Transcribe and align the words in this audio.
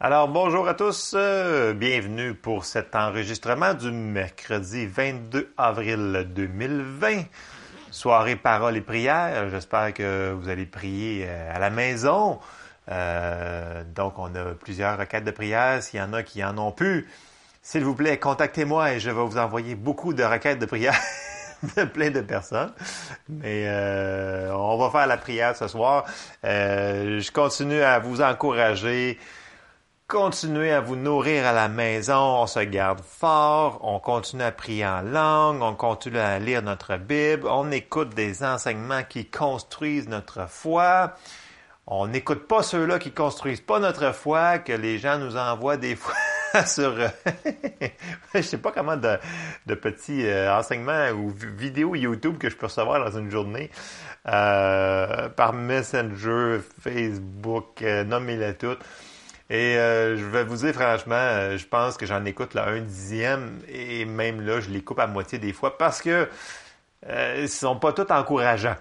Alors 0.00 0.28
bonjour 0.28 0.68
à 0.68 0.74
tous, 0.74 1.14
euh, 1.16 1.74
bienvenue 1.74 2.32
pour 2.32 2.64
cet 2.64 2.94
enregistrement 2.94 3.74
du 3.74 3.90
mercredi 3.90 4.86
22 4.86 5.52
avril 5.58 6.24
2020, 6.36 7.24
soirée 7.90 8.36
parole 8.36 8.76
et 8.76 8.80
prière. 8.80 9.50
J'espère 9.50 9.92
que 9.92 10.30
vous 10.30 10.48
allez 10.48 10.66
prier 10.66 11.26
euh, 11.26 11.52
à 11.52 11.58
la 11.58 11.70
maison. 11.70 12.38
Euh, 12.88 13.82
donc 13.92 14.20
on 14.20 14.32
a 14.36 14.54
plusieurs 14.54 14.96
requêtes 14.96 15.24
de 15.24 15.32
prière. 15.32 15.82
S'il 15.82 15.98
y 15.98 16.02
en 16.02 16.12
a 16.12 16.22
qui 16.22 16.44
en 16.44 16.56
ont 16.58 16.70
plus, 16.70 17.08
s'il 17.60 17.82
vous 17.82 17.96
plaît, 17.96 18.18
contactez-moi 18.18 18.92
et 18.92 19.00
je 19.00 19.10
vais 19.10 19.20
vous 19.20 19.36
envoyer 19.36 19.74
beaucoup 19.74 20.14
de 20.14 20.22
requêtes 20.22 20.60
de 20.60 20.66
prière. 20.66 20.94
de 21.76 21.82
plein 21.82 22.10
de 22.10 22.20
personnes. 22.20 22.72
Mais 23.28 23.68
on 24.52 24.78
va 24.78 24.90
faire 24.90 25.08
la 25.08 25.16
prière 25.16 25.56
ce 25.56 25.66
soir. 25.66 26.04
Je 26.44 27.32
continue 27.32 27.82
à 27.82 27.98
vous 27.98 28.22
encourager. 28.22 29.18
Continuez 30.08 30.72
à 30.72 30.80
vous 30.80 30.96
nourrir 30.96 31.46
à 31.46 31.52
la 31.52 31.68
maison, 31.68 32.40
on 32.40 32.46
se 32.46 32.60
garde 32.60 33.02
fort, 33.02 33.80
on 33.82 33.98
continue 33.98 34.42
à 34.42 34.50
prier 34.50 34.86
en 34.86 35.02
langue, 35.02 35.60
on 35.60 35.74
continue 35.74 36.16
à 36.16 36.38
lire 36.38 36.62
notre 36.62 36.96
Bible, 36.96 37.46
on 37.46 37.70
écoute 37.70 38.14
des 38.14 38.42
enseignements 38.42 39.02
qui 39.02 39.26
construisent 39.26 40.08
notre 40.08 40.48
foi. 40.48 41.12
On 41.86 42.06
n'écoute 42.06 42.48
pas 42.48 42.62
ceux-là 42.62 42.98
qui 42.98 43.10
construisent 43.10 43.60
pas 43.60 43.80
notre 43.80 44.14
foi, 44.14 44.58
que 44.58 44.72
les 44.72 44.96
gens 44.96 45.18
nous 45.18 45.36
envoient 45.36 45.76
des 45.76 45.94
fois 45.94 46.14
sur, 46.66 46.94
je 48.34 48.40
sais 48.40 48.56
pas 48.56 48.72
comment 48.72 48.96
de, 48.96 49.74
petits 49.74 50.26
euh, 50.26 50.56
enseignements 50.56 51.10
ou 51.10 51.28
vidéos 51.28 51.94
YouTube 51.94 52.38
que 52.38 52.48
je 52.48 52.56
peux 52.56 52.64
recevoir 52.64 53.04
dans 53.04 53.18
une 53.18 53.30
journée. 53.30 53.70
Euh, 54.26 55.28
par 55.28 55.52
Messenger, 55.52 56.60
Facebook, 56.80 57.82
euh, 57.82 58.04
nommez-les 58.04 58.54
toutes. 58.54 58.80
Et 59.50 59.76
euh, 59.78 60.16
je 60.18 60.24
vais 60.24 60.44
vous 60.44 60.56
dire 60.56 60.74
franchement, 60.74 61.14
euh, 61.14 61.56
je 61.56 61.66
pense 61.66 61.96
que 61.96 62.04
j'en 62.04 62.24
écoute 62.26 62.54
là 62.54 62.68
un 62.68 62.80
dixième 62.80 63.60
et 63.68 64.04
même 64.04 64.42
là, 64.42 64.60
je 64.60 64.68
les 64.68 64.82
coupe 64.82 64.98
à 64.98 65.06
moitié 65.06 65.38
des 65.38 65.52
fois 65.54 65.78
parce 65.78 66.02
que 66.02 66.28
euh, 67.08 67.40
ils 67.40 67.48
sont 67.48 67.76
pas 67.76 67.92
tous 67.92 68.10
encourageants. 68.12 68.76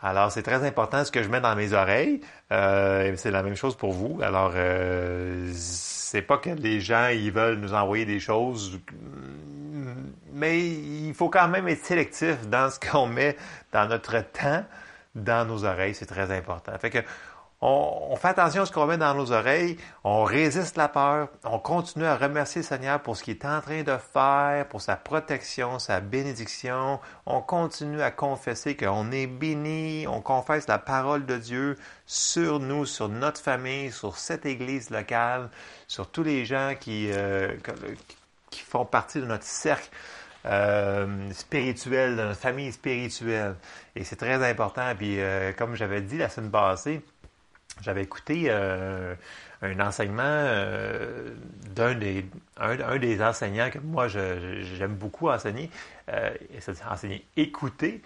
Alors, 0.00 0.32
c'est 0.32 0.42
très 0.42 0.66
important 0.66 1.04
ce 1.04 1.12
que 1.12 1.22
je 1.22 1.28
mets 1.28 1.40
dans 1.40 1.54
mes 1.54 1.72
oreilles. 1.72 2.20
Euh, 2.50 3.12
c'est 3.16 3.30
la 3.30 3.42
même 3.42 3.54
chose 3.54 3.76
pour 3.76 3.92
vous. 3.92 4.20
Alors, 4.20 4.52
euh, 4.54 5.50
c'est 5.54 6.22
pas 6.22 6.38
que 6.38 6.50
les 6.50 6.80
gens 6.80 7.08
ils 7.08 7.30
veulent 7.30 7.58
nous 7.58 7.72
envoyer 7.72 8.04
des 8.04 8.18
choses, 8.18 8.80
mais 10.32 10.60
il 10.60 11.14
faut 11.14 11.28
quand 11.28 11.48
même 11.48 11.68
être 11.68 11.84
sélectif 11.84 12.48
dans 12.48 12.68
ce 12.68 12.80
qu'on 12.80 13.06
met 13.06 13.36
dans 13.72 13.86
notre 13.86 14.20
temps, 14.32 14.64
dans 15.14 15.46
nos 15.46 15.64
oreilles. 15.64 15.94
C'est 15.94 16.06
très 16.06 16.36
important. 16.36 16.72
Fait 16.78 16.90
que 16.90 16.98
on, 17.64 18.16
fait 18.16 18.28
attention 18.28 18.62
à 18.62 18.66
ce 18.66 18.72
qu'on 18.72 18.86
met 18.86 18.98
dans 18.98 19.14
nos 19.14 19.30
oreilles, 19.30 19.76
on 20.02 20.24
résiste 20.24 20.76
la 20.76 20.88
peur, 20.88 21.28
on 21.44 21.60
continue 21.60 22.04
à 22.04 22.16
remercier 22.16 22.62
le 22.62 22.66
Seigneur 22.66 23.00
pour 23.00 23.16
ce 23.16 23.22
qu'il 23.22 23.34
est 23.34 23.44
en 23.44 23.60
train 23.60 23.84
de 23.84 23.96
faire, 23.96 24.66
pour 24.66 24.80
sa 24.80 24.96
protection, 24.96 25.78
sa 25.78 26.00
bénédiction. 26.00 26.98
On 27.24 27.40
continue 27.40 28.02
à 28.02 28.10
confesser 28.10 28.76
qu'on 28.76 29.12
est 29.12 29.28
béni, 29.28 30.06
on 30.08 30.20
confesse 30.20 30.66
la 30.66 30.78
parole 30.78 31.24
de 31.24 31.38
Dieu 31.38 31.78
sur 32.04 32.58
nous, 32.58 32.84
sur 32.84 33.08
notre 33.08 33.40
famille, 33.40 33.92
sur 33.92 34.16
cette 34.16 34.44
église 34.44 34.90
locale, 34.90 35.48
sur 35.86 36.10
tous 36.10 36.24
les 36.24 36.44
gens 36.44 36.74
qui, 36.78 37.12
euh, 37.12 37.54
font 38.68 38.84
partie 38.84 39.20
de 39.20 39.26
notre 39.26 39.44
cercle. 39.44 39.88
Euh, 40.44 41.30
spirituel, 41.30 42.16
de 42.16 42.22
notre 42.22 42.40
famille 42.40 42.72
spirituelle. 42.72 43.54
Et 43.94 44.02
c'est 44.02 44.16
très 44.16 44.44
important. 44.44 44.92
Puis, 44.98 45.20
euh, 45.20 45.52
comme 45.52 45.76
j'avais 45.76 46.00
dit 46.00 46.18
la 46.18 46.28
semaine 46.28 46.50
passée, 46.50 47.00
j'avais 47.80 48.02
écouté 48.02 48.44
euh, 48.48 49.14
un 49.62 49.80
enseignement 49.80 50.22
euh, 50.24 51.30
d'un 51.74 51.94
des, 51.94 52.26
un, 52.58 52.98
des 52.98 53.22
enseignants 53.22 53.70
que 53.70 53.78
moi 53.78 54.08
j'aime 54.08 54.94
beaucoup 54.94 55.28
enseigner, 55.28 55.70
euh, 56.10 56.30
c'est-à-dire 56.58 56.88
enseigner, 56.90 57.24
écouter. 57.36 58.02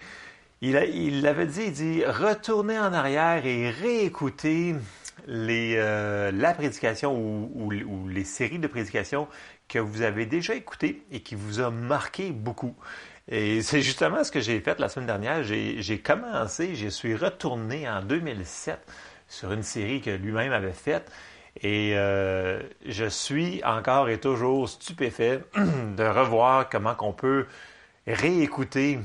Il, 0.61 0.75
a, 0.75 0.85
il 0.85 1.21
l'avait 1.21 1.45
dit, 1.45 1.63
il 1.67 1.73
dit 1.73 2.05
retournez 2.05 2.79
en 2.79 2.93
arrière 2.93 3.45
et 3.45 3.69
réécouter 3.69 4.75
les, 5.27 5.75
la 5.75 6.53
prédication 6.53 7.15
ou, 7.15 7.71
ou, 7.71 8.07
les 8.07 8.23
séries 8.23 8.57
de 8.57 8.67
prédications 8.67 9.27
que 9.67 9.77
vous 9.77 10.01
avez 10.01 10.25
déjà 10.25 10.55
écoutées 10.55 11.03
et 11.11 11.19
qui 11.19 11.35
vous 11.35 11.59
a 11.59 11.69
marqué 11.69 12.31
beaucoup. 12.31 12.75
Et 13.29 13.61
c'est 13.61 13.81
justement 13.81 14.23
ce 14.23 14.31
que 14.31 14.39
j'ai 14.39 14.59
fait 14.61 14.79
la 14.79 14.89
semaine 14.89 15.05
dernière. 15.05 15.43
J'ai 15.43 15.99
commencé, 15.99 16.75
je 16.75 16.87
suis 16.87 17.13
retourné 17.13 17.87
en 17.87 18.01
2007 18.01 18.79
sur 19.27 19.51
une 19.51 19.63
série 19.63 20.01
que 20.01 20.11
lui-même 20.11 20.51
avait 20.51 20.73
faite. 20.73 21.11
Et 21.61 21.93
euh, 21.95 22.61
je 22.85 23.05
suis 23.05 23.63
encore 23.63 24.09
et 24.09 24.19
toujours 24.19 24.69
stupéfait 24.69 25.41
de 25.55 26.03
revoir 26.03 26.69
comment 26.69 26.93
qu'on 26.93 27.13
peut 27.13 27.47
réécouter 28.05 28.99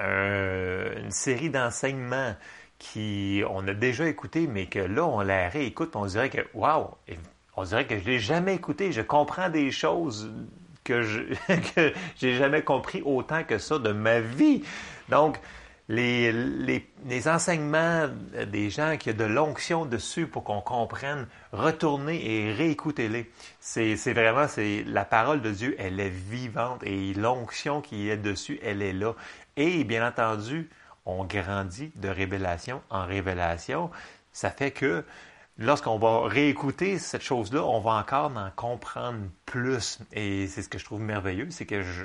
euh, 0.00 1.02
une 1.02 1.10
série 1.10 1.50
d'enseignements 1.50 2.34
qui 2.78 3.42
on 3.50 3.66
a 3.66 3.74
déjà 3.74 4.06
écouté, 4.06 4.46
mais 4.46 4.66
que 4.66 4.78
là, 4.78 5.04
on 5.04 5.20
la 5.20 5.48
réécoute, 5.48 5.96
on 5.96 6.06
dirait 6.06 6.30
que, 6.30 6.40
waouh, 6.54 6.88
on 7.56 7.64
dirait 7.64 7.86
que 7.86 7.98
je 7.98 8.04
l'ai 8.04 8.20
jamais 8.20 8.54
écouté. 8.54 8.92
Je 8.92 9.02
comprends 9.02 9.50
des 9.50 9.70
choses 9.70 10.30
que 10.84 11.02
je 11.02 11.22
j'ai 12.16 12.36
jamais 12.36 12.62
compris 12.62 13.02
autant 13.04 13.42
que 13.44 13.58
ça 13.58 13.78
de 13.78 13.92
ma 13.92 14.20
vie. 14.20 14.62
Donc, 15.08 15.38
les, 15.88 16.32
les, 16.32 16.86
les, 17.06 17.28
enseignements 17.28 18.08
des 18.46 18.68
gens 18.68 18.96
qui 18.98 19.10
ont 19.10 19.14
de 19.14 19.24
l'onction 19.24 19.86
dessus 19.86 20.26
pour 20.26 20.44
qu'on 20.44 20.60
comprenne, 20.60 21.26
retournez 21.52 22.20
et 22.30 22.52
réécoutez-les. 22.52 23.30
C'est, 23.58 23.96
c'est 23.96 24.12
vraiment, 24.12 24.48
c'est 24.48 24.84
la 24.86 25.06
parole 25.06 25.40
de 25.40 25.50
Dieu, 25.50 25.76
elle 25.78 25.98
est 25.98 26.10
vivante 26.10 26.82
et 26.84 27.14
l'onction 27.14 27.80
qui 27.80 28.10
est 28.10 28.18
dessus, 28.18 28.60
elle 28.62 28.82
est 28.82 28.92
là. 28.92 29.14
Et 29.56 29.82
bien 29.84 30.06
entendu, 30.06 30.68
on 31.06 31.24
grandit 31.24 31.90
de 31.96 32.08
révélation 32.08 32.82
en 32.90 33.06
révélation. 33.06 33.90
Ça 34.32 34.50
fait 34.50 34.72
que 34.72 35.04
lorsqu'on 35.56 35.98
va 35.98 36.28
réécouter 36.28 36.98
cette 36.98 37.22
chose-là, 37.22 37.64
on 37.64 37.80
va 37.80 37.92
encore 37.92 38.30
en 38.36 38.50
comprendre 38.54 39.20
plus. 39.46 40.00
Et 40.12 40.46
c'est 40.48 40.60
ce 40.60 40.68
que 40.68 40.78
je 40.78 40.84
trouve 40.84 41.00
merveilleux, 41.00 41.48
c'est 41.50 41.64
que 41.64 41.82
je, 41.82 42.02
je 42.02 42.04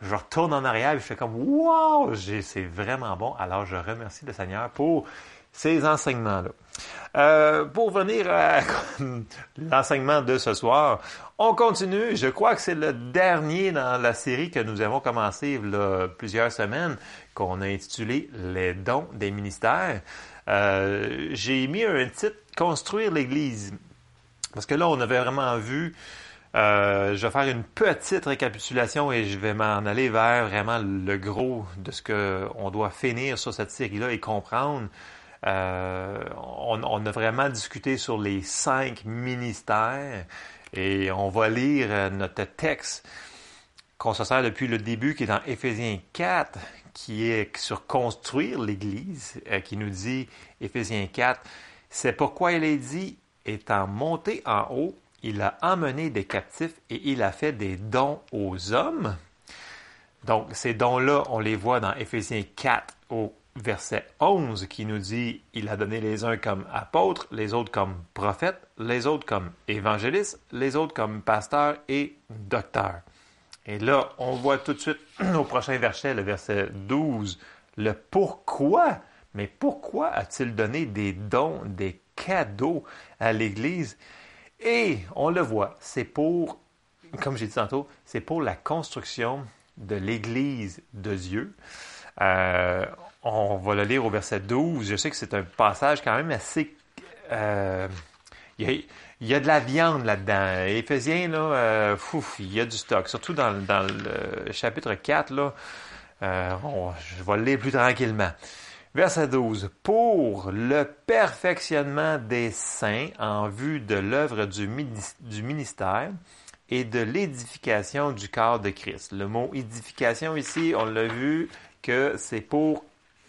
je 0.00 0.14
retourne 0.14 0.54
en 0.54 0.64
arrière 0.64 0.92
et 0.92 0.98
je 0.98 1.02
fais 1.02 1.16
comme 1.16 1.34
Wow! 1.34 2.14
C'est 2.14 2.64
vraiment 2.64 3.16
bon. 3.16 3.34
Alors 3.38 3.66
je 3.66 3.76
remercie 3.76 4.24
le 4.24 4.32
Seigneur 4.32 4.70
pour 4.70 5.06
ces 5.52 5.84
enseignements-là. 5.84 6.50
Euh, 7.16 7.64
pour 7.64 7.90
venir 7.90 8.30
à 8.30 8.60
l'enseignement 9.58 10.22
de 10.22 10.38
ce 10.38 10.54
soir, 10.54 11.00
on 11.38 11.54
continue. 11.54 12.16
Je 12.16 12.28
crois 12.28 12.54
que 12.54 12.60
c'est 12.60 12.74
le 12.74 12.92
dernier 12.92 13.72
dans 13.72 14.00
la 14.00 14.14
série 14.14 14.50
que 14.50 14.60
nous 14.60 14.80
avons 14.80 15.00
commencé 15.00 15.58
il 15.62 15.70
y 15.70 15.74
a 15.74 16.06
plusieurs 16.06 16.52
semaines, 16.52 16.96
qu'on 17.34 17.60
a 17.60 17.66
intitulé 17.66 18.30
Les 18.34 18.74
dons 18.74 19.08
des 19.14 19.30
ministères. 19.30 20.02
Euh, 20.48 21.28
J'ai 21.32 21.66
mis 21.66 21.84
un 21.84 22.08
titre 22.08 22.36
Construire 22.56 23.12
l'Église. 23.12 23.72
Parce 24.52 24.66
que 24.66 24.74
là, 24.74 24.88
on 24.88 25.00
avait 25.00 25.20
vraiment 25.20 25.56
vu 25.58 25.94
euh, 26.54 27.14
je 27.14 27.26
vais 27.26 27.32
faire 27.32 27.48
une 27.48 27.62
petite 27.62 28.26
récapitulation 28.26 29.12
et 29.12 29.24
je 29.24 29.38
vais 29.38 29.54
m'en 29.54 29.84
aller 29.86 30.08
vers 30.08 30.48
vraiment 30.48 30.78
le 30.78 31.16
gros 31.18 31.66
de 31.76 31.90
ce 31.90 32.02
qu'on 32.02 32.70
doit 32.70 32.90
finir 32.90 33.38
sur 33.38 33.52
cette 33.52 33.70
série-là 33.70 34.12
et 34.12 34.20
comprendre. 34.20 34.88
Euh, 35.46 36.24
on, 36.36 36.82
on, 36.82 37.06
a 37.06 37.10
vraiment 37.10 37.48
discuté 37.48 37.96
sur 37.96 38.18
les 38.18 38.42
cinq 38.42 39.04
ministères 39.04 40.24
et 40.72 41.12
on 41.12 41.28
va 41.28 41.48
lire 41.48 42.10
notre 42.10 42.44
texte 42.44 43.08
qu'on 43.98 44.14
se 44.14 44.24
sert 44.24 44.42
depuis 44.42 44.66
le 44.66 44.78
début 44.78 45.14
qui 45.14 45.24
est 45.24 45.28
dans 45.28 45.42
Éphésiens 45.46 45.98
4 46.12 46.58
qui 46.98 47.30
est 47.30 47.56
sur 47.56 47.86
construire 47.86 48.60
l'Église, 48.60 49.40
euh, 49.52 49.60
qui 49.60 49.76
nous 49.76 49.88
dit, 49.88 50.28
Éphésiens 50.60 51.06
4, 51.06 51.40
c'est 51.88 52.12
pourquoi 52.12 52.50
il 52.52 52.64
est 52.64 52.76
dit, 52.76 53.16
étant 53.46 53.86
monté 53.86 54.42
en 54.44 54.66
haut, 54.70 54.96
il 55.22 55.40
a 55.42 55.58
emmené 55.62 56.10
des 56.10 56.24
captifs 56.24 56.80
et 56.90 57.00
il 57.10 57.22
a 57.22 57.32
fait 57.32 57.52
des 57.52 57.76
dons 57.76 58.20
aux 58.32 58.72
hommes. 58.72 59.16
Donc, 60.24 60.48
ces 60.52 60.74
dons-là, 60.74 61.24
on 61.30 61.38
les 61.38 61.56
voit 61.56 61.80
dans 61.80 61.94
Éphésiens 61.94 62.42
4 62.56 62.94
au 63.10 63.34
verset 63.56 64.06
11 64.20 64.66
qui 64.66 64.84
nous 64.84 64.98
dit 64.98 65.42
il 65.52 65.68
a 65.68 65.76
donné 65.76 66.00
les 66.00 66.24
uns 66.24 66.36
comme 66.36 66.64
apôtres, 66.72 67.26
les 67.32 67.54
autres 67.54 67.72
comme 67.72 67.94
prophètes, 68.14 68.68
les 68.78 69.06
autres 69.06 69.26
comme 69.26 69.50
évangélistes, 69.66 70.40
les 70.52 70.76
autres 70.76 70.94
comme 70.94 71.22
pasteurs 71.22 71.76
et 71.88 72.16
docteurs. 72.30 73.00
Et 73.66 73.78
là, 73.78 74.10
on 74.18 74.32
voit 74.32 74.58
tout 74.58 74.74
de 74.74 74.78
suite 74.78 75.00
au 75.36 75.44
prochain 75.44 75.76
verset, 75.78 76.14
le 76.14 76.22
verset 76.22 76.70
12, 76.72 77.38
le 77.76 77.92
pourquoi. 77.92 78.98
Mais 79.34 79.46
pourquoi 79.46 80.08
a-t-il 80.08 80.54
donné 80.54 80.86
des 80.86 81.12
dons, 81.12 81.60
des 81.66 82.00
cadeaux 82.16 82.84
à 83.20 83.32
l'Église? 83.32 83.98
Et 84.60 84.98
on 85.14 85.30
le 85.30 85.40
voit, 85.40 85.76
c'est 85.80 86.04
pour, 86.04 86.58
comme 87.22 87.36
j'ai 87.36 87.46
dit 87.46 87.54
tantôt, 87.54 87.88
c'est 88.04 88.20
pour 88.20 88.42
la 88.42 88.54
construction 88.54 89.44
de 89.76 89.96
l'Église 89.96 90.82
de 90.94 91.14
Dieu. 91.14 91.54
Euh, 92.20 92.84
on 93.22 93.56
va 93.56 93.74
le 93.74 93.84
lire 93.84 94.04
au 94.04 94.10
verset 94.10 94.40
12. 94.40 94.88
Je 94.88 94.96
sais 94.96 95.10
que 95.10 95.16
c'est 95.16 95.34
un 95.34 95.42
passage 95.42 96.02
quand 96.02 96.16
même 96.16 96.30
assez... 96.30 96.74
Euh, 97.30 97.88
il 98.58 98.84
y 99.20 99.34
a, 99.34 99.40
de 99.40 99.46
la 99.46 99.60
viande 99.60 100.04
là-dedans. 100.04 100.64
Éphésiens, 100.66 101.28
là, 101.28 101.38
euh, 101.38 101.96
il 102.40 102.52
y 102.52 102.60
a 102.60 102.64
du 102.64 102.76
stock. 102.76 103.08
Surtout 103.08 103.32
dans, 103.32 103.50
le 103.52 104.50
chapitre 104.52 104.94
4, 104.94 105.32
là, 105.32 105.54
euh, 106.22 106.56
je 107.16 107.22
vais 107.22 107.36
le 107.36 107.44
lire 107.44 107.58
plus 107.58 107.70
tranquillement. 107.70 108.30
Verset 108.98 109.28
12. 109.28 109.70
Pour 109.84 110.50
le 110.50 110.82
perfectionnement 110.82 112.18
des 112.18 112.50
saints 112.50 113.10
en 113.20 113.48
vue 113.48 113.78
de 113.78 113.94
l'œuvre 113.94 114.44
du, 114.44 114.66
ministère 114.66 116.10
et 116.68 116.82
de 116.82 116.98
l'édification 116.98 118.10
du 118.10 118.28
corps 118.28 118.58
de 118.58 118.70
Christ. 118.70 119.12
Le 119.12 119.28
mot 119.28 119.50
édification 119.54 120.34
ici, 120.34 120.74
on 120.76 120.84
l'a 120.84 121.06
vu 121.06 121.48
que 121.80 122.14
c'est 122.18 122.40
pour 122.40 122.84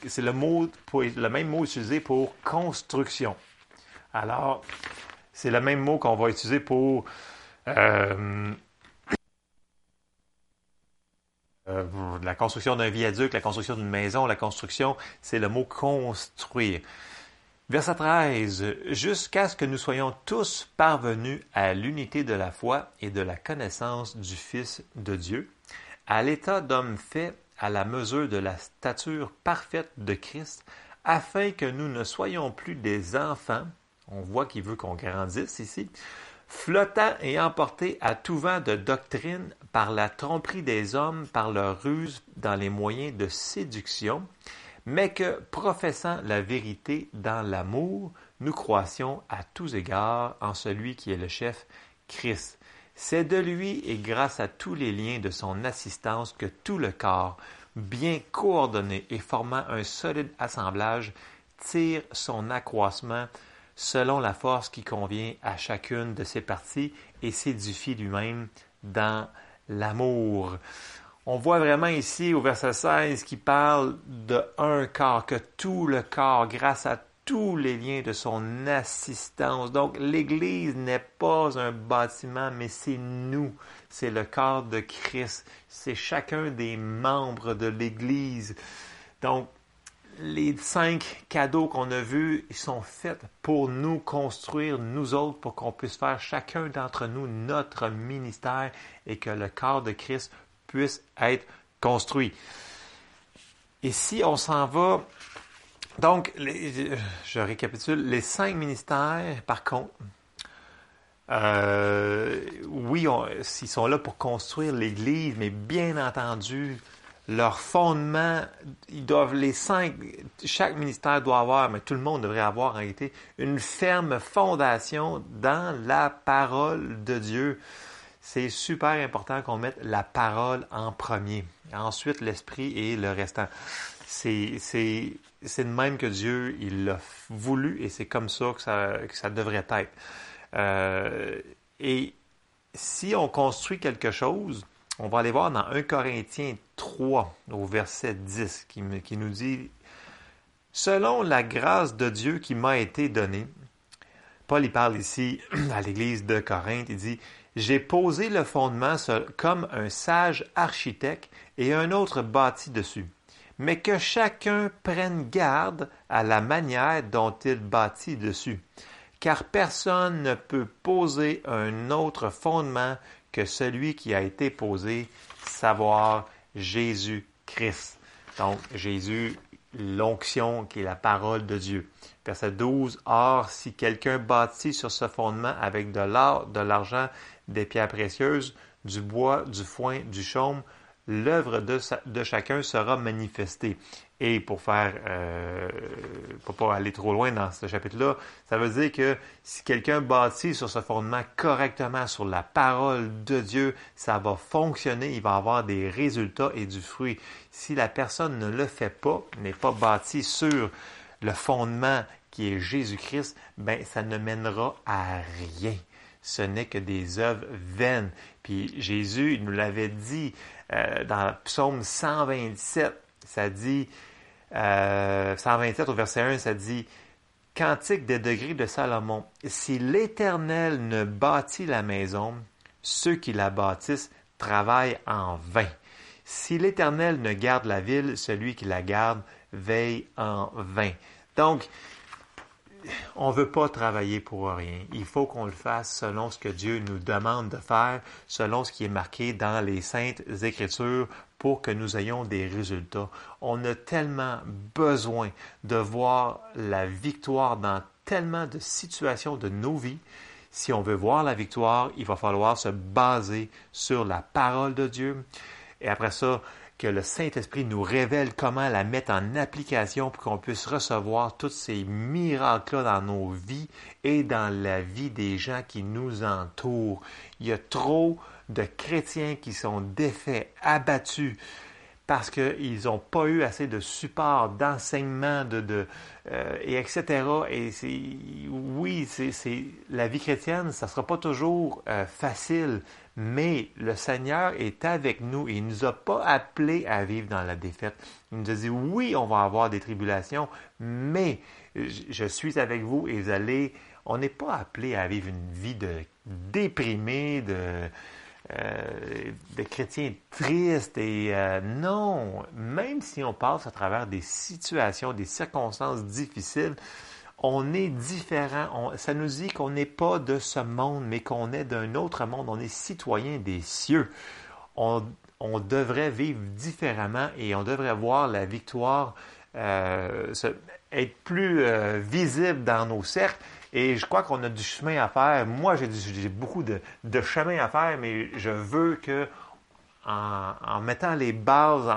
c'est 0.07 0.23
le 0.23 0.33
mot 0.33 0.67
le 0.91 1.27
même 1.27 1.49
mot 1.49 1.63
utilisé 1.63 1.99
pour 1.99 2.33
construction. 2.43 3.35
Alors, 4.11 4.63
c'est 5.33 5.51
le 5.51 5.61
même 5.61 5.81
mot 5.81 5.99
qu'on 5.99 6.15
va 6.15 6.29
utiliser 6.29 6.61
pour 6.61 7.05
euh, 7.67 8.51
euh, 11.69 11.85
la 12.23 12.35
construction 12.35 12.75
d'un 12.75 12.89
viaduc, 12.89 13.33
la 13.33 13.41
construction 13.41 13.75
d'une 13.75 13.89
maison, 13.89 14.25
la 14.25 14.35
construction, 14.35 14.97
c'est 15.21 15.39
le 15.39 15.49
mot 15.49 15.63
construire. 15.63 16.81
Verset 17.69 17.95
13. 17.95 18.75
Jusqu'à 18.87 19.47
ce 19.47 19.55
que 19.55 19.65
nous 19.65 19.77
soyons 19.77 20.15
tous 20.25 20.67
parvenus 20.75 21.41
à 21.53 21.75
l'unité 21.75 22.23
de 22.23 22.33
la 22.33 22.51
foi 22.51 22.91
et 22.99 23.11
de 23.11 23.21
la 23.21 23.35
connaissance 23.35 24.17
du 24.17 24.35
Fils 24.35 24.83
de 24.95 25.15
Dieu, 25.15 25.51
à 26.07 26.23
l'état 26.23 26.61
d'homme 26.61 26.97
fait 26.97 27.35
à 27.59 27.69
la 27.69 27.85
mesure 27.85 28.27
de 28.27 28.37
la 28.37 28.57
stature 28.57 29.31
parfaite 29.43 29.91
de 29.97 30.15
Christ, 30.15 30.65
afin 31.03 31.51
que 31.51 31.65
nous 31.65 31.87
ne 31.87 32.03
soyons 32.03 32.49
plus 32.49 32.73
des 32.73 33.15
enfants, 33.15 33.67
on 34.07 34.21
voit 34.21 34.47
qu'il 34.47 34.63
veut 34.63 34.75
qu'on 34.75 34.95
grandisse 34.95 35.59
ici, 35.59 35.91
flottant 36.47 37.13
et 37.21 37.39
emportés 37.39 37.99
à 38.01 38.15
tout 38.15 38.39
vent 38.39 38.59
de 38.59 38.75
doctrine 38.75 39.53
par 39.71 39.91
la 39.91 40.09
tromperie 40.09 40.63
des 40.63 40.95
hommes, 40.95 41.27
par 41.27 41.51
leur 41.51 41.81
ruse 41.81 42.23
dans 42.37 42.55
les 42.55 42.69
moyens 42.69 43.15
de 43.15 43.27
séduction, 43.27 44.23
mais 44.85 45.13
que, 45.13 45.39
professant 45.51 46.19
la 46.23 46.41
vérité 46.41 47.09
dans 47.13 47.45
l'amour, 47.45 48.11
nous 48.39 48.53
croissions 48.53 49.21
à 49.29 49.43
tous 49.43 49.75
égards 49.75 50.35
en 50.41 50.53
celui 50.53 50.95
qui 50.95 51.11
est 51.11 51.17
le 51.17 51.27
chef, 51.27 51.67
Christ. 52.07 52.57
C'est 52.95 53.23
de 53.23 53.37
lui 53.37 53.81
et 53.85 53.97
grâce 53.97 54.39
à 54.39 54.47
tous 54.47 54.75
les 54.75 54.91
liens 54.91 55.19
de 55.19 55.29
son 55.29 55.63
assistance 55.63 56.33
que 56.33 56.47
tout 56.47 56.77
le 56.77 56.91
corps, 56.91 57.37
bien 57.75 58.19
coordonné 58.31 59.05
et 59.09 59.19
formant 59.19 59.63
un 59.69 59.83
solide 59.83 60.31
assemblage, 60.39 61.13
tire 61.57 62.01
son 62.11 62.49
accroissement 62.49 63.27
selon 63.75 64.19
la 64.19 64.33
force 64.33 64.67
qui 64.69 64.83
convient 64.83 65.33
à 65.41 65.55
chacune 65.55 66.13
de 66.13 66.23
ses 66.25 66.41
parties 66.41 66.93
et 67.21 67.31
s'édifie 67.31 67.95
lui-même 67.95 68.49
dans 68.83 69.29
l'amour. 69.69 70.57
On 71.25 71.37
voit 71.37 71.59
vraiment 71.59 71.87
ici 71.87 72.33
au 72.33 72.41
verset 72.41 72.73
16 72.73 73.23
qui 73.23 73.37
parle 73.37 73.97
de 74.07 74.43
un 74.57 74.87
corps, 74.87 75.25
que 75.25 75.35
tout 75.57 75.85
le 75.85 76.01
corps, 76.01 76.47
grâce 76.47 76.85
à 76.85 77.01
tous 77.23 77.55
les 77.55 77.77
liens 77.77 78.01
de 78.01 78.11
son 78.11 78.65
assistance. 78.65 79.71
Donc 79.71 79.97
l'Église 79.99 80.75
n'est 80.75 81.05
pas 81.19 81.59
un 81.59 81.71
bâtiment, 81.71 82.49
mais 82.49 82.67
c'est 82.67 82.97
nous, 82.97 83.53
c'est 83.87 84.09
le 84.09 84.23
corps 84.23 84.63
de 84.63 84.79
Christ, 84.79 85.47
c'est 85.67 85.93
chacun 85.93 86.49
des 86.49 86.75
membres 86.75 87.53
de 87.53 87.67
l'Église. 87.67 88.55
Donc 89.21 89.47
les 90.21 90.55
cinq 90.57 91.23
cadeaux 91.29 91.67
qu'on 91.67 91.91
a 91.91 92.01
vus, 92.01 92.45
ils 92.49 92.55
sont 92.55 92.81
faits 92.81 93.21
pour 93.41 93.69
nous 93.69 93.99
construire, 93.99 94.77
nous 94.77 95.13
autres, 95.13 95.39
pour 95.39 95.55
qu'on 95.55 95.71
puisse 95.71 95.95
faire 95.95 96.19
chacun 96.19 96.67
d'entre 96.67 97.07
nous 97.07 97.27
notre 97.27 97.89
ministère 97.89 98.71
et 99.07 99.17
que 99.17 99.29
le 99.29 99.47
corps 99.47 99.81
de 99.81 99.91
Christ 99.91 100.31
puisse 100.67 101.01
être 101.19 101.47
construit. 101.79 102.33
Et 103.81 103.93
si 103.93 104.21
on 104.25 104.35
s'en 104.35 104.65
va, 104.65 105.05
donc, 105.99 106.33
je 106.37 107.39
récapitule, 107.39 108.09
les 108.09 108.21
cinq 108.21 108.55
ministères, 108.55 109.41
par 109.43 109.63
contre, 109.63 109.91
euh, 111.29 112.41
oui, 112.67 113.05
ils 113.61 113.67
sont 113.67 113.87
là 113.87 113.97
pour 113.97 114.17
construire 114.17 114.73
l'Église, 114.73 115.35
mais 115.37 115.49
bien 115.49 115.95
entendu, 116.05 116.77
leur 117.29 117.59
fondement, 117.59 118.41
ils 118.89 119.05
doivent 119.05 119.35
les 119.35 119.53
cinq, 119.53 119.93
chaque 120.43 120.75
ministère 120.75 121.21
doit 121.21 121.39
avoir, 121.39 121.69
mais 121.69 121.79
tout 121.79 121.93
le 121.93 121.99
monde 121.99 122.23
devrait 122.23 122.39
avoir 122.39 122.71
en 122.71 122.77
réalité, 122.77 123.13
une 123.37 123.59
ferme 123.59 124.19
fondation 124.19 125.23
dans 125.29 125.77
la 125.85 126.09
parole 126.09 127.03
de 127.03 127.19
Dieu. 127.19 127.59
C'est 128.19 128.49
super 128.49 128.89
important 128.89 129.43
qu'on 129.43 129.59
mette 129.59 129.77
la 129.83 130.01
parole 130.01 130.65
en 130.71 130.91
premier. 130.91 131.45
Ensuite, 131.71 132.19
l'esprit 132.19 132.77
et 132.77 132.95
le 132.95 133.11
restant. 133.11 133.47
C'est, 134.07 134.57
de 134.59 135.63
même 135.63 135.97
que 135.99 136.07
Dieu, 136.07 136.57
il 136.59 136.85
l'a 136.85 136.99
voulu 137.29 137.79
et 137.83 137.89
c'est 137.89 138.07
comme 138.07 138.27
ça 138.27 138.53
que 138.55 138.61
ça, 138.61 138.93
que 139.07 139.15
ça 139.15 139.29
devrait 139.29 139.65
être. 139.69 139.91
Euh, 140.55 141.39
et 141.79 142.15
si 142.73 143.15
on 143.15 143.27
construit 143.27 143.79
quelque 143.79 144.09
chose, 144.09 144.65
on 144.99 145.07
va 145.07 145.19
aller 145.19 145.31
voir 145.31 145.49
dans 145.49 145.65
1 145.65 145.81
Corinthiens 145.83 146.55
3, 146.75 147.33
au 147.51 147.65
verset 147.65 148.13
10, 148.13 148.65
qui, 148.67 148.83
qui 149.01 149.17
nous 149.17 149.29
dit 149.29 149.71
Selon 150.73 151.23
la 151.23 151.41
grâce 151.41 151.95
de 151.95 152.09
Dieu 152.09 152.39
qui 152.39 152.53
m'a 152.53 152.77
été 152.77 153.07
donnée, 153.07 153.47
Paul 154.47 154.65
il 154.65 154.71
parle 154.71 154.97
ici 154.97 155.39
à 155.73 155.81
l'église 155.81 156.25
de 156.25 156.39
Corinthe, 156.39 156.89
il 156.89 156.97
dit 156.97 157.19
J'ai 157.55 157.79
posé 157.79 158.29
le 158.29 158.43
fondement 158.43 158.97
comme 159.37 159.67
un 159.71 159.89
sage 159.89 160.45
architecte 160.55 161.29
et 161.57 161.73
un 161.73 161.91
autre 161.91 162.21
bâti 162.21 162.69
dessus. 162.69 163.05
Mais 163.57 163.79
que 163.79 163.97
chacun 163.97 164.71
prenne 164.83 165.29
garde 165.29 165.89
à 166.09 166.23
la 166.23 166.41
manière 166.41 167.03
dont 167.03 167.35
il 167.45 167.59
bâtit 167.59 168.15
dessus, 168.15 168.59
car 169.19 169.43
personne 169.45 170.23
ne 170.23 170.33
peut 170.33 170.67
poser 170.83 171.41
un 171.45 171.89
autre 171.91 172.29
fondement 172.29 172.97
que 173.31 173.45
celui 173.45 173.95
qui 173.95 174.13
a 174.13 174.21
été 174.21 174.49
posé, 174.49 175.07
savoir 175.45 176.27
Jésus-Christ. 176.55 177.99
Donc, 178.37 178.59
Jésus, 178.73 179.37
l'onction 179.77 180.65
qui 180.65 180.79
est 180.79 180.83
la 180.83 180.95
parole 180.95 181.45
de 181.45 181.57
Dieu. 181.57 181.89
Verset 182.25 182.51
12. 182.51 182.99
Or, 183.05 183.49
si 183.49 183.73
quelqu'un 183.73 184.19
bâtit 184.19 184.73
sur 184.73 184.91
ce 184.91 185.07
fondement 185.07 185.53
avec 185.59 185.91
de 185.91 186.01
l'or, 186.01 186.47
de 186.47 186.59
l'argent, 186.59 187.09
des 187.47 187.65
pierres 187.65 187.87
précieuses, 187.87 188.55
du 188.85 189.01
bois, 189.01 189.43
du 189.45 189.63
foin, 189.63 189.99
du 189.99 190.23
chaume, 190.23 190.61
l'œuvre 191.07 191.59
de, 191.59 191.79
de, 192.05 192.23
chacun 192.23 192.61
sera 192.61 192.97
manifestée. 192.97 193.77
Et 194.21 194.41
pour 194.41 194.61
faire, 194.61 194.93
euh, 195.07 195.69
pour 196.43 196.55
pas 196.55 196.75
aller 196.75 196.91
trop 196.91 197.13
loin 197.13 197.31
dans 197.31 197.51
ce 197.51 197.67
chapitre-là, 197.67 198.17
ça 198.49 198.57
veut 198.57 198.69
dire 198.69 198.91
que 198.91 199.15
si 199.43 199.63
quelqu'un 199.63 200.01
bâtit 200.01 200.53
sur 200.53 200.69
ce 200.69 200.81
fondement 200.81 201.21
correctement, 201.37 202.05
sur 202.05 202.25
la 202.25 202.43
parole 202.43 203.23
de 203.23 203.39
Dieu, 203.39 203.75
ça 203.95 204.17
va 204.17 204.35
fonctionner, 204.35 205.13
il 205.15 205.21
va 205.21 205.37
avoir 205.37 205.63
des 205.63 205.89
résultats 205.89 206.51
et 206.53 206.65
du 206.65 206.81
fruit. 206.81 207.17
Si 207.51 207.75
la 207.75 207.87
personne 207.87 208.39
ne 208.39 208.49
le 208.49 208.65
fait 208.65 208.89
pas, 208.89 209.23
n'est 209.41 209.53
pas 209.53 209.71
bâti 209.71 210.21
sur 210.23 210.69
le 211.21 211.31
fondement 211.31 212.03
qui 212.31 212.53
est 212.53 212.59
Jésus-Christ, 212.59 213.37
ben 213.57 213.83
ça 213.85 214.03
ne 214.03 214.17
mènera 214.17 214.75
à 214.85 215.21
rien. 215.57 215.75
Ce 216.21 216.41
n'est 216.41 216.65
que 216.65 216.77
des 216.77 217.19
œuvres 217.19 217.45
vaines. 217.49 218.11
Puis 218.43 218.73
Jésus, 218.81 219.35
il 219.35 219.45
nous 219.45 219.51
l'avait 219.51 219.87
dit 219.87 220.33
euh, 220.73 221.03
dans 221.05 221.33
Psaume 221.45 221.83
127, 221.83 222.93
ça 223.25 223.49
dit 223.49 223.87
127 224.51 225.87
euh, 225.87 225.91
au 225.91 225.95
verset 225.95 226.21
1, 226.21 226.37
ça 226.39 226.53
dit 226.53 226.85
Cantique 227.55 228.05
des 228.05 228.19
degrés 228.19 228.53
de 228.53 228.65
Salomon. 228.65 229.25
Si 229.43 229.79
l'Éternel 229.79 230.87
ne 230.87 231.03
bâtit 231.03 231.65
la 231.65 231.83
maison, 231.83 232.35
ceux 232.81 233.15
qui 233.15 233.33
la 233.33 233.49
bâtissent 233.49 234.11
travaillent 234.37 234.97
en 235.05 235.37
vain. 235.51 235.67
Si 236.23 236.57
l'Éternel 236.57 237.21
ne 237.21 237.33
garde 237.33 237.65
la 237.65 237.81
ville, 237.81 238.17
celui 238.17 238.55
qui 238.55 238.65
la 238.65 238.81
garde 238.81 239.21
veille 239.51 240.07
en 240.15 240.51
vain. 240.55 240.91
Donc, 241.35 241.67
on 243.15 243.29
ne 243.29 243.35
veut 243.35 243.49
pas 243.49 243.69
travailler 243.69 244.19
pour 244.19 244.49
rien. 244.51 244.79
Il 244.93 245.05
faut 245.05 245.25
qu'on 245.25 245.45
le 245.45 245.51
fasse 245.51 245.93
selon 245.95 246.29
ce 246.29 246.37
que 246.37 246.49
Dieu 246.49 246.79
nous 246.79 246.99
demande 246.99 247.49
de 247.49 247.57
faire, 247.57 248.01
selon 248.27 248.63
ce 248.63 248.71
qui 248.71 248.85
est 248.85 248.89
marqué 248.89 249.33
dans 249.33 249.63
les 249.65 249.81
saintes 249.81 250.21
écritures 250.43 251.07
pour 251.37 251.61
que 251.61 251.71
nous 251.71 251.97
ayons 251.97 252.25
des 252.25 252.47
résultats. 252.47 253.09
On 253.41 253.63
a 253.65 253.75
tellement 253.75 254.39
besoin 254.75 255.31
de 255.63 255.77
voir 255.77 256.41
la 256.55 256.85
victoire 256.85 257.57
dans 257.57 257.81
tellement 258.05 258.45
de 258.45 258.59
situations 258.59 259.37
de 259.37 259.49
nos 259.49 259.77
vies. 259.77 259.99
Si 260.51 260.73
on 260.73 260.81
veut 260.81 260.95
voir 260.95 261.23
la 261.23 261.35
victoire, 261.35 261.91
il 261.95 262.05
va 262.05 262.15
falloir 262.15 262.57
se 262.57 262.69
baser 262.69 263.49
sur 263.71 264.03
la 264.03 264.21
parole 264.21 264.73
de 264.73 264.87
Dieu. 264.87 265.23
Et 265.79 265.87
après 265.87 266.11
ça, 266.11 266.41
que 266.79 266.87
le 266.87 267.03
Saint-Esprit 267.03 267.65
nous 267.65 267.83
révèle 267.83 268.33
comment 268.33 268.69
la 268.69 268.85
mettre 268.85 269.11
en 269.11 269.35
application 269.35 270.09
pour 270.09 270.23
qu'on 270.23 270.37
puisse 270.37 270.65
recevoir 270.65 271.35
tous 271.35 271.49
ces 271.49 271.83
miracles-là 271.83 273.01
dans 273.01 273.01
nos 273.01 273.29
vies 273.31 273.67
et 274.05 274.23
dans 274.23 274.51
la 274.63 274.81
vie 274.81 275.09
des 275.09 275.37
gens 275.37 275.61
qui 275.67 275.83
nous 275.83 276.23
entourent. 276.23 277.01
Il 277.41 277.47
y 277.47 277.51
a 277.51 277.57
trop 277.57 278.17
de 278.47 278.63
chrétiens 278.63 279.35
qui 279.35 279.51
sont 279.51 279.81
défaits, 279.81 280.53
abattus, 280.61 281.37
parce 282.09 282.31
qu'ils 282.31 282.85
n'ont 282.85 282.97
pas 282.97 283.25
eu 283.27 283.43
assez 283.43 283.67
de 283.67 283.79
support, 283.79 284.49
d'enseignement, 284.49 285.45
de, 285.45 285.61
de 285.61 285.85
euh, 286.31 286.57
et 286.63 286.75
etc. 286.75 287.23
Et 287.51 287.69
oui, 288.49 289.05
c'est, 289.05 289.63
la 289.91 290.07
vie 290.07 290.19
chrétienne, 290.19 290.71
ça 290.71 290.87
ne 290.87 290.89
sera 290.89 291.05
pas 291.05 291.19
toujours 291.19 291.83
euh, 291.87 292.07
facile, 292.07 292.81
mais 293.15 293.69
le 293.77 293.95
Seigneur 293.95 294.53
est 294.57 294.85
avec 294.85 295.21
nous 295.21 295.47
il 295.47 295.63
ne 295.63 295.69
nous 295.69 295.85
a 295.85 295.93
pas 295.93 296.23
appelés 296.23 296.87
à 296.87 297.05
vivre 297.05 297.27
dans 297.27 297.43
la 297.43 297.55
défaite. 297.55 297.93
Il 298.31 298.39
nous 298.39 298.49
a 298.49 298.55
dit, 298.55 298.69
oui, 298.69 299.15
on 299.15 299.27
va 299.27 299.43
avoir 299.43 299.69
des 299.69 299.79
tribulations, 299.79 300.49
mais 300.79 301.39
je 301.75 302.25
suis 302.25 302.57
avec 302.57 302.81
vous 302.81 303.07
et 303.07 303.21
vous 303.21 303.29
allez... 303.29 303.75
On 304.07 304.17
n'est 304.17 304.29
pas 304.29 304.55
appelé 304.55 304.95
à 304.95 305.07
vivre 305.07 305.27
une 305.27 305.51
vie 305.51 305.75
de 305.75 305.99
déprimé, 306.25 307.43
de 307.43 307.87
euh, 308.57 309.31
de 309.57 309.63
chrétiens 309.63 310.11
tristes 310.31 310.97
et 310.97 311.35
euh, 311.35 311.61
non, 311.61 312.43
même 312.55 312.99
si 312.99 313.23
on 313.23 313.31
passe 313.31 313.67
à 313.67 313.71
travers 313.71 314.07
des 314.07 314.21
situations, 314.21 315.13
des 315.13 315.25
circonstances 315.25 316.03
difficiles, 316.03 316.75
on 317.37 317.75
est 317.75 317.89
différent. 317.89 318.91
ça 318.95 319.13
nous 319.13 319.27
dit 319.27 319.49
qu'on 319.49 319.69
n'est 319.69 319.85
pas 319.85 320.17
de 320.17 320.39
ce 320.39 320.59
monde, 320.59 321.05
mais 321.05 321.19
qu'on 321.19 321.53
est 321.53 321.63
d'un 321.63 321.93
autre 321.93 322.25
monde. 322.25 322.49
On 322.49 322.59
est 322.59 322.73
citoyen 322.73 323.37
des 323.37 323.61
cieux. 323.61 324.11
On, 324.75 325.03
devrait 325.39 326.09
vivre 326.09 326.39
différemment 326.55 327.29
et 327.37 327.53
on 327.53 327.63
devrait 327.63 327.93
voir 327.93 328.27
la 328.27 328.45
victoire 328.45 329.13
euh, 329.55 330.33
être 330.91 331.15
plus 331.23 331.63
visible 332.01 332.63
dans 332.63 332.87
nos 332.87 333.03
cercles 333.03 333.39
et 333.73 333.97
je 333.97 334.05
crois 334.05 334.23
qu'on 334.23 334.43
a 334.43 334.49
du 334.49 334.63
chemin 334.63 335.01
à 335.01 335.07
faire. 335.07 335.45
Moi, 335.45 335.75
j'ai 335.75 336.29
beaucoup 336.29 336.63
de, 336.63 336.81
chemin 337.21 337.57
à 337.63 337.69
faire, 337.69 337.97
mais 337.99 338.29
je 338.37 338.49
veux 338.49 338.95
que, 338.95 339.27
en, 340.05 340.81
mettant 340.81 341.13
les 341.13 341.33
bases, 341.33 341.87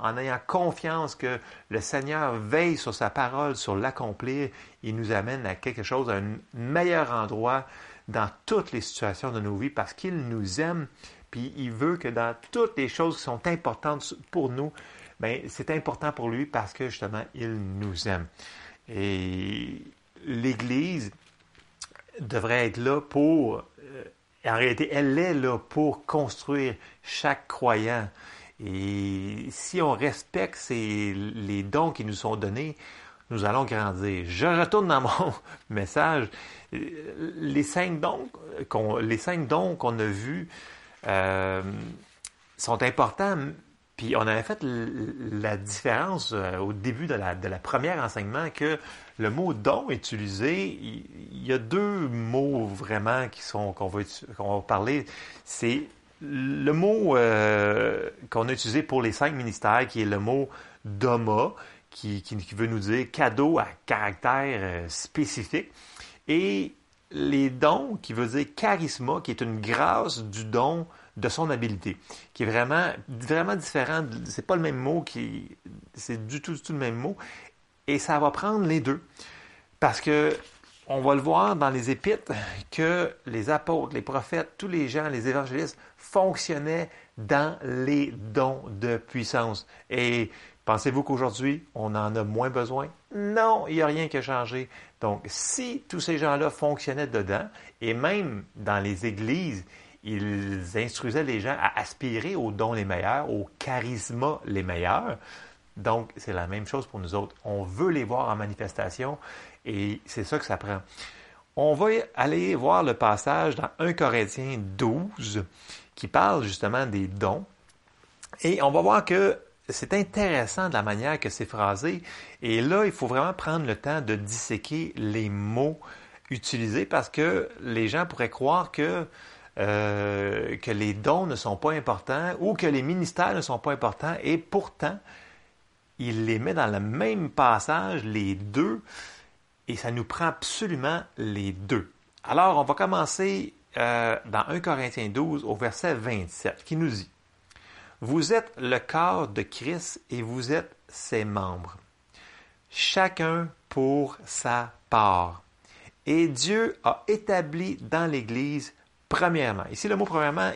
en, 0.00 0.16
ayant 0.16 0.40
confiance 0.46 1.14
que 1.14 1.38
le 1.68 1.80
Seigneur 1.80 2.34
veille 2.34 2.76
sur 2.76 2.94
sa 2.94 3.10
parole, 3.10 3.54
sur 3.54 3.76
l'accomplir, 3.76 4.50
il 4.82 4.96
nous 4.96 5.12
amène 5.12 5.46
à 5.46 5.54
quelque 5.54 5.84
chose, 5.84 6.10
à 6.10 6.14
un 6.16 6.36
meilleur 6.52 7.12
endroit 7.12 7.66
dans 8.08 8.28
toutes 8.44 8.72
les 8.72 8.80
situations 8.80 9.30
de 9.30 9.38
nos 9.38 9.56
vies 9.56 9.70
parce 9.70 9.92
qu'il 9.92 10.16
nous 10.16 10.60
aime, 10.60 10.88
puis 11.30 11.52
il 11.56 11.70
veut 11.70 11.96
que 11.96 12.08
dans 12.08 12.34
toutes 12.50 12.76
les 12.76 12.88
choses 12.88 13.18
qui 13.18 13.22
sont 13.22 13.46
importantes 13.46 14.14
pour 14.32 14.48
nous, 14.48 14.72
ben 15.20 15.42
c'est 15.46 15.70
important 15.70 16.10
pour 16.10 16.28
lui 16.28 16.44
parce 16.46 16.72
que 16.72 16.88
justement, 16.88 17.22
il 17.34 17.54
nous 17.54 18.08
aime. 18.08 18.26
Et 18.88 19.84
l'Église 20.24 21.10
devrait 22.20 22.66
être 22.66 22.76
là 22.76 23.00
pour, 23.00 23.64
euh, 23.82 24.04
en 24.44 24.56
réalité, 24.56 24.88
elle 24.92 25.18
est 25.18 25.34
là 25.34 25.58
pour 25.58 26.04
construire 26.06 26.74
chaque 27.02 27.48
croyant. 27.48 28.08
Et 28.62 29.46
si 29.50 29.80
on 29.80 29.92
respecte 29.92 30.68
les 30.68 31.62
dons 31.62 31.92
qui 31.92 32.04
nous 32.04 32.12
sont 32.12 32.36
donnés, 32.36 32.76
nous 33.30 33.44
allons 33.44 33.64
grandir. 33.64 34.24
Je 34.26 34.46
retourne 34.46 34.88
dans 34.88 35.00
mon 35.00 35.32
message. 35.70 36.28
Les 36.72 37.62
cinq 37.62 38.00
dons 38.00 38.28
qu'on, 38.68 38.96
les 38.98 39.18
cinq 39.18 39.46
dons 39.46 39.76
qu'on 39.76 39.98
a 39.98 40.04
vus 40.04 40.48
euh, 41.06 41.62
sont 42.56 42.82
importants, 42.82 43.38
puis 44.00 44.16
on 44.16 44.22
avait 44.22 44.42
fait 44.42 44.62
la 44.62 45.58
différence 45.58 46.32
euh, 46.32 46.56
au 46.56 46.72
début 46.72 47.06
de 47.06 47.12
la, 47.12 47.34
première 47.58 48.02
enseignement 48.02 48.48
que 48.48 48.78
le 49.18 49.28
mot 49.28 49.52
don 49.52 49.90
utilisé, 49.90 50.78
il 50.80 51.46
y 51.46 51.52
a 51.52 51.58
deux 51.58 52.08
mots 52.08 52.64
vraiment 52.64 53.28
qui 53.28 53.42
sont 53.42 53.74
qu'on 53.74 53.88
va, 53.88 54.00
va 54.38 54.60
parler. 54.66 55.04
C'est 55.44 55.82
le 56.22 56.72
mot 56.72 57.14
euh, 57.14 58.08
qu'on 58.30 58.48
a 58.48 58.52
utilisé 58.54 58.82
pour 58.82 59.02
les 59.02 59.12
cinq 59.12 59.34
ministères, 59.34 59.86
qui 59.86 60.00
est 60.00 60.06
le 60.06 60.18
mot 60.18 60.48
doma, 60.86 61.52
qui, 61.90 62.22
qui, 62.22 62.54
veut 62.54 62.68
nous 62.68 62.78
dire 62.78 63.10
cadeau 63.10 63.58
à 63.58 63.66
caractère 63.84 64.60
euh, 64.62 64.88
spécifique, 64.88 65.70
et 66.26 66.72
les 67.10 67.50
dons, 67.50 67.98
qui 68.00 68.14
veut 68.14 68.28
dire 68.28 68.46
charisma, 68.56 69.20
qui 69.22 69.30
est 69.30 69.42
une 69.42 69.60
grâce 69.60 70.24
du 70.24 70.46
don 70.46 70.86
de 71.16 71.28
son 71.28 71.50
habileté, 71.50 71.96
qui 72.34 72.44
est 72.44 72.46
vraiment, 72.46 72.90
vraiment 73.08 73.56
différent. 73.56 74.04
C'est 74.24 74.46
pas 74.46 74.56
le 74.56 74.62
même 74.62 74.76
mot, 74.76 75.04
c'est 75.94 76.26
du 76.26 76.40
tout, 76.40 76.54
du 76.54 76.62
tout 76.62 76.72
le 76.72 76.78
même 76.78 76.96
mot. 76.96 77.16
Et 77.86 77.98
ça 77.98 78.18
va 78.18 78.30
prendre 78.30 78.66
les 78.66 78.80
deux. 78.80 79.02
Parce 79.80 80.00
que 80.00 80.36
on 80.92 81.00
va 81.02 81.14
le 81.14 81.20
voir 81.20 81.54
dans 81.54 81.70
les 81.70 81.90
épîtres 81.90 82.32
que 82.72 83.14
les 83.24 83.48
apôtres, 83.48 83.94
les 83.94 84.02
prophètes, 84.02 84.54
tous 84.58 84.66
les 84.66 84.88
gens, 84.88 85.08
les 85.08 85.28
évangélistes 85.28 85.78
fonctionnaient 85.96 86.90
dans 87.16 87.56
les 87.62 88.12
dons 88.12 88.60
de 88.68 88.96
puissance. 88.96 89.68
Et 89.88 90.32
pensez-vous 90.64 91.04
qu'aujourd'hui, 91.04 91.64
on 91.76 91.94
en 91.94 92.16
a 92.16 92.24
moins 92.24 92.50
besoin? 92.50 92.88
Non, 93.14 93.66
il 93.68 93.76
n'y 93.76 93.82
a 93.82 93.86
rien 93.86 94.08
qui 94.08 94.16
a 94.16 94.22
changé. 94.22 94.68
Donc, 95.00 95.22
si 95.26 95.84
tous 95.88 96.00
ces 96.00 96.18
gens-là 96.18 96.50
fonctionnaient 96.50 97.06
dedans, 97.06 97.48
et 97.80 97.94
même 97.94 98.44
dans 98.56 98.82
les 98.82 99.06
églises, 99.06 99.64
ils 100.02 100.62
instruisaient 100.76 101.24
les 101.24 101.40
gens 101.40 101.56
à 101.60 101.78
aspirer 101.78 102.34
aux 102.36 102.52
dons 102.52 102.72
les 102.72 102.84
meilleurs, 102.84 103.30
aux 103.30 103.48
charismas 103.58 104.40
les 104.44 104.62
meilleurs. 104.62 105.18
Donc, 105.76 106.12
c'est 106.16 106.32
la 106.32 106.46
même 106.46 106.66
chose 106.66 106.86
pour 106.86 107.00
nous 107.00 107.14
autres. 107.14 107.34
On 107.44 107.62
veut 107.62 107.90
les 107.90 108.04
voir 108.04 108.28
en 108.28 108.36
manifestation 108.36 109.18
et 109.64 110.00
c'est 110.06 110.24
ça 110.24 110.38
que 110.38 110.44
ça 110.44 110.56
prend. 110.56 110.80
On 111.56 111.74
va 111.74 111.88
aller 112.14 112.54
voir 112.54 112.82
le 112.82 112.94
passage 112.94 113.56
dans 113.56 113.68
1 113.78 113.92
Corinthiens 113.92 114.58
12 114.58 115.44
qui 115.94 116.08
parle 116.08 116.44
justement 116.44 116.86
des 116.86 117.06
dons. 117.06 117.44
Et 118.42 118.62
on 118.62 118.70
va 118.70 118.80
voir 118.80 119.04
que 119.04 119.38
c'est 119.68 119.92
intéressant 119.92 120.68
de 120.68 120.74
la 120.74 120.82
manière 120.82 121.20
que 121.20 121.28
c'est 121.28 121.44
phrasé. 121.44 122.02
Et 122.42 122.60
là, 122.62 122.84
il 122.84 122.92
faut 122.92 123.06
vraiment 123.06 123.32
prendre 123.32 123.66
le 123.66 123.76
temps 123.76 124.00
de 124.00 124.14
disséquer 124.14 124.92
les 124.96 125.28
mots 125.28 125.78
utilisés 126.30 126.86
parce 126.86 127.08
que 127.08 127.48
les 127.60 127.88
gens 127.88 128.06
pourraient 128.06 128.30
croire 128.30 128.70
que 128.70 129.06
euh, 129.60 130.56
que 130.56 130.70
les 130.70 130.94
dons 130.94 131.26
ne 131.26 131.36
sont 131.36 131.56
pas 131.56 131.72
importants 131.72 132.32
ou 132.40 132.54
que 132.54 132.66
les 132.66 132.80
ministères 132.80 133.34
ne 133.34 133.42
sont 133.42 133.58
pas 133.58 133.72
importants. 133.72 134.16
Et 134.22 134.38
pourtant, 134.38 134.98
il 135.98 136.24
les 136.24 136.38
met 136.38 136.54
dans 136.54 136.66
le 136.66 136.80
même 136.80 137.28
passage, 137.28 138.02
les 138.04 138.34
deux, 138.34 138.80
et 139.68 139.76
ça 139.76 139.90
nous 139.90 140.04
prend 140.04 140.28
absolument 140.28 141.02
les 141.18 141.52
deux. 141.52 141.92
Alors, 142.24 142.56
on 142.56 142.64
va 142.64 142.72
commencer 142.72 143.52
euh, 143.76 144.16
dans 144.24 144.46
1 144.48 144.60
Corinthiens 144.60 145.10
12 145.10 145.44
au 145.44 145.54
verset 145.54 145.94
27 145.94 146.64
qui 146.64 146.76
nous 146.76 146.88
dit, 146.88 147.10
Vous 148.00 148.32
êtes 148.32 148.52
le 148.56 148.78
corps 148.78 149.28
de 149.28 149.42
Christ 149.42 150.00
et 150.08 150.22
vous 150.22 150.52
êtes 150.52 150.74
ses 150.88 151.26
membres, 151.26 151.76
chacun 152.70 153.48
pour 153.68 154.16
sa 154.24 154.72
part. 154.88 155.42
Et 156.06 156.28
Dieu 156.28 156.78
a 156.82 157.04
établi 157.08 157.76
dans 157.76 158.10
l'Église 158.10 158.72
Premièrement, 159.10 159.64
ici 159.72 159.88
le 159.88 159.96
mot 159.96 160.04
premièrement, 160.04 160.52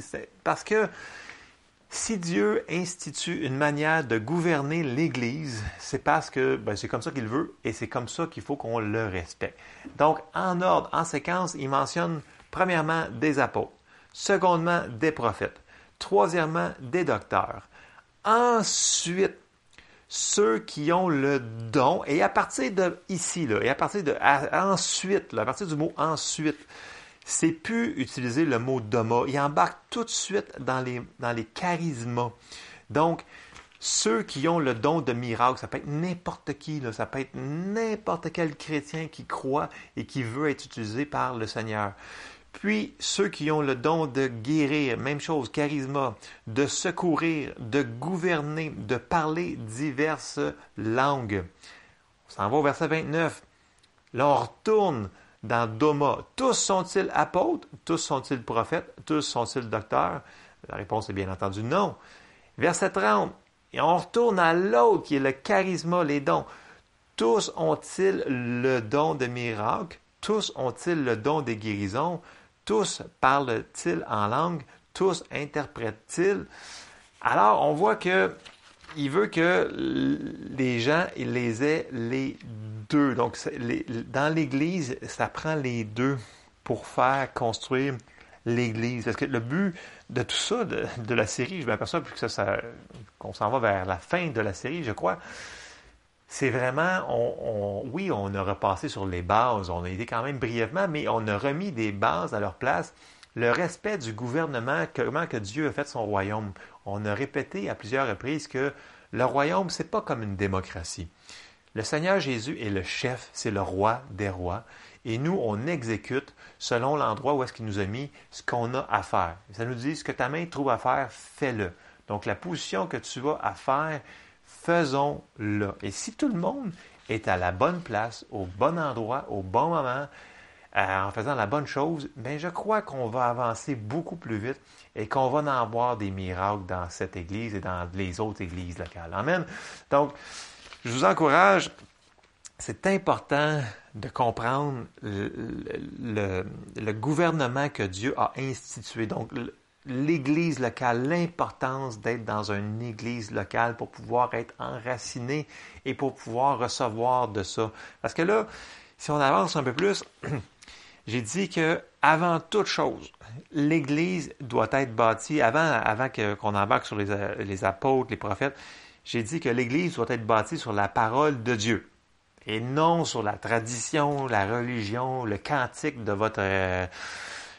c'est 0.00 0.28
parce 0.42 0.64
que 0.64 0.88
si 1.88 2.18
Dieu 2.18 2.64
institue 2.68 3.46
une 3.46 3.56
manière 3.56 4.02
de 4.04 4.18
gouverner 4.18 4.82
l'Église, 4.82 5.62
c'est 5.78 6.02
parce 6.02 6.28
que 6.28 6.56
ben, 6.56 6.74
c'est 6.74 6.88
comme 6.88 7.00
ça 7.00 7.12
qu'il 7.12 7.28
veut 7.28 7.54
et 7.62 7.72
c'est 7.72 7.86
comme 7.86 8.08
ça 8.08 8.26
qu'il 8.26 8.42
faut 8.42 8.56
qu'on 8.56 8.80
le 8.80 9.06
respecte. 9.06 9.56
Donc, 9.98 10.18
en 10.34 10.60
ordre, 10.62 10.90
en 10.92 11.04
séquence, 11.04 11.54
il 11.56 11.68
mentionne 11.68 12.22
premièrement 12.50 13.04
des 13.20 13.38
apôtres, 13.38 13.70
secondement 14.12 14.82
des 14.88 15.12
prophètes, 15.12 15.60
troisièmement 16.00 16.72
des 16.80 17.04
docteurs, 17.04 17.68
ensuite 18.24 19.36
ceux 20.08 20.58
qui 20.58 20.92
ont 20.92 21.08
le 21.08 21.38
don, 21.38 22.02
et 22.04 22.20
à 22.20 22.28
partir 22.28 22.72
de 22.72 22.98
ici, 23.08 23.46
là, 23.46 23.60
et 23.62 23.68
à 23.68 23.76
partir 23.76 24.02
de 24.02 24.16
ensuite, 24.52 25.32
à 25.34 25.44
partir 25.44 25.68
du 25.68 25.76
mot 25.76 25.92
ensuite, 25.96 26.58
c'est 27.28 27.50
plus 27.50 28.00
utiliser 28.00 28.44
le 28.44 28.60
mot 28.60 28.80
doma. 28.80 29.24
Il 29.26 29.38
embarque 29.40 29.78
tout 29.90 30.04
de 30.04 30.10
suite 30.10 30.60
dans 30.60 30.80
les, 30.80 31.02
dans 31.18 31.32
les 31.32 31.44
charismes. 31.44 32.30
Donc, 32.88 33.24
ceux 33.80 34.22
qui 34.22 34.46
ont 34.46 34.60
le 34.60 34.74
don 34.74 35.00
de 35.00 35.12
miracle, 35.12 35.58
ça 35.58 35.66
peut 35.66 35.78
être 35.78 35.88
n'importe 35.88 36.56
qui, 36.56 36.80
ça 36.92 37.04
peut 37.04 37.18
être 37.18 37.34
n'importe 37.34 38.32
quel 38.32 38.54
chrétien 38.54 39.08
qui 39.08 39.26
croit 39.26 39.68
et 39.96 40.06
qui 40.06 40.22
veut 40.22 40.48
être 40.48 40.64
utilisé 40.64 41.04
par 41.04 41.34
le 41.34 41.48
Seigneur. 41.48 41.94
Puis 42.52 42.94
ceux 43.00 43.28
qui 43.28 43.50
ont 43.50 43.60
le 43.60 43.74
don 43.74 44.06
de 44.06 44.28
guérir, 44.28 44.96
même 44.96 45.20
chose, 45.20 45.50
charisme, 45.50 46.14
de 46.46 46.66
secourir, 46.66 47.54
de 47.58 47.82
gouverner, 47.82 48.70
de 48.70 48.96
parler 48.96 49.56
diverses 49.56 50.38
langues. 50.76 51.44
On 52.28 52.32
s'en 52.32 52.48
va 52.48 52.56
au 52.56 52.62
verset 52.62 52.86
29. 52.86 53.42
Là, 54.14 54.28
on 54.28 54.34
retourne 54.36 55.10
dans 55.46 55.66
Doma, 55.66 56.18
tous 56.36 56.52
sont-ils 56.54 57.10
apôtres? 57.12 57.68
Tous 57.84 57.98
sont-ils 57.98 58.42
prophètes? 58.42 58.94
Tous 59.04 59.22
sont-ils 59.22 59.68
docteurs? 59.68 60.22
La 60.68 60.76
réponse 60.76 61.08
est 61.10 61.12
bien 61.12 61.30
entendu 61.30 61.62
non. 61.62 61.94
Verset 62.58 62.90
30. 62.90 63.32
Et 63.72 63.80
on 63.80 63.96
retourne 63.98 64.38
à 64.38 64.52
l'autre 64.54 65.04
qui 65.04 65.16
est 65.16 65.20
le 65.20 65.32
charisme, 65.32 66.02
les 66.02 66.20
dons. 66.20 66.44
Tous 67.16 67.52
ont-ils 67.56 68.24
le 68.26 68.80
don 68.80 69.14
de 69.14 69.26
miracle? 69.26 69.98
Tous 70.20 70.52
ont-ils 70.56 71.04
le 71.04 71.16
don 71.16 71.40
des 71.42 71.56
guérisons? 71.56 72.20
Tous 72.64 73.02
parlent-ils 73.20 74.04
en 74.08 74.26
langue? 74.28 74.62
Tous 74.92 75.24
interprètent-ils? 75.30 76.46
Alors, 77.20 77.62
on 77.62 77.74
voit 77.74 77.96
que 77.96 78.34
il 78.96 79.10
veut 79.10 79.26
que 79.26 79.70
les 80.56 80.80
gens 80.80 81.04
ils 81.16 81.32
les 81.32 81.62
aient 81.62 81.88
les 81.92 82.36
deux. 82.88 83.14
Donc, 83.14 83.38
dans 84.12 84.34
l'Église, 84.34 84.98
ça 85.02 85.28
prend 85.28 85.54
les 85.54 85.84
deux 85.84 86.18
pour 86.64 86.86
faire 86.86 87.32
construire 87.32 87.94
l'Église. 88.44 89.04
Parce 89.04 89.16
que 89.16 89.24
le 89.24 89.40
but 89.40 89.74
de 90.10 90.22
tout 90.22 90.36
ça, 90.36 90.64
de, 90.64 91.14
la 91.14 91.26
série, 91.26 91.62
je 91.62 91.66
m'aperçois 91.66 92.00
que 92.00 92.28
ça, 92.28 92.60
qu'on 93.18 93.32
s'en 93.32 93.50
va 93.50 93.58
vers 93.58 93.84
la 93.84 93.98
fin 93.98 94.28
de 94.28 94.40
la 94.40 94.54
série, 94.54 94.84
je 94.84 94.92
crois, 94.92 95.18
c'est 96.28 96.50
vraiment, 96.50 97.04
on, 97.08 97.88
oui, 97.92 98.10
on 98.10 98.34
a 98.34 98.42
repassé 98.42 98.88
sur 98.88 99.06
les 99.06 99.22
bases, 99.22 99.70
on 99.70 99.84
a 99.84 99.88
aidé 99.88 100.06
quand 100.06 100.22
même 100.22 100.38
brièvement, 100.38 100.88
mais 100.88 101.06
on 101.08 101.26
a 101.28 101.38
remis 101.38 101.72
des 101.72 101.92
bases 101.92 102.34
à 102.34 102.40
leur 102.40 102.54
place. 102.54 102.94
Le 103.34 103.50
respect 103.50 103.98
du 103.98 104.12
gouvernement, 104.12 104.86
comment 104.94 105.26
que 105.26 105.36
Dieu 105.36 105.68
a 105.68 105.72
fait 105.72 105.86
son 105.86 106.06
royaume. 106.06 106.52
On 106.86 107.04
a 107.04 107.14
répété 107.14 107.68
à 107.68 107.74
plusieurs 107.74 108.08
reprises 108.08 108.48
que 108.48 108.72
le 109.12 109.24
royaume, 109.24 109.70
c'est 109.70 109.90
pas 109.90 110.00
comme 110.00 110.22
une 110.22 110.36
démocratie. 110.36 111.08
Le 111.74 111.82
Seigneur 111.82 112.20
Jésus 112.20 112.58
est 112.60 112.70
le 112.70 112.82
chef, 112.82 113.28
c'est 113.32 113.50
le 113.50 113.60
roi 113.60 114.02
des 114.10 114.30
rois. 114.30 114.64
Et 115.04 115.18
nous, 115.18 115.38
on 115.42 115.66
exécute 115.66 116.34
selon 116.58 116.96
l'endroit 116.96 117.34
où 117.34 117.42
est-ce 117.42 117.52
qu'il 117.52 117.66
nous 117.66 117.78
a 117.78 117.84
mis 117.84 118.10
ce 118.30 118.42
qu'on 118.42 118.72
a 118.74 118.86
à 118.90 119.02
faire. 119.02 119.36
Ça 119.52 119.64
nous 119.64 119.74
dit 119.74 119.94
ce 119.94 120.02
que 120.02 120.12
ta 120.12 120.28
main 120.28 120.46
trouve 120.46 120.70
à 120.70 120.78
faire, 120.78 121.08
fais-le. 121.10 121.72
Donc 122.08 122.24
la 122.24 122.34
position 122.34 122.86
que 122.86 122.96
tu 122.96 123.20
vas 123.20 123.38
à 123.42 123.52
faire, 123.54 124.00
faisons-le. 124.44 125.74
Et 125.82 125.90
si 125.90 126.14
tout 126.14 126.28
le 126.28 126.38
monde 126.38 126.72
est 127.08 127.28
à 127.28 127.36
la 127.36 127.52
bonne 127.52 127.80
place, 127.80 128.24
au 128.30 128.46
bon 128.46 128.78
endroit, 128.78 129.26
au 129.28 129.42
bon 129.42 129.68
moment, 129.68 130.06
euh, 130.76 131.02
en 131.04 131.10
faisant 131.10 131.34
la 131.34 131.46
bonne 131.46 131.66
chose, 131.66 132.08
ben 132.16 132.38
je 132.38 132.48
crois 132.48 132.82
qu'on 132.82 133.08
va 133.08 133.26
avancer 133.26 133.74
beaucoup 133.74 134.16
plus 134.16 134.36
vite 134.36 134.60
et 134.94 135.08
qu'on 135.08 135.30
va 135.30 135.38
en 135.38 135.46
avoir 135.46 135.96
des 135.96 136.10
miracles 136.10 136.66
dans 136.66 136.88
cette 136.90 137.16
église 137.16 137.54
et 137.54 137.60
dans 137.60 137.88
les 137.94 138.20
autres 138.20 138.42
églises 138.42 138.78
locales. 138.78 139.12
Amen. 139.14 139.46
Donc, 139.90 140.12
je 140.84 140.90
vous 140.90 141.04
encourage, 141.04 141.70
c'est 142.58 142.86
important 142.86 143.60
de 143.94 144.08
comprendre 144.08 144.84
le, 145.02 146.92
gouvernement 146.92 147.68
que 147.68 147.82
Dieu 147.82 148.14
a 148.18 148.32
institué. 148.36 149.06
Donc, 149.06 149.30
l'Église 149.86 150.58
locale, 150.58 151.08
l'importance 151.08 152.00
d'être 152.00 152.24
dans 152.24 152.52
une 152.52 152.82
Église 152.82 153.30
locale 153.30 153.76
pour 153.76 153.90
pouvoir 153.90 154.34
être 154.34 154.54
enraciné 154.58 155.46
et 155.84 155.94
pour 155.94 156.14
pouvoir 156.14 156.58
recevoir 156.58 157.28
de 157.28 157.42
ça. 157.42 157.70
Parce 158.02 158.14
que 158.14 158.22
là, 158.22 158.46
si 158.98 159.10
on 159.10 159.20
avance 159.20 159.56
un 159.56 159.62
peu 159.62 159.72
plus, 159.72 160.04
j'ai 161.06 161.22
dit 161.22 161.48
que 161.48 161.80
avant 162.02 162.40
toute 162.40 162.66
chose, 162.66 163.12
l'Église 163.52 164.32
doit 164.40 164.68
être 164.72 164.94
bâtie, 164.94 165.40
avant, 165.40 165.58
avant 165.58 166.08
qu'on 166.08 166.54
embarque 166.54 166.86
sur 166.86 166.96
les, 166.96 167.06
les 167.44 167.64
apôtres, 167.64 168.10
les 168.10 168.16
prophètes, 168.16 168.56
j'ai 169.04 169.22
dit 169.22 169.40
que 169.40 169.48
l'Église 169.48 169.96
doit 169.96 170.06
être 170.08 170.26
bâtie 170.26 170.58
sur 170.58 170.72
la 170.72 170.88
parole 170.88 171.42
de 171.42 171.54
Dieu 171.54 171.88
et 172.46 172.60
non 172.60 173.04
sur 173.04 173.22
la 173.22 173.34
tradition, 173.34 174.26
la 174.26 174.46
religion, 174.46 175.24
le 175.24 175.38
cantique 175.38 176.04
de 176.04 176.12
votre... 176.12 176.40
Euh, 176.40 176.86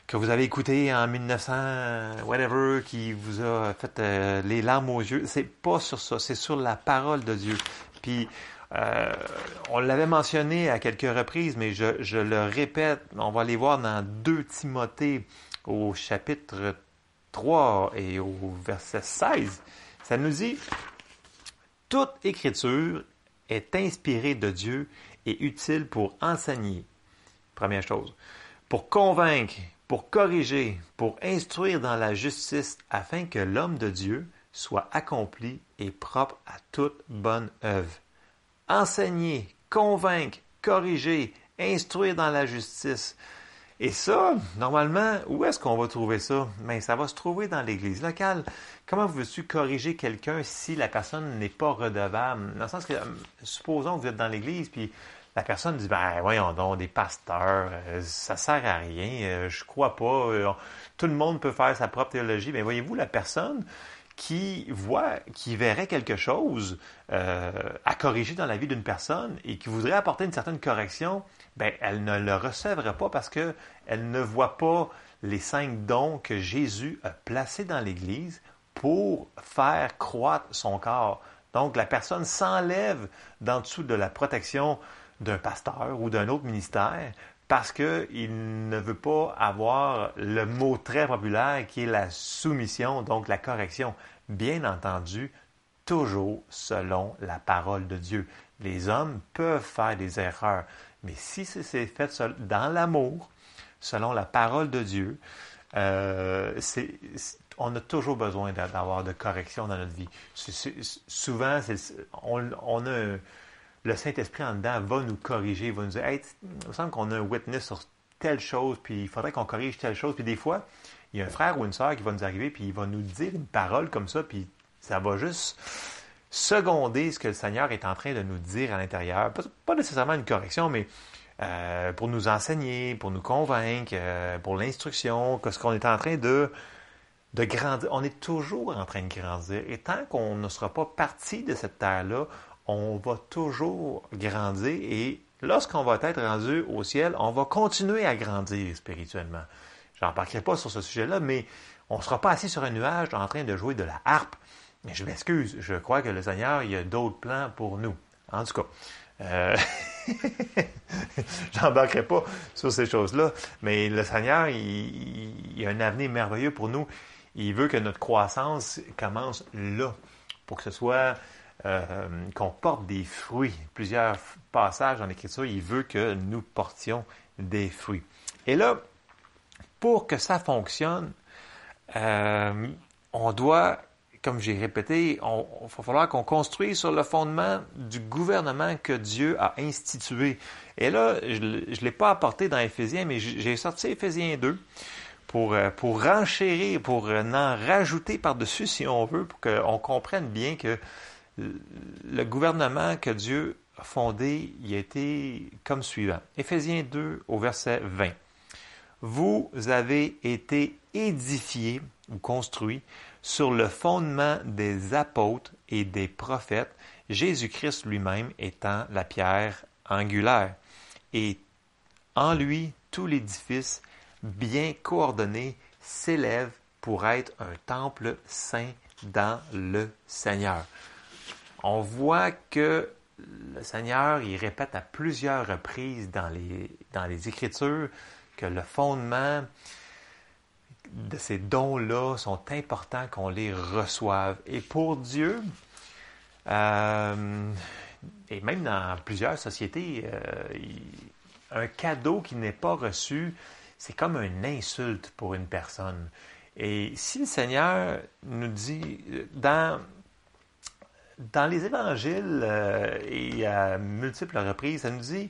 que 0.08 0.16
vous 0.16 0.30
avez 0.30 0.44
écouté 0.44 0.94
en 0.94 1.06
1900, 1.06 2.24
whatever, 2.26 2.82
qui 2.82 3.12
vous 3.12 3.42
a 3.42 3.74
fait 3.74 4.00
euh, 4.00 4.42
les 4.46 4.62
larmes 4.62 4.90
aux 4.90 5.02
yeux. 5.02 5.24
C'est 5.26 5.44
pas 5.44 5.82
sur 5.82 6.00
ça, 6.00 6.18
c'est 6.18 6.36
sur 6.36 6.56
la 6.56 6.78
parole 6.78 7.26
de 7.26 7.36
Dieu. 7.36 7.58
Puis, 8.02 8.30
euh, 8.76 9.12
on 9.70 9.80
l'avait 9.80 10.08
mentionné 10.08 10.70
à 10.70 10.80
quelques 10.80 11.02
reprises, 11.02 11.56
mais 11.58 11.74
je, 11.74 12.02
je, 12.02 12.18
le 12.18 12.44
répète, 12.44 13.02
on 13.18 13.32
va 13.32 13.42
aller 13.42 13.56
voir 13.56 13.80
dans 13.80 14.06
2 14.06 14.44
Timothée 14.46 15.26
au 15.66 15.94
chapitre 15.94 16.76
3 17.32 17.94
et 17.96 18.20
au 18.20 18.54
verset 18.66 19.02
16. 19.02 19.62
Ça 20.04 20.18
nous 20.18 20.30
dit, 20.30 20.58
toute 21.90 22.12
écriture 22.24 23.04
est 23.50 23.76
inspirée 23.76 24.36
de 24.36 24.52
Dieu 24.52 24.90
et 25.26 25.44
utile 25.44 25.88
pour 25.88 26.18
enseigner. 26.22 26.86
Première 27.56 27.84
chose. 27.84 28.16
Pour 28.68 28.90
convaincre, 28.90 29.56
pour 29.88 30.10
corriger, 30.10 30.80
pour 30.98 31.18
instruire 31.22 31.80
dans 31.80 31.96
la 31.96 32.14
justice, 32.14 32.78
afin 32.90 33.26
que 33.26 33.40
l'homme 33.40 33.78
de 33.78 33.90
Dieu 33.90 34.28
soit 34.52 34.90
accompli 34.92 35.62
et 35.80 35.92
propre 35.92 36.38
à 36.46 36.58
toute 36.72 37.02
bonne 37.08 37.50
œuvre. 37.64 37.92
Enseigner, 38.68 39.48
convaincre, 39.70 40.40
corriger, 40.62 41.34
instruire 41.60 42.16
dans 42.16 42.30
la 42.30 42.46
justice. 42.46 43.16
Et 43.80 43.92
ça, 43.92 44.34
normalement, 44.58 45.18
où 45.28 45.46
est-ce 45.46 45.60
qu'on 45.60 45.78
va 45.78 45.88
trouver 45.88 46.18
ça? 46.18 46.48
Mais 46.62 46.76
ben, 46.76 46.82
ça 46.82 46.96
va 46.96 47.08
se 47.08 47.14
trouver 47.14 47.48
dans 47.48 47.62
l'Église 47.62 48.02
locale. 48.02 48.44
Comment 48.88 49.06
veux-tu 49.06 49.44
corriger 49.44 49.96
quelqu'un 49.96 50.42
si 50.42 50.76
la 50.76 50.88
personne 50.88 51.38
n'est 51.38 51.50
pas 51.50 51.72
redevable? 51.74 52.54
Dans 52.56 52.64
le 52.64 52.70
sens 52.70 52.86
que, 52.86 52.94
euh, 52.94 53.04
supposons 53.44 53.98
que 53.98 54.02
vous 54.02 54.08
êtes 54.08 54.16
dans 54.16 54.30
l'Église, 54.30 54.70
puis 54.70 54.92
la 55.36 55.44
personne 55.44 55.78
dit, 55.78 55.88
ben 55.88 56.22
voyons 56.22 56.54
donc, 56.54 56.80
des 56.80 56.88
pasteurs, 56.88 57.70
euh, 57.72 58.02
ça 58.02 58.36
sert 58.36 58.66
à 58.66 58.78
rien, 58.78 59.28
euh, 59.28 59.50
je 59.50 59.64
crois 59.64 59.96
pas, 59.96 60.58
tout 60.98 61.06
le 61.06 61.14
monde 61.14 61.40
peut 61.40 61.52
faire 61.52 61.78
sa 61.78 61.88
propre 61.88 62.12
théologie. 62.14 62.52
Mais 62.52 62.64
voyez-vous, 62.64 62.96
la 62.96 63.06
personne 63.06 63.64
qui 64.18 64.66
voit, 64.70 65.20
qui 65.34 65.56
verrait 65.56 65.88
quelque 65.88 66.18
chose 66.18 66.78
à 67.10 67.96
corriger 67.98 68.36
dans 68.36 68.46
la 68.46 68.58
vie 68.58 68.68
d'une 68.68 68.84
personne 68.84 69.38
et 69.46 69.58
qui 69.58 69.70
voudrait 69.70 69.94
apporter 69.94 70.26
une 70.26 70.34
certaine 70.34 70.60
correction, 70.60 71.24
ben, 71.56 71.72
elle 71.80 72.04
ne 72.04 72.20
le 72.20 72.36
recevra 72.36 72.94
pas 72.94 73.10
parce 73.10 73.30
qu'elle 73.30 73.54
ne 73.88 74.20
voit 74.20 74.58
pas 74.58 74.90
les 75.24 75.40
cinq 75.40 75.86
dons 75.86 76.18
que 76.18 76.40
Jésus 76.40 77.00
a 77.04 77.12
placés 77.12 77.64
dans 77.64 77.80
l'Église 77.80 78.42
pour 78.74 79.30
faire 79.42 79.98
croître 79.98 80.48
son 80.52 80.78
corps. 80.78 81.22
Donc, 81.54 81.76
la 81.76 81.86
personne 81.86 82.26
s'enlève 82.26 83.08
d'en 83.42 83.62
dessous 83.62 83.84
de 83.84 83.96
la 83.96 84.10
protection 84.10 84.78
d'un 85.22 85.38
pasteur 85.38 86.00
ou 86.00 86.10
d'un 86.10 86.28
autre 86.28 86.44
ministère 86.44 87.14
parce 87.48 87.72
qu'il 87.72 88.70
ne 88.70 88.78
veut 88.78 88.96
pas 88.96 89.34
avoir 89.38 90.12
le 90.18 90.46
mot 90.46 90.78
très 90.78 91.08
populaire 91.08 91.66
qui 91.68 91.84
est 91.84 91.88
la 91.88 92.10
soumission, 92.10 93.02
donc 93.02 93.28
la 93.28 93.38
correction. 93.38 93.96
Bien 94.28 94.66
entendu, 94.66 95.32
toujours 95.86 96.44
selon 96.50 97.16
la 97.22 97.40
parole 97.40 97.88
de 97.88 97.98
Dieu. 97.98 98.28
Les 98.60 98.90
hommes 98.90 99.22
peuvent 99.34 99.64
faire 99.64 99.96
des 99.96 100.20
erreurs, 100.20 100.66
mais 101.04 101.14
si 101.16 101.46
c'est 101.46 101.86
fait 101.86 102.22
dans 102.40 102.74
l'amour, 102.74 103.30
selon 103.80 104.12
la 104.12 104.26
parole 104.26 104.70
de 104.70 104.84
Dieu, 104.84 105.20
euh, 105.76 106.60
on 107.58 107.76
a 107.76 107.80
toujours 107.80 108.18
besoin 108.18 108.52
d'avoir 108.52 109.04
de 109.04 109.12
correction 109.12 109.68
dans 109.68 109.78
notre 109.78 109.94
vie. 109.94 110.10
souvent, 110.34 111.60
on, 112.24 112.86
a 112.86 113.18
le 113.88 113.96
Saint-Esprit 113.96 114.44
en 114.44 114.56
dedans 114.56 114.82
va 114.82 115.02
nous 115.02 115.16
corriger, 115.16 115.72
va 115.72 115.84
nous 115.84 115.90
dire 115.90 116.06
hey, 116.06 116.22
il 116.44 116.68
me 116.68 116.74
semble 116.74 116.92
qu'on 116.92 117.10
a 117.12 117.16
un 117.16 117.22
witness 117.22 117.66
sur 117.66 117.80
telle 118.20 118.40
chose, 118.40 118.78
puis 118.84 119.04
il 119.04 119.08
faudrait 119.08 119.32
qu'on 119.32 119.46
corrige 119.46 119.78
telle 119.78 119.96
chose. 119.96 120.14
Puis 120.16 120.24
des 120.24 120.36
fois, 120.36 120.68
il 121.14 121.20
y 121.20 121.24
a 121.24 121.26
un 121.26 121.30
frère 121.30 121.60
ou 121.60 121.66
une 121.66 121.74
sœur 121.74 121.96
qui 121.96 122.04
va 122.04 122.12
nous 122.12 122.24
arriver, 122.24 122.50
puis 122.50 122.66
il 122.66 122.74
va 122.74 122.86
nous 122.86 123.02
dire 123.02 123.34
une 123.34 123.46
parole 123.46 123.90
comme 123.90 124.08
ça, 124.08 124.24
puis 124.24 124.48
ça 124.82 125.00
va 125.00 125.18
juste 125.18 125.60
seconder 126.30 127.12
ce 127.12 127.20
que 127.20 127.30
le 127.30 127.34
Seigneur 127.34 127.72
est 127.72 127.86
en 127.86 127.96
train 127.96 128.14
de 128.14 128.22
nous 128.22 128.38
dire 128.38 128.74
à 128.74 128.78
l'intérieur. 128.78 129.32
Pas, 129.66 129.76
nécessairement 129.76 130.14
une 130.14 130.26
correction, 130.26 130.70
mais 130.70 130.88
euh, 131.42 131.94
pour 131.94 132.10
nous 132.10 132.28
enseigner, 132.28 132.96
pour 132.96 133.12
nous 133.12 133.22
convaincre, 133.22 133.94
euh, 133.96 134.38
pour 134.40 134.58
l'instruction, 134.58 135.38
que 135.38 135.52
ce 135.52 135.60
qu'on 135.60 135.72
est 135.72 135.86
en 135.86 135.98
train 135.98 136.18
de, 136.18 136.52
de 137.34 137.44
grandir. 137.46 137.90
On 137.92 138.04
est 138.04 138.20
toujours 138.20 138.76
en 138.76 138.86
train 138.86 139.04
de 139.04 139.14
grandir. 139.14 139.64
Et 139.68 139.78
tant 139.78 140.06
qu'on 140.10 140.36
ne 140.36 140.50
sera 140.50 140.74
pas 140.74 140.86
parti 140.86 141.44
de 141.44 141.56
cette 141.56 141.78
terre-là, 141.78 142.28
on 142.68 142.98
va 142.98 143.20
toujours 143.30 144.04
grandir. 144.14 144.78
Et 144.82 145.22
lorsqu'on 145.42 145.84
va 145.84 146.00
être 146.02 146.22
rendu 146.22 146.64
au 146.70 146.84
ciel, 146.84 147.16
on 147.20 147.32
va 147.32 147.46
continuer 147.46 148.06
à 148.06 148.16
grandir 148.16 148.76
spirituellement. 148.76 149.44
Je 149.96 150.06
n'embarquerai 150.06 150.42
pas 150.42 150.56
sur 150.56 150.70
ce 150.70 150.82
sujet-là, 150.82 151.20
mais 151.20 151.46
on 151.90 151.98
ne 151.98 152.04
sera 152.04 152.22
pas 152.22 152.32
assis 152.32 152.50
sur 152.50 152.64
un 152.64 152.70
nuage 152.70 153.14
en 153.14 153.28
train 153.28 153.44
de 153.44 153.58
jouer 153.58 153.74
de 153.74 153.84
la 153.84 154.02
harpe 154.06 154.36
mais 154.88 154.94
je 154.94 155.04
m'excuse, 155.04 155.58
je 155.60 155.76
crois 155.76 156.02
que 156.02 156.10
le 156.10 156.22
Seigneur, 156.22 156.64
il 156.64 156.72
y 156.72 156.76
a 156.76 156.84
d'autres 156.84 157.20
plans 157.20 157.52
pour 157.56 157.78
nous. 157.78 157.96
En 158.32 158.44
tout 158.44 158.54
cas, 158.54 158.68
euh... 159.22 159.58
j'embarquerai 161.54 162.04
pas 162.04 162.24
sur 162.56 162.72
ces 162.72 162.86
choses-là, 162.86 163.34
mais 163.62 163.90
le 163.90 164.04
Seigneur, 164.04 164.48
il, 164.48 165.60
y 165.60 165.66
a 165.66 165.70
un 165.70 165.80
avenir 165.82 166.10
merveilleux 166.10 166.52
pour 166.52 166.70
nous. 166.70 166.88
Il 167.36 167.54
veut 167.54 167.68
que 167.68 167.78
notre 167.78 168.00
croissance 168.00 168.80
commence 168.96 169.44
là, 169.54 169.94
pour 170.46 170.58
que 170.58 170.64
ce 170.64 170.72
soit 170.72 171.16
euh, 171.66 172.08
qu'on 172.36 172.50
porte 172.50 172.86
des 172.86 173.04
fruits. 173.04 173.54
Plusieurs 173.74 174.18
passages 174.52 175.02
en 175.02 175.10
Écriture, 175.10 175.46
il 175.46 175.62
veut 175.62 175.84
que 175.84 176.14
nous 176.14 176.42
portions 176.42 177.06
des 177.40 177.70
fruits. 177.70 178.04
Et 178.46 178.56
là, 178.56 178.80
pour 179.80 180.08
que 180.08 180.18
ça 180.18 180.40
fonctionne, 180.40 181.12
euh, 181.96 182.68
on 183.14 183.32
doit 183.34 183.82
comme 184.28 184.42
j'ai 184.42 184.58
répété, 184.58 185.14
il 185.14 185.20
va 185.22 185.84
falloir 185.84 186.10
qu'on 186.10 186.24
construise 186.24 186.80
sur 186.80 186.92
le 186.92 187.04
fondement 187.04 187.62
du 187.76 188.02
gouvernement 188.02 188.76
que 188.76 188.92
Dieu 188.92 189.38
a 189.40 189.54
institué. 189.58 190.38
Et 190.78 190.90
là, 190.90 191.16
je 191.22 191.40
ne 191.40 191.82
l'ai 191.82 191.92
pas 191.92 192.10
apporté 192.10 192.50
dans 192.50 192.58
Éphésiens, 192.58 193.06
mais 193.06 193.20
j'ai 193.20 193.56
sorti 193.56 193.88
Éphésiens 193.88 194.36
2 194.36 194.60
pour, 195.28 195.54
euh, 195.54 195.70
pour 195.70 196.04
renchérir, 196.04 196.82
pour 196.82 197.06
en 197.10 197.56
rajouter 197.56 198.18
par-dessus, 198.18 198.68
si 198.68 198.86
on 198.86 199.06
veut, 199.06 199.24
pour 199.24 199.40
qu'on 199.40 199.78
comprenne 199.78 200.28
bien 200.28 200.58
que 200.58 200.78
le 201.38 202.24
gouvernement 202.24 202.98
que 202.98 203.10
Dieu 203.10 203.58
a 203.78 203.84
fondé, 203.84 204.54
il 204.64 204.74
a 204.74 204.80
été 204.80 205.50
comme 205.64 205.84
suivant. 205.84 206.20
Éphésiens 206.38 206.84
2 206.84 207.24
au 207.28 207.40
verset 207.40 207.82
20. 207.84 208.12
Vous 209.02 209.52
avez 209.68 210.18
été 210.24 210.78
édifiés 210.94 211.82
ou 212.10 212.18
construits 212.18 212.82
sur 213.22 213.52
le 213.52 213.68
fondement 213.68 214.40
des 214.46 214.94
apôtres 214.94 215.52
et 215.70 215.84
des 215.84 216.08
prophètes, 216.08 216.74
Jésus-Christ 217.10 217.86
lui-même 217.86 218.32
étant 218.40 218.86
la 218.90 219.04
pierre 219.04 219.66
angulaire. 219.90 220.56
Et 221.14 221.38
en 222.16 222.34
lui, 222.34 222.72
tout 222.90 223.06
l'édifice, 223.06 223.82
bien 224.24 224.74
coordonné, 224.82 225.58
s'élève 225.82 226.52
pour 226.82 227.06
être 227.06 227.32
un 227.40 227.54
temple 227.66 228.18
saint 228.26 228.72
dans 229.04 229.40
le 229.54 229.90
Seigneur. 230.08 230.66
On 231.70 231.82
voit 231.82 232.32
que 232.32 232.90
le 233.20 233.62
Seigneur, 233.62 234.22
il 234.22 234.38
répète 234.38 234.74
à 234.74 234.80
plusieurs 234.80 235.46
reprises 235.46 236.10
dans 236.10 236.30
les, 236.30 237.28
Écritures 237.28 237.90
que 238.38 238.46
le 238.46 238.62
fondement 238.62 239.44
de 240.90 241.18
ces 241.18 241.38
dons-là 241.38 242.16
sont 242.16 242.40
importants 242.52 243.08
qu'on 243.12 243.28
les 243.28 243.54
reçoive. 243.54 244.38
Et 244.46 244.62
pour 244.62 244.96
Dieu, 244.96 245.42
euh, 246.48 247.52
et 248.30 248.40
même 248.40 248.64
dans 248.64 248.96
plusieurs 249.04 249.38
sociétés, 249.38 250.06
euh, 250.06 250.44
un 251.52 251.68
cadeau 251.68 252.22
qui 252.22 252.36
n'est 252.36 252.54
pas 252.54 252.76
reçu, 252.76 253.36
c'est 253.78 253.94
comme 253.94 254.16
une 254.16 254.46
insulte 254.46 255.12
pour 255.18 255.34
une 255.34 255.48
personne. 255.48 256.10
Et 256.56 256.94
si 256.96 257.20
le 257.20 257.26
Seigneur 257.26 258.00
nous 258.24 258.48
dit, 258.48 259.04
dans, 259.34 259.82
dans 261.18 261.48
les 261.48 261.66
évangiles 261.66 262.42
euh, 262.44 263.00
et 263.10 263.46
à 263.46 263.78
multiples 263.78 264.38
reprises, 264.38 264.82
ça 264.82 264.92
nous 264.92 265.02
dit, 265.02 265.30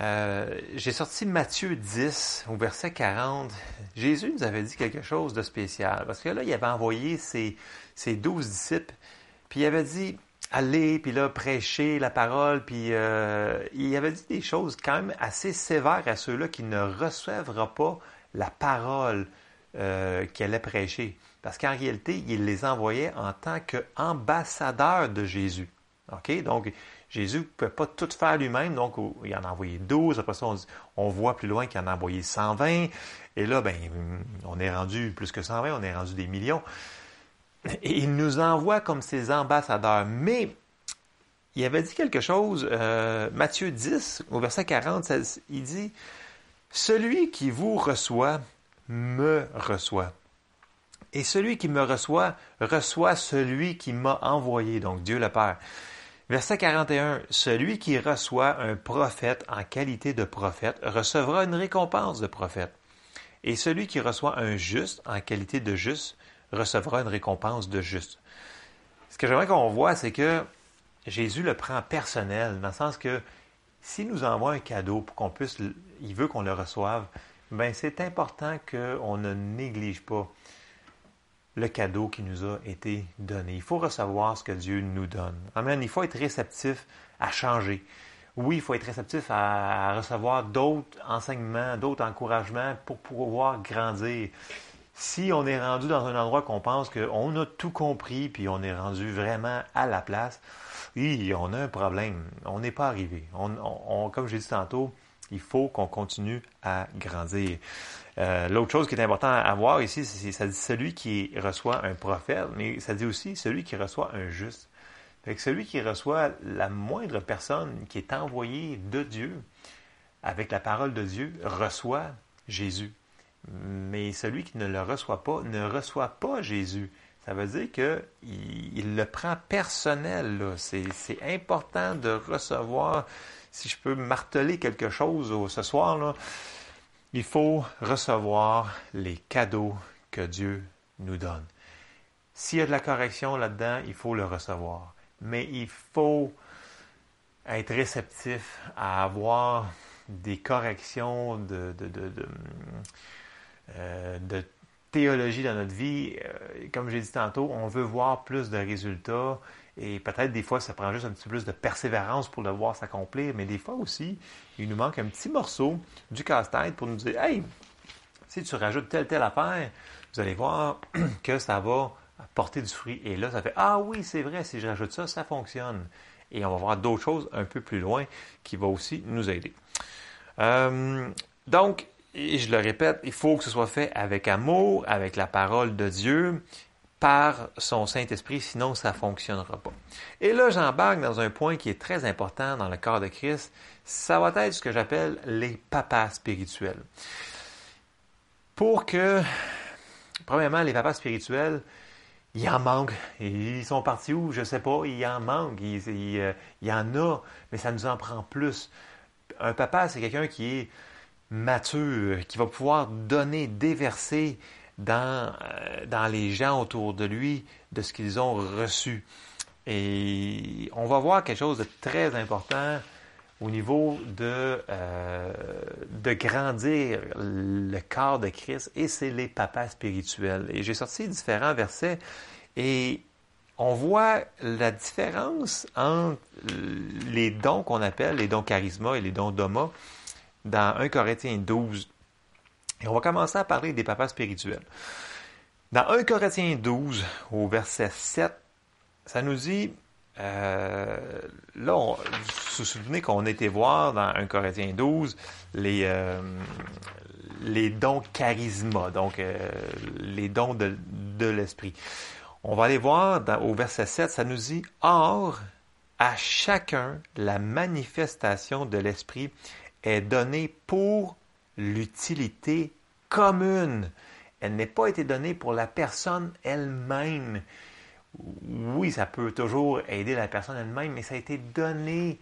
euh, 0.00 0.58
j'ai 0.74 0.92
sorti 0.92 1.26
Matthieu 1.26 1.76
10 1.76 2.46
au 2.48 2.56
verset 2.56 2.92
40. 2.92 3.52
Jésus 3.94 4.32
nous 4.32 4.42
avait 4.42 4.62
dit 4.62 4.76
quelque 4.76 5.02
chose 5.02 5.34
de 5.34 5.42
spécial 5.42 6.04
parce 6.06 6.20
que 6.20 6.30
là, 6.30 6.42
il 6.42 6.52
avait 6.52 6.66
envoyé 6.66 7.18
ses, 7.18 7.56
douze 8.16 8.48
disciples, 8.48 8.94
puis 9.48 9.60
il 9.60 9.66
avait 9.66 9.84
dit 9.84 10.18
allez, 10.50 10.98
puis 10.98 11.12
là, 11.12 11.28
prêcher 11.28 11.98
la 11.98 12.10
parole, 12.10 12.64
puis 12.64 12.92
euh, 12.92 13.64
il 13.72 13.94
avait 13.96 14.12
dit 14.12 14.24
des 14.28 14.40
choses 14.42 14.76
quand 14.76 14.94
même 14.94 15.14
assez 15.18 15.52
sévères 15.52 16.02
à 16.06 16.16
ceux-là 16.16 16.48
qui 16.48 16.62
ne 16.62 16.80
reçoivra 16.80 17.74
pas 17.74 17.98
la 18.34 18.50
parole 18.50 19.26
euh, 19.76 20.26
qu'il 20.26 20.44
allait 20.44 20.58
prêcher. 20.58 21.18
Parce 21.42 21.58
qu'en 21.58 21.76
réalité, 21.76 22.24
il 22.28 22.44
les 22.44 22.64
envoyait 22.64 23.12
en 23.14 23.32
tant 23.32 23.58
qu'ambassadeurs 23.60 25.08
de 25.08 25.24
Jésus. 25.24 25.68
OK? 26.12 26.42
Donc, 26.42 26.72
Jésus 27.08 27.38
ne 27.38 27.42
pouvait 27.42 27.70
pas 27.70 27.86
tout 27.86 28.08
faire 28.10 28.38
lui-même, 28.38 28.74
donc 28.74 28.94
il 29.24 29.36
en 29.36 29.42
a 29.42 29.48
envoyé 29.50 29.78
12. 29.78 30.18
Après 30.18 30.34
ça, 30.34 30.46
on, 30.96 31.08
voit 31.08 31.36
plus 31.36 31.48
loin 31.48 31.66
qu'il 31.66 31.80
en 31.80 31.86
a 31.86 31.94
envoyé 31.94 32.22
120. 32.22 32.86
Et 33.36 33.46
là, 33.46 33.60
ben, 33.60 33.74
on 34.44 34.58
est 34.60 34.74
rendu 34.74 35.12
plus 35.14 35.32
que 35.32 35.42
120, 35.42 35.78
on 35.78 35.82
est 35.82 35.94
rendu 35.94 36.14
des 36.14 36.26
millions. 36.26 36.62
Et 37.82 37.98
il 37.98 38.16
nous 38.16 38.38
envoie 38.38 38.80
comme 38.80 39.02
ses 39.02 39.30
ambassadeurs. 39.30 40.06
Mais 40.06 40.54
il 41.54 41.64
avait 41.64 41.82
dit 41.82 41.94
quelque 41.94 42.20
chose, 42.20 42.66
euh, 42.70 43.28
Matthieu 43.34 43.70
10, 43.70 44.24
au 44.30 44.40
verset 44.40 44.64
40, 44.64 45.12
il 45.50 45.62
dit, 45.62 45.92
Celui 46.70 47.30
qui 47.30 47.50
vous 47.50 47.76
reçoit, 47.76 48.40
me 48.88 49.46
reçoit. 49.54 50.12
Et 51.12 51.24
celui 51.24 51.58
qui 51.58 51.68
me 51.68 51.82
reçoit, 51.82 52.36
reçoit 52.60 53.16
celui 53.16 53.76
qui 53.76 53.92
m'a 53.92 54.18
envoyé, 54.22 54.80
donc 54.80 55.02
Dieu 55.02 55.18
le 55.18 55.28
Père. 55.28 55.58
Verset 56.30 56.56
41. 56.56 57.20
Celui 57.28 57.78
qui 57.78 57.98
reçoit 57.98 58.58
un 58.58 58.76
prophète 58.76 59.44
en 59.48 59.64
qualité 59.64 60.14
de 60.14 60.24
prophète 60.24 60.78
recevra 60.82 61.44
une 61.44 61.54
récompense 61.54 62.20
de 62.20 62.26
prophète. 62.26 62.74
Et 63.44 63.56
celui 63.56 63.86
qui 63.86 64.00
reçoit 64.00 64.38
un 64.38 64.56
juste 64.56 65.02
en 65.04 65.20
qualité 65.20 65.60
de 65.60 65.74
juste 65.74 66.16
recevra 66.52 67.02
une 67.02 67.08
récompense 67.08 67.68
de 67.68 67.82
juste. 67.82 68.18
Ce 69.10 69.18
que 69.18 69.26
j'aimerais 69.26 69.46
qu'on 69.46 69.68
voit, 69.68 69.94
c'est 69.94 70.12
que 70.12 70.42
Jésus 71.06 71.42
le 71.42 71.54
prend 71.54 71.82
personnel, 71.82 72.60
dans 72.60 72.68
le 72.68 72.74
sens 72.74 72.96
que 72.96 73.20
s'il 73.82 74.08
nous 74.08 74.24
envoie 74.24 74.52
un 74.52 74.60
cadeau 74.60 75.02
pour 75.02 75.14
qu'on 75.14 75.28
puisse, 75.28 75.58
il 76.00 76.14
veut 76.14 76.28
qu'on 76.28 76.42
le 76.42 76.52
reçoive, 76.52 77.04
ben 77.50 77.74
c'est 77.74 78.00
important 78.00 78.58
qu'on 78.70 79.18
ne 79.18 79.34
néglige 79.34 80.00
pas 80.00 80.32
le 81.54 81.68
cadeau 81.68 82.08
qui 82.08 82.22
nous 82.22 82.44
a 82.44 82.58
été 82.64 83.04
donné. 83.18 83.54
Il 83.54 83.62
faut 83.62 83.78
recevoir 83.78 84.36
ce 84.38 84.44
que 84.44 84.52
Dieu 84.52 84.80
nous 84.80 85.06
donne. 85.06 85.38
Amen. 85.54 85.82
Il 85.82 85.88
faut 85.88 86.02
être 86.02 86.18
réceptif 86.18 86.86
à 87.20 87.30
changer. 87.30 87.84
Oui, 88.36 88.56
il 88.56 88.62
faut 88.62 88.72
être 88.72 88.84
réceptif 88.86 89.30
à, 89.30 89.94
recevoir 89.96 90.44
d'autres 90.44 90.98
enseignements, 91.06 91.76
d'autres 91.76 92.04
encouragements 92.04 92.76
pour 92.86 92.96
pouvoir 92.96 93.60
grandir. 93.62 94.30
Si 94.94 95.32
on 95.32 95.46
est 95.46 95.60
rendu 95.60 95.88
dans 95.88 96.06
un 96.06 96.16
endroit 96.18 96.42
qu'on 96.42 96.60
pense 96.60 96.88
qu'on 96.88 97.36
a 97.36 97.46
tout 97.46 97.70
compris, 97.70 98.28
puis 98.28 98.48
on 98.48 98.62
est 98.62 98.74
rendu 98.74 99.10
vraiment 99.10 99.62
à 99.74 99.86
la 99.86 100.00
place, 100.00 100.40
oui, 100.96 101.32
on 101.36 101.52
a 101.52 101.58
un 101.58 101.68
problème. 101.68 102.24
On 102.44 102.60
n'est 102.60 102.70
pas 102.70 102.88
arrivé. 102.88 103.24
On, 103.34 104.10
comme 104.10 104.26
j'ai 104.26 104.38
dit 104.38 104.48
tantôt, 104.48 104.94
il 105.32 105.40
faut 105.40 105.68
qu'on 105.68 105.88
continue 105.88 106.42
à 106.62 106.86
grandir. 106.96 107.58
Euh, 108.18 108.48
l'autre 108.48 108.70
chose 108.70 108.86
qui 108.86 108.94
est 108.94 109.00
important 109.02 109.32
à 109.32 109.54
voir 109.54 109.82
ici, 109.82 110.04
c'est 110.04 110.30
ça 110.30 110.46
dit 110.46 110.54
celui 110.54 110.94
qui 110.94 111.32
reçoit 111.36 111.84
un 111.84 111.94
prophète, 111.94 112.46
mais 112.56 112.78
ça 112.78 112.94
dit 112.94 113.06
aussi 113.06 113.34
celui 113.34 113.64
qui 113.64 113.74
reçoit 113.74 114.14
un 114.14 114.28
juste. 114.30 114.68
Celui 115.38 115.64
qui 115.64 115.80
reçoit 115.80 116.30
la 116.42 116.68
moindre 116.68 117.20
personne 117.20 117.86
qui 117.88 117.98
est 117.98 118.12
envoyée 118.12 118.76
de 118.76 119.02
Dieu 119.02 119.42
avec 120.22 120.50
la 120.50 120.60
parole 120.60 120.94
de 120.94 121.02
Dieu 121.02 121.32
reçoit 121.44 122.10
Jésus. 122.48 122.92
Mais 123.48 124.12
celui 124.12 124.44
qui 124.44 124.58
ne 124.58 124.66
le 124.66 124.82
reçoit 124.82 125.24
pas 125.24 125.42
ne 125.42 125.64
reçoit 125.64 126.08
pas 126.20 126.42
Jésus. 126.42 126.90
Ça 127.24 127.34
veut 127.34 127.46
dire 127.46 127.70
qu'il 127.70 128.78
il 128.78 128.96
le 128.96 129.04
prend 129.04 129.36
personnel. 129.48 130.54
C'est 130.56 131.22
important 131.22 131.94
de 131.94 132.10
recevoir, 132.10 133.06
si 133.52 133.68
je 133.68 133.76
peux 133.76 133.94
marteler 133.94 134.58
quelque 134.58 134.90
chose 134.90 135.52
ce 135.52 135.62
soir, 135.62 135.98
là, 135.98 136.14
il 137.12 137.22
faut 137.22 137.64
recevoir 137.80 138.74
les 138.94 139.16
cadeaux 139.28 139.76
que 140.10 140.22
Dieu 140.22 140.64
nous 140.98 141.18
donne. 141.18 141.44
S'il 142.34 142.58
y 142.58 142.62
a 142.62 142.66
de 142.66 142.70
la 142.70 142.80
correction 142.80 143.36
là-dedans, 143.36 143.80
il 143.86 143.94
faut 143.94 144.14
le 144.14 144.24
recevoir. 144.24 144.94
Mais 145.20 145.48
il 145.52 145.68
faut 145.68 146.32
être 147.46 147.74
réceptif 147.74 148.58
à 148.76 149.04
avoir 149.04 149.70
des 150.08 150.38
corrections 150.38 151.36
de, 151.36 151.74
de, 151.78 152.12
euh, 153.76 154.18
théologie 154.90 155.42
dans 155.42 155.54
notre 155.54 155.74
vie. 155.74 156.16
Euh, 156.24 156.68
comme 156.72 156.88
j'ai 156.88 157.00
dit 157.00 157.12
tantôt, 157.12 157.50
on 157.52 157.68
veut 157.68 157.82
voir 157.82 158.24
plus 158.24 158.50
de 158.50 158.56
résultats. 158.56 159.38
Et 159.78 160.00
peut-être 160.00 160.32
des 160.32 160.42
fois, 160.42 160.60
ça 160.60 160.74
prend 160.74 160.92
juste 160.92 161.06
un 161.06 161.10
petit 161.10 161.24
peu 161.24 161.30
plus 161.30 161.44
de 161.44 161.52
persévérance 161.52 162.28
pour 162.28 162.42
le 162.42 162.50
voir 162.50 162.76
s'accomplir, 162.76 163.34
mais 163.34 163.46
des 163.46 163.58
fois 163.58 163.74
aussi, 163.74 164.18
il 164.58 164.68
nous 164.68 164.76
manque 164.76 164.98
un 164.98 165.06
petit 165.06 165.30
morceau 165.30 165.78
du 166.10 166.24
casse-tête 166.24 166.76
pour 166.76 166.86
nous 166.86 166.96
dire 166.96 167.20
Hey, 167.22 167.42
si 168.28 168.42
tu 168.42 168.54
rajoutes 168.54 168.88
telle, 168.88 169.06
telle 169.06 169.22
affaire, 169.22 169.70
vous 170.12 170.20
allez 170.20 170.34
voir 170.34 170.80
que 171.22 171.38
ça 171.38 171.58
va 171.60 171.92
porter 172.34 172.60
du 172.60 172.68
fruit. 172.68 173.00
Et 173.04 173.16
là, 173.16 173.30
ça 173.30 173.40
fait 173.40 173.54
Ah 173.56 173.78
oui, 173.78 174.04
c'est 174.04 174.22
vrai, 174.22 174.44
si 174.44 174.60
je 174.60 174.68
rajoute 174.68 174.92
ça, 174.92 175.06
ça 175.06 175.24
fonctionne. 175.24 175.86
Et 176.30 176.44
on 176.44 176.50
va 176.50 176.56
voir 176.56 176.76
d'autres 176.76 177.02
choses 177.02 177.28
un 177.32 177.44
peu 177.44 177.60
plus 177.60 177.80
loin 177.80 178.04
qui 178.42 178.56
vont 178.56 178.72
aussi 178.72 179.02
nous 179.06 179.30
aider. 179.30 179.52
Euh, 180.38 181.08
donc, 181.46 181.86
je 182.14 182.50
le 182.50 182.58
répète, 182.58 183.00
il 183.04 183.12
faut 183.12 183.36
que 183.36 183.44
ce 183.44 183.50
soit 183.50 183.66
fait 183.66 183.90
avec 183.94 184.28
amour, 184.28 184.84
avec 184.86 185.16
la 185.16 185.26
parole 185.26 185.76
de 185.76 185.88
Dieu 185.88 186.42
par 187.02 187.48
son 187.58 187.84
Saint-Esprit, 187.86 188.40
sinon 188.40 188.76
ça 188.76 188.92
ne 188.92 188.96
fonctionnera 188.96 189.56
pas. 189.56 189.72
Et 190.20 190.32
là, 190.32 190.50
j'embarque 190.50 191.00
dans 191.00 191.18
un 191.18 191.30
point 191.30 191.56
qui 191.56 191.68
est 191.68 191.80
très 191.80 192.04
important 192.04 192.56
dans 192.56 192.68
le 192.68 192.76
corps 192.76 193.00
de 193.00 193.08
Christ. 193.08 193.52
Ça 193.84 194.20
va 194.20 194.32
être 194.46 194.54
ce 194.54 194.60
que 194.60 194.70
j'appelle 194.70 195.18
les 195.26 195.60
papas 195.68 196.10
spirituels. 196.10 196.80
Pour 198.54 198.86
que, 198.86 199.20
premièrement, 200.26 200.62
les 200.62 200.72
papas 200.72 200.94
spirituels, 200.94 201.62
il 202.36 202.48
en 202.48 202.60
manque. 202.60 202.92
Ils 203.18 203.64
sont 203.64 203.82
partis 203.82 204.12
où? 204.12 204.30
Je 204.30 204.44
sais 204.44 204.60
pas. 204.60 204.82
Il 204.84 205.04
en 205.04 205.18
manque. 205.18 205.58
Il, 205.60 205.82
il, 205.88 206.34
y 206.62 206.72
en 206.72 206.94
a, 206.94 207.18
mais 207.50 207.58
ça 207.58 207.72
nous 207.72 207.84
en 207.84 207.96
prend 207.96 208.22
plus. 208.22 208.70
Un 209.40 209.54
papa, 209.54 209.88
c'est 209.88 210.00
quelqu'un 210.00 210.28
qui 210.28 210.56
est 210.56 210.70
mature, 211.30 212.24
qui 212.28 212.38
va 212.38 212.46
pouvoir 212.46 212.86
donner, 212.86 213.48
déverser 213.48 214.38
dans, 214.78 215.32
euh, 215.42 215.86
dans 215.86 216.06
les 216.10 216.32
gens 216.32 216.60
autour 216.60 216.94
de 216.94 217.04
lui 217.04 217.44
de 217.72 217.82
ce 217.82 217.92
qu'ils 217.92 218.18
ont 218.18 218.34
reçu. 218.34 219.04
Et 219.66 220.70
on 220.74 220.86
va 220.86 220.98
voir 220.98 221.22
quelque 221.22 221.38
chose 221.38 221.58
de 221.58 221.66
très 221.80 222.14
important 222.14 222.80
au 223.40 223.50
niveau 223.50 223.98
de, 224.16 224.62
euh, 224.68 225.32
de 225.90 226.12
grandir 226.12 227.00
le 227.16 227.78
corps 227.80 228.18
de 228.18 228.28
Christ, 228.28 228.70
et 228.76 228.88
c'est 228.88 229.10
les 229.10 229.28
papas 229.28 229.68
spirituels. 229.68 230.46
Et 230.50 230.62
j'ai 230.62 230.74
sorti 230.74 231.08
différents 231.08 231.54
versets, 231.54 231.98
et 232.56 233.02
on 233.58 233.74
voit 233.74 234.22
la 234.40 234.70
différence 234.70 235.66
entre 235.76 236.18
les 237.10 237.30
dons 237.30 237.62
qu'on 237.62 237.82
appelle 237.82 238.16
les 238.16 238.28
dons 238.28 238.42
charisma 238.42 238.96
et 238.96 239.00
les 239.00 239.10
dons 239.12 239.30
d'Oma 239.30 239.70
dans 240.44 240.74
1 240.76 240.88
Corinthiens 240.88 241.38
12. 241.38 241.88
Et 242.82 242.88
on 242.88 242.94
va 242.94 243.00
commencer 243.00 243.38
à 243.38 243.44
parler 243.44 243.72
des 243.72 243.84
papas 243.84 244.08
spirituels. 244.08 244.62
Dans 245.70 245.88
1 245.88 246.04
Corinthiens 246.04 246.56
12, 246.56 247.04
au 247.30 247.48
verset 247.48 247.90
7, 247.90 248.32
ça 249.06 249.22
nous 249.22 249.34
dit, 249.34 249.72
euh, 250.18 250.96
là, 251.54 251.72
vous 251.72 251.96
vous 252.58 252.64
souvenez 252.64 253.00
qu'on 253.00 253.24
était 253.24 253.48
voir 253.48 253.92
dans 253.92 254.08
1 254.08 254.26
Corinthiens 254.26 254.72
12 254.74 255.16
les, 255.54 255.84
euh, 255.84 256.20
les 257.40 257.70
dons 257.70 258.02
charisma, 258.12 258.90
donc 258.90 259.18
euh, 259.18 259.48
les 259.98 260.28
dons 260.28 260.54
de, 260.54 260.76
de 261.18 261.26
l'esprit. 261.26 261.72
On 262.44 262.56
va 262.56 262.64
aller 262.64 262.78
voir 262.78 263.22
au 263.42 263.54
verset 263.54 263.86
7, 263.86 264.10
ça 264.10 264.24
nous 264.24 264.36
dit 264.36 264.62
Or, 264.80 265.40
à 265.98 266.16
chacun, 266.16 267.00
la 267.16 267.38
manifestation 267.38 268.66
de 268.66 268.78
l'esprit 268.78 269.30
est 269.84 270.00
donnée 270.00 270.54
pour 270.66 271.16
l'utilité 271.56 272.72
commune. 273.08 273.90
Elle 274.40 274.56
n'est 274.56 274.66
pas 274.66 274.88
été 274.88 275.04
donnée 275.04 275.34
pour 275.34 275.52
la 275.52 275.66
personne 275.66 276.32
elle-même. 276.42 277.42
Oui, 278.42 278.92
ça 278.92 279.06
peut 279.06 279.32
toujours 279.32 279.80
aider 279.88 280.14
la 280.14 280.28
personne 280.28 280.56
elle-même, 280.56 280.92
mais 280.92 281.02
ça 281.02 281.14
a 281.14 281.18
été 281.18 281.38
donné. 281.38 282.18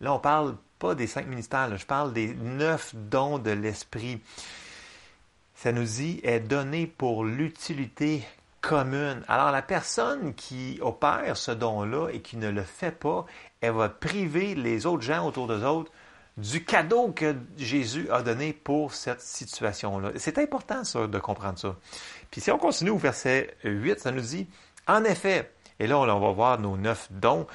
Là, 0.00 0.14
on 0.14 0.18
parle 0.18 0.56
pas 0.78 0.94
des 0.94 1.06
cinq 1.06 1.26
ministères, 1.26 1.76
je 1.76 1.86
parle 1.86 2.12
des 2.12 2.34
neuf 2.34 2.94
dons 2.94 3.38
de 3.38 3.50
l'esprit. 3.50 4.20
Ça 5.54 5.72
nous 5.72 5.84
dit 5.84 6.20
est 6.22 6.40
donné 6.40 6.86
pour 6.86 7.24
l'utilité 7.24 8.22
commune. 8.60 9.22
Alors 9.28 9.50
la 9.50 9.62
personne 9.62 10.34
qui 10.34 10.78
opère 10.80 11.36
ce 11.36 11.50
don-là 11.50 12.10
et 12.10 12.20
qui 12.20 12.36
ne 12.36 12.48
le 12.48 12.62
fait 12.62 12.92
pas, 12.92 13.26
elle 13.60 13.72
va 13.72 13.88
priver 13.88 14.54
les 14.54 14.86
autres 14.86 15.02
gens 15.02 15.26
autour 15.26 15.48
d'eux 15.48 15.64
autres 15.64 15.90
du 16.38 16.64
cadeau 16.64 17.12
que 17.12 17.34
Jésus 17.56 18.08
a 18.10 18.22
donné 18.22 18.52
pour 18.52 18.94
cette 18.94 19.20
situation-là. 19.20 20.12
C'est 20.16 20.38
important 20.38 20.84
ça 20.84 21.06
de 21.06 21.18
comprendre 21.18 21.58
ça. 21.58 21.76
Puis 22.30 22.40
si 22.40 22.50
on 22.50 22.58
continue 22.58 22.90
au 22.90 22.96
verset 22.96 23.56
8, 23.64 24.00
ça 24.00 24.12
nous 24.12 24.20
dit, 24.20 24.46
en 24.86 25.04
effet, 25.04 25.52
et 25.80 25.86
là 25.86 25.98
on 25.98 26.20
va 26.20 26.32
voir 26.32 26.60
nos 26.60 26.76
neuf 26.76 27.08
dons, 27.10 27.46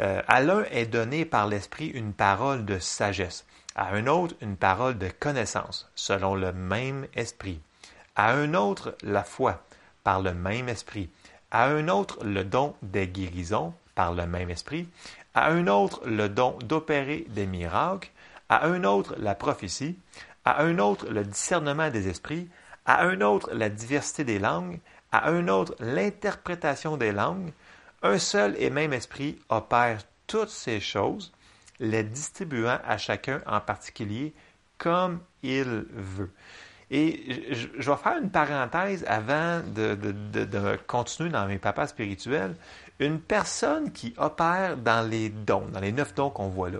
euh, 0.00 0.22
à 0.26 0.40
l'un 0.40 0.64
est 0.70 0.86
donné 0.86 1.24
par 1.24 1.46
l'Esprit 1.46 1.86
une 1.86 2.14
parole 2.14 2.64
de 2.64 2.78
sagesse, 2.78 3.44
à 3.76 3.90
un 3.94 4.06
autre 4.06 4.34
une 4.40 4.56
parole 4.56 4.98
de 4.98 5.08
connaissance, 5.08 5.90
selon 5.94 6.34
le 6.34 6.52
même 6.52 7.06
Esprit, 7.14 7.60
à 8.16 8.32
un 8.32 8.54
autre 8.54 8.96
la 9.02 9.22
foi, 9.22 9.62
par 10.02 10.20
le 10.20 10.34
même 10.34 10.68
esprit, 10.68 11.10
à 11.50 11.66
un 11.66 11.88
autre 11.88 12.24
le 12.24 12.44
don 12.44 12.74
des 12.82 13.08
guérisons 13.08 13.74
par 13.94 14.12
le 14.12 14.26
même 14.26 14.50
esprit, 14.50 14.88
à 15.34 15.50
un 15.50 15.66
autre 15.66 16.02
le 16.04 16.28
don 16.28 16.58
d'opérer 16.62 17.26
des 17.30 17.46
miracles, 17.46 18.10
à 18.54 18.66
un 18.66 18.84
autre 18.84 19.16
la 19.18 19.34
prophétie, 19.34 19.98
à 20.44 20.62
un 20.62 20.78
autre 20.78 21.08
le 21.10 21.24
discernement 21.24 21.90
des 21.90 22.08
esprits, 22.08 22.48
à 22.86 23.04
un 23.04 23.20
autre 23.20 23.50
la 23.52 23.68
diversité 23.68 24.22
des 24.22 24.38
langues, 24.38 24.78
à 25.10 25.28
un 25.28 25.48
autre 25.48 25.74
l'interprétation 25.80 26.96
des 26.96 27.10
langues, 27.10 27.52
un 28.02 28.18
seul 28.18 28.54
et 28.58 28.70
même 28.70 28.92
esprit 28.92 29.40
opère 29.48 30.02
toutes 30.28 30.50
ces 30.50 30.78
choses, 30.78 31.32
les 31.80 32.04
distribuant 32.04 32.78
à 32.86 32.96
chacun 32.96 33.42
en 33.46 33.60
particulier 33.60 34.32
comme 34.78 35.20
il 35.42 35.86
veut. 35.90 36.30
Et 36.90 37.50
je, 37.50 37.90
vais 37.90 37.96
faire 37.96 38.18
une 38.22 38.30
parenthèse 38.30 39.04
avant 39.08 39.62
de, 39.66 40.76
continuer 40.86 41.30
dans 41.30 41.46
mes 41.46 41.58
papas 41.58 41.88
spirituels. 41.88 42.54
Une 43.00 43.18
personne 43.18 43.90
qui 43.90 44.14
opère 44.16 44.76
dans 44.76 45.08
les 45.08 45.28
dons, 45.30 45.66
dans 45.72 45.80
les 45.80 45.90
neuf 45.90 46.14
dons 46.14 46.30
qu'on 46.30 46.48
voit 46.48 46.70
là, 46.70 46.78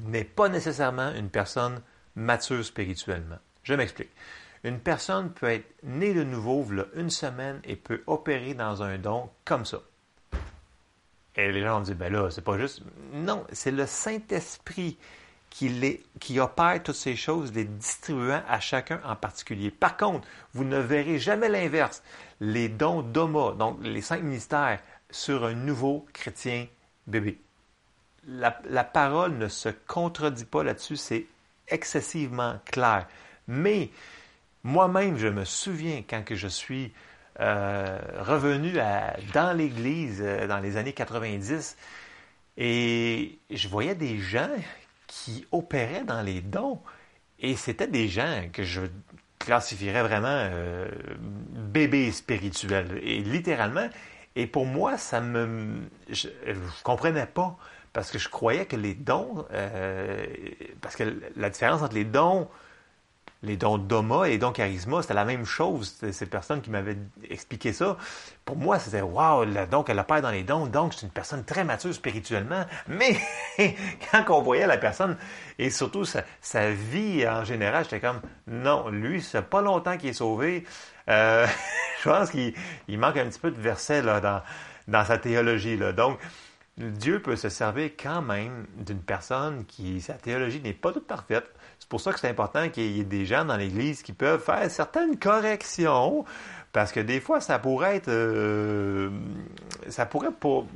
n'est 0.00 0.24
pas 0.24 0.48
nécessairement 0.48 1.12
une 1.14 1.30
personne 1.30 1.82
mature 2.16 2.64
spirituellement. 2.64 3.38
Je 3.62 3.74
m'explique. 3.74 4.10
Une 4.64 4.78
personne 4.78 5.30
peut 5.30 5.50
être 5.50 5.74
née 5.82 6.14
de 6.14 6.24
nouveau, 6.24 6.66
là, 6.70 6.84
une 6.94 7.10
semaine, 7.10 7.60
et 7.64 7.76
peut 7.76 8.02
opérer 8.06 8.54
dans 8.54 8.82
un 8.82 8.98
don 8.98 9.30
comme 9.44 9.64
ça. 9.64 9.78
Et 11.36 11.52
les 11.52 11.62
gens 11.62 11.80
dire, 11.80 11.96
ben 11.96 12.12
là, 12.12 12.30
c'est 12.30 12.44
pas 12.44 12.58
juste. 12.58 12.82
Non, 13.12 13.44
c'est 13.52 13.72
le 13.72 13.86
Saint-Esprit 13.86 14.96
qui, 15.50 16.00
qui 16.20 16.40
opère 16.40 16.82
toutes 16.82 16.94
ces 16.94 17.16
choses, 17.16 17.52
les 17.52 17.64
distribuant 17.64 18.42
à 18.48 18.60
chacun 18.60 19.00
en 19.04 19.16
particulier. 19.16 19.70
Par 19.70 19.96
contre, 19.96 20.26
vous 20.52 20.64
ne 20.64 20.78
verrez 20.78 21.18
jamais 21.18 21.48
l'inverse. 21.48 22.02
Les 22.40 22.68
dons 22.68 23.02
d'Oma, 23.02 23.52
donc 23.52 23.78
les 23.82 24.00
cinq 24.00 24.22
ministères, 24.22 24.80
sur 25.10 25.44
un 25.44 25.54
nouveau 25.54 26.06
chrétien 26.12 26.66
bébé. 27.06 27.40
La, 28.26 28.84
parole 28.84 29.36
ne 29.36 29.48
se 29.48 29.68
contredit 29.68 30.44
pas 30.44 30.62
là-dessus, 30.62 30.96
c'est 30.96 31.26
excessivement 31.68 32.58
clair. 32.64 33.06
Mais 33.48 33.90
moi-même, 34.62 35.18
je 35.18 35.28
me 35.28 35.44
souviens 35.44 36.02
quand 36.08 36.22
je 36.30 36.48
suis 36.48 36.92
euh, 37.40 37.98
revenu 38.18 38.72
dans 39.34 39.56
l'Église 39.56 40.22
euh, 40.24 40.46
dans 40.46 40.60
les 40.60 40.76
années 40.76 40.92
90, 40.92 41.76
et 42.56 43.38
je 43.50 43.68
voyais 43.68 43.94
des 43.94 44.18
gens 44.18 44.50
qui 45.06 45.46
opéraient 45.52 46.04
dans 46.04 46.22
les 46.22 46.40
dons. 46.40 46.80
Et 47.40 47.56
c'était 47.56 47.88
des 47.88 48.08
gens 48.08 48.48
que 48.52 48.62
je 48.62 48.82
classifierais 49.38 50.02
vraiment 50.02 50.28
euh, 50.28 50.88
bébés 51.50 52.12
spirituels. 52.12 52.94
Littéralement, 53.02 53.88
et 54.36 54.46
pour 54.46 54.66
moi, 54.66 54.98
ça 54.98 55.20
me. 55.20 55.82
Je, 56.08 56.28
ne 56.28 56.82
comprenais 56.82 57.26
pas. 57.26 57.56
Parce 57.94 58.10
que 58.10 58.18
je 58.18 58.28
croyais 58.28 58.66
que 58.66 58.76
les 58.76 58.92
dons. 58.94 59.46
Euh, 59.52 60.26
parce 60.82 60.96
que 60.96 61.04
la 61.36 61.48
différence 61.48 61.80
entre 61.80 61.94
les 61.94 62.04
dons 62.04 62.48
les 63.44 63.56
dons 63.56 63.78
d'Oma 63.78 64.26
et 64.26 64.30
les 64.30 64.38
dons 64.38 64.52
charisma, 64.52 65.02
c'était 65.02 65.14
la 65.14 65.24
même 65.24 65.44
chose. 65.44 65.96
Cette 66.12 66.30
personne 66.30 66.60
qui 66.60 66.70
m'avait 66.70 66.96
expliqué 67.28 67.72
ça. 67.72 67.96
Pour 68.44 68.56
moi, 68.56 68.78
c'était 68.78 69.02
waouh, 69.02 69.44
donc 69.70 69.88
elle 69.90 69.98
opère 69.98 70.22
dans 70.22 70.30
les 70.30 70.42
dons, 70.42 70.66
donc 70.66 70.94
c'est 70.94 71.06
une 71.06 71.12
personne 71.12 71.44
très 71.44 71.64
mature 71.64 71.94
spirituellement. 71.94 72.64
Mais 72.88 73.16
quand 74.10 74.24
on 74.30 74.42
voyait 74.42 74.66
la 74.66 74.78
personne 74.78 75.16
et 75.58 75.70
surtout 75.70 76.04
sa, 76.04 76.70
vie 76.70 77.26
en 77.28 77.44
général, 77.44 77.84
j'étais 77.84 78.00
comme 78.00 78.20
non, 78.46 78.88
lui, 78.88 79.22
c'est 79.22 79.42
pas 79.42 79.60
longtemps 79.60 79.96
qu'il 79.96 80.10
est 80.10 80.14
sauvé. 80.14 80.64
Euh, 81.08 81.46
je 82.02 82.08
pense 82.08 82.30
qu'il 82.30 82.54
manque 82.98 83.16
un 83.16 83.26
petit 83.26 83.40
peu 83.40 83.50
de 83.50 83.60
verset 83.60 84.02
là, 84.02 84.20
dans, 84.20 84.42
dans 84.88 85.04
sa 85.04 85.18
théologie. 85.18 85.76
Là. 85.76 85.92
Donc, 85.92 86.18
Dieu 86.76 87.22
peut 87.22 87.36
se 87.36 87.48
servir 87.48 87.90
quand 88.00 88.20
même 88.20 88.66
d'une 88.76 89.00
personne 89.00 89.64
qui, 89.64 90.00
sa 90.00 90.14
théologie 90.14 90.60
n'est 90.60 90.72
pas 90.72 90.92
toute 90.92 91.06
parfaite. 91.06 91.46
C'est 91.78 91.88
pour 91.88 92.00
ça 92.00 92.12
que 92.12 92.18
c'est 92.18 92.28
important 92.28 92.68
qu'il 92.68 92.96
y 92.96 93.00
ait 93.00 93.04
des 93.04 93.26
gens 93.26 93.44
dans 93.44 93.56
l'Église 93.56 94.02
qui 94.02 94.12
peuvent 94.12 94.42
faire 94.42 94.68
certaines 94.70 95.16
corrections, 95.18 96.24
parce 96.72 96.90
que 96.90 96.98
des 96.98 97.20
fois, 97.20 97.40
ça 97.40 97.60
pourrait 97.60 97.96
être... 97.96 98.08
Euh, 98.08 99.10
ça 99.88 100.06
pourrait 100.06 100.32
pour... 100.32 100.66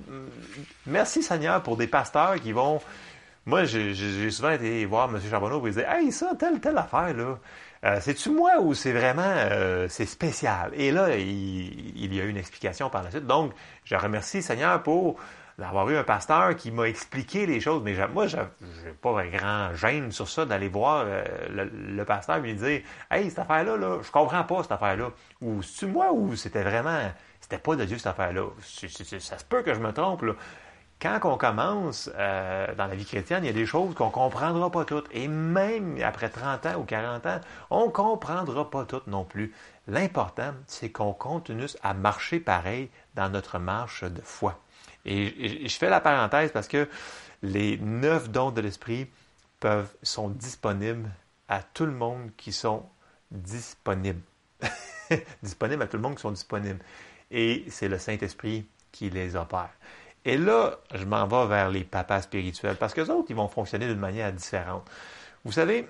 Merci 0.87 1.23
Seigneur 1.23 1.63
pour 1.63 1.77
des 1.77 1.89
pasteurs 1.89 2.37
qui 2.37 2.53
vont... 2.53 2.81
Moi, 3.45 3.65
j'ai 3.65 4.31
souvent 4.31 4.51
été 4.51 4.85
voir 4.85 5.09
M. 5.13 5.21
Charbonneau 5.29 5.67
et 5.67 5.71
il 5.71 5.75
dire 5.75 5.91
Hey, 5.91 6.13
ça, 6.13 6.33
telle, 6.39 6.61
telle 6.61 6.79
affaire, 6.79 7.15
là. 7.15 7.39
Euh, 7.85 7.99
c'est-tu 8.01 8.31
moi 8.31 8.61
ou 8.61 8.75
c'est 8.75 8.93
vraiment 8.93 9.23
euh, 9.25 9.87
c'est 9.89 10.05
spécial? 10.05 10.73
Et 10.75 10.91
là, 10.91 11.17
il, 11.17 11.97
il, 11.97 12.13
y 12.13 12.21
a 12.21 12.25
eu 12.25 12.29
une 12.29 12.37
explication 12.37 12.91
par 12.91 13.05
la 13.05 13.11
suite. 13.11 13.27
Donc, 13.27 13.53
je 13.85 13.95
remercie 13.95 14.43
Seigneur 14.43 14.83
pour 14.83 15.17
d'avoir 15.59 15.91
eu 15.91 15.97
un 15.97 16.05
pasteur 16.05 16.55
qui 16.55 16.71
m'a 16.71 16.85
expliqué 16.85 17.45
les 17.45 17.61
choses. 17.61 17.83
Mais 17.83 17.97
moi, 18.09 18.27
je 18.29 18.37
n'ai 18.37 18.93
pas 19.03 19.21
un 19.21 19.27
grand 19.27 19.75
gêne 19.75 20.13
sur 20.13 20.29
ça 20.29 20.47
d'aller 20.47 20.69
voir 20.69 21.05
euh, 21.07 21.25
le, 21.51 22.05
pasteur 22.05 22.37
et 22.37 22.41
lui 22.41 22.55
dire 22.55 22.83
Hey, 23.11 23.29
cette 23.29 23.41
affaire-là, 23.41 23.77
là, 23.77 23.99
je 24.03 24.11
comprends 24.11 24.45
pas 24.45 24.63
cette 24.63 24.73
affaire-là. 24.73 25.11
Ou 25.43 25.63
c'est 25.63 25.87
moi 25.87 26.13
ou 26.13 26.37
c'était 26.37 26.63
vraiment. 26.63 27.11
C'était 27.41 27.59
pas 27.59 27.77
de 27.77 27.85
Dieu 27.85 27.99
cette 27.99 28.09
affaire-là? 28.09 28.45
Ça 28.61 29.39
se 29.39 29.45
peut 29.45 29.63
que 29.63 29.75
je 29.75 29.81
me 29.81 29.93
trompe. 29.93 30.23
Là. 30.23 30.35
Quand 31.01 31.21
on 31.25 31.37
commence 31.37 32.11
euh, 32.17 32.75
dans 32.75 32.87
la 32.87 32.97
vie 32.97 33.05
chrétienne, 33.05 33.45
il 33.45 33.47
y 33.47 33.51
a 33.51 33.53
des 33.53 33.67
choses 33.67 33.95
qu'on 33.95 34.11
comprendra 34.11 34.71
pas 34.71 34.85
toutes. 34.85 35.07
Et 35.13 35.29
même 35.29 35.97
après 36.03 36.29
30 36.29 36.67
ans 36.67 36.75
ou 36.79 36.83
40 36.83 37.27
ans, 37.27 37.41
on 37.71 37.89
comprendra 37.89 38.69
pas 38.69 38.85
toutes 38.85 39.07
non 39.07 39.25
plus. 39.25 39.55
L'important, 39.87 40.53
c'est 40.67 40.91
qu'on 40.91 41.13
continue 41.13 41.69
à 41.83 41.95
marcher 41.95 42.41
pareil 42.41 42.91
dans 43.15 43.29
notre 43.29 43.61
marche 43.61 44.03
de 44.03 44.21
foi. 44.23 44.59
Et, 45.09 45.69
je 45.69 45.77
fais 45.77 45.89
la 45.89 46.01
parenthèse 46.01 46.53
parce 46.53 46.69
que 46.69 46.89
les 47.43 47.79
neuf 47.79 48.29
dons 48.29 48.51
de 48.51 48.61
l'esprit 48.61 49.09
sont 50.03 50.29
disponibles 50.29 51.09
à 51.49 51.63
tout 51.63 51.87
le 51.87 51.93
monde 51.93 52.31
qui 52.37 52.53
sont 52.53 52.85
disponibles. 53.31 54.21
disponibles 55.43 55.83
à 55.83 55.87
tout 55.87 55.97
le 55.97 56.03
monde 56.03 56.17
qui 56.17 56.23
sont 56.23 56.31
disponibles. 56.31 56.81
Et 57.31 57.65
c'est 57.71 57.89
le 57.89 57.99
Saint-Esprit 57.99 58.67
qui 58.93 59.11
les 59.11 59.35
opère. 59.35 59.71
Et 60.25 60.37
là, 60.37 60.77
je 60.95 61.05
m'en 61.05 61.27
vais 61.27 61.47
vers 61.47 61.71
les 61.71 61.85
papas 61.85 62.23
spirituels, 62.23 62.77
parce 62.77 62.93
que 62.93 63.01
autres, 63.01 63.27
ils 63.31 63.37
vont 63.37 63.49
fonctionner 63.49 63.87
d'une 63.87 63.99
manière 63.99 64.33
différente. 64.33 64.85
Vous 65.45 65.53
savez, 65.53 65.89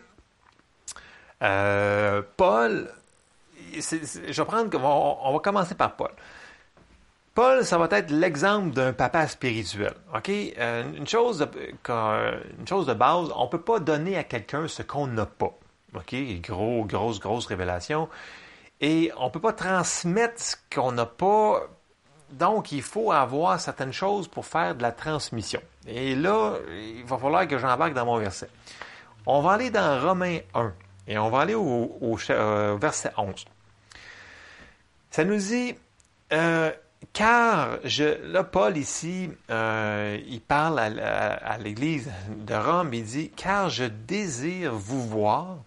euh, 1.43 2.23
Paul, 2.37 2.89
je 3.73 4.43
vais 4.43 4.45
prendre, 4.45 5.19
on, 5.25 5.33
va 5.33 5.39
commencer 5.41 5.75
par 5.75 5.97
Paul. 5.97 6.13
Paul, 7.39 7.65
ça 7.65 7.79
va 7.79 7.87
être 7.93 8.11
l'exemple 8.11 8.71
d'un 8.71 8.93
papa 8.93 9.29
spirituel. 9.29 9.95
OK? 10.13 10.29
Euh, 10.29 10.83
une, 10.97 11.07
chose 11.07 11.39
de, 11.39 11.49
une 12.59 12.67
chose 12.67 12.85
de 12.85 12.95
base, 12.95 13.29
on 13.37 13.45
ne 13.45 13.49
peut 13.49 13.61
pas 13.61 13.79
donner 13.79 14.19
à 14.19 14.25
quelqu'un 14.25 14.67
ce 14.67 14.83
qu'on 14.83 15.07
n'a 15.07 15.25
pas. 15.25 15.57
OK? 15.95 16.17
Gros, 16.41 16.85
grosse, 16.85 17.21
grosse 17.21 17.47
révélation. 17.47 18.09
Et 18.81 19.13
on 19.19 19.27
ne 19.27 19.31
peut 19.31 19.39
pas 19.39 19.53
transmettre 19.53 20.41
ce 20.41 20.57
qu'on 20.75 20.91
n'a 20.91 21.07
pas. 21.07 21.63
Donc, 22.33 22.73
il 22.73 22.83
faut 22.83 23.13
avoir 23.13 23.61
certaines 23.61 23.93
choses 23.93 24.27
pour 24.27 24.45
faire 24.45 24.75
de 24.75 24.83
la 24.83 24.91
transmission. 24.91 25.61
Et 25.87 26.17
là, 26.17 26.55
il 26.73 27.05
va 27.05 27.19
falloir 27.19 27.47
que 27.47 27.57
j'embarque 27.57 27.95
dans 27.95 28.07
mon 28.07 28.19
verset. 28.19 28.49
On 29.27 29.43
va 29.43 29.53
aller 29.53 29.71
dans 29.71 30.01
Romains 30.01 30.41
1 30.55 30.73
et 31.07 31.17
on 31.19 31.31
va 31.31 31.43
aller 31.43 31.55
au, 31.55 32.19
euh, 32.31 32.77
verset 32.81 33.13
11. 33.17 33.45
Ça 35.13 35.25
nous 35.25 35.37
dit, 35.37 35.77
euh, 36.33 36.73
car 37.13 37.79
je, 37.85 38.23
là, 38.31 38.45
Paul 38.45 38.77
ici, 38.77 39.29
euh, 39.51 40.19
il 40.27 40.41
parle 40.41 40.79
à, 40.79 41.59
l'Église 41.59 42.11
de 42.29 42.55
Rome, 42.55 42.95
il 42.95 43.05
dit, 43.05 43.31
car 43.31 43.71
je 43.71 43.85
désire 43.85 44.75
vous 44.75 45.07
voir 45.07 45.59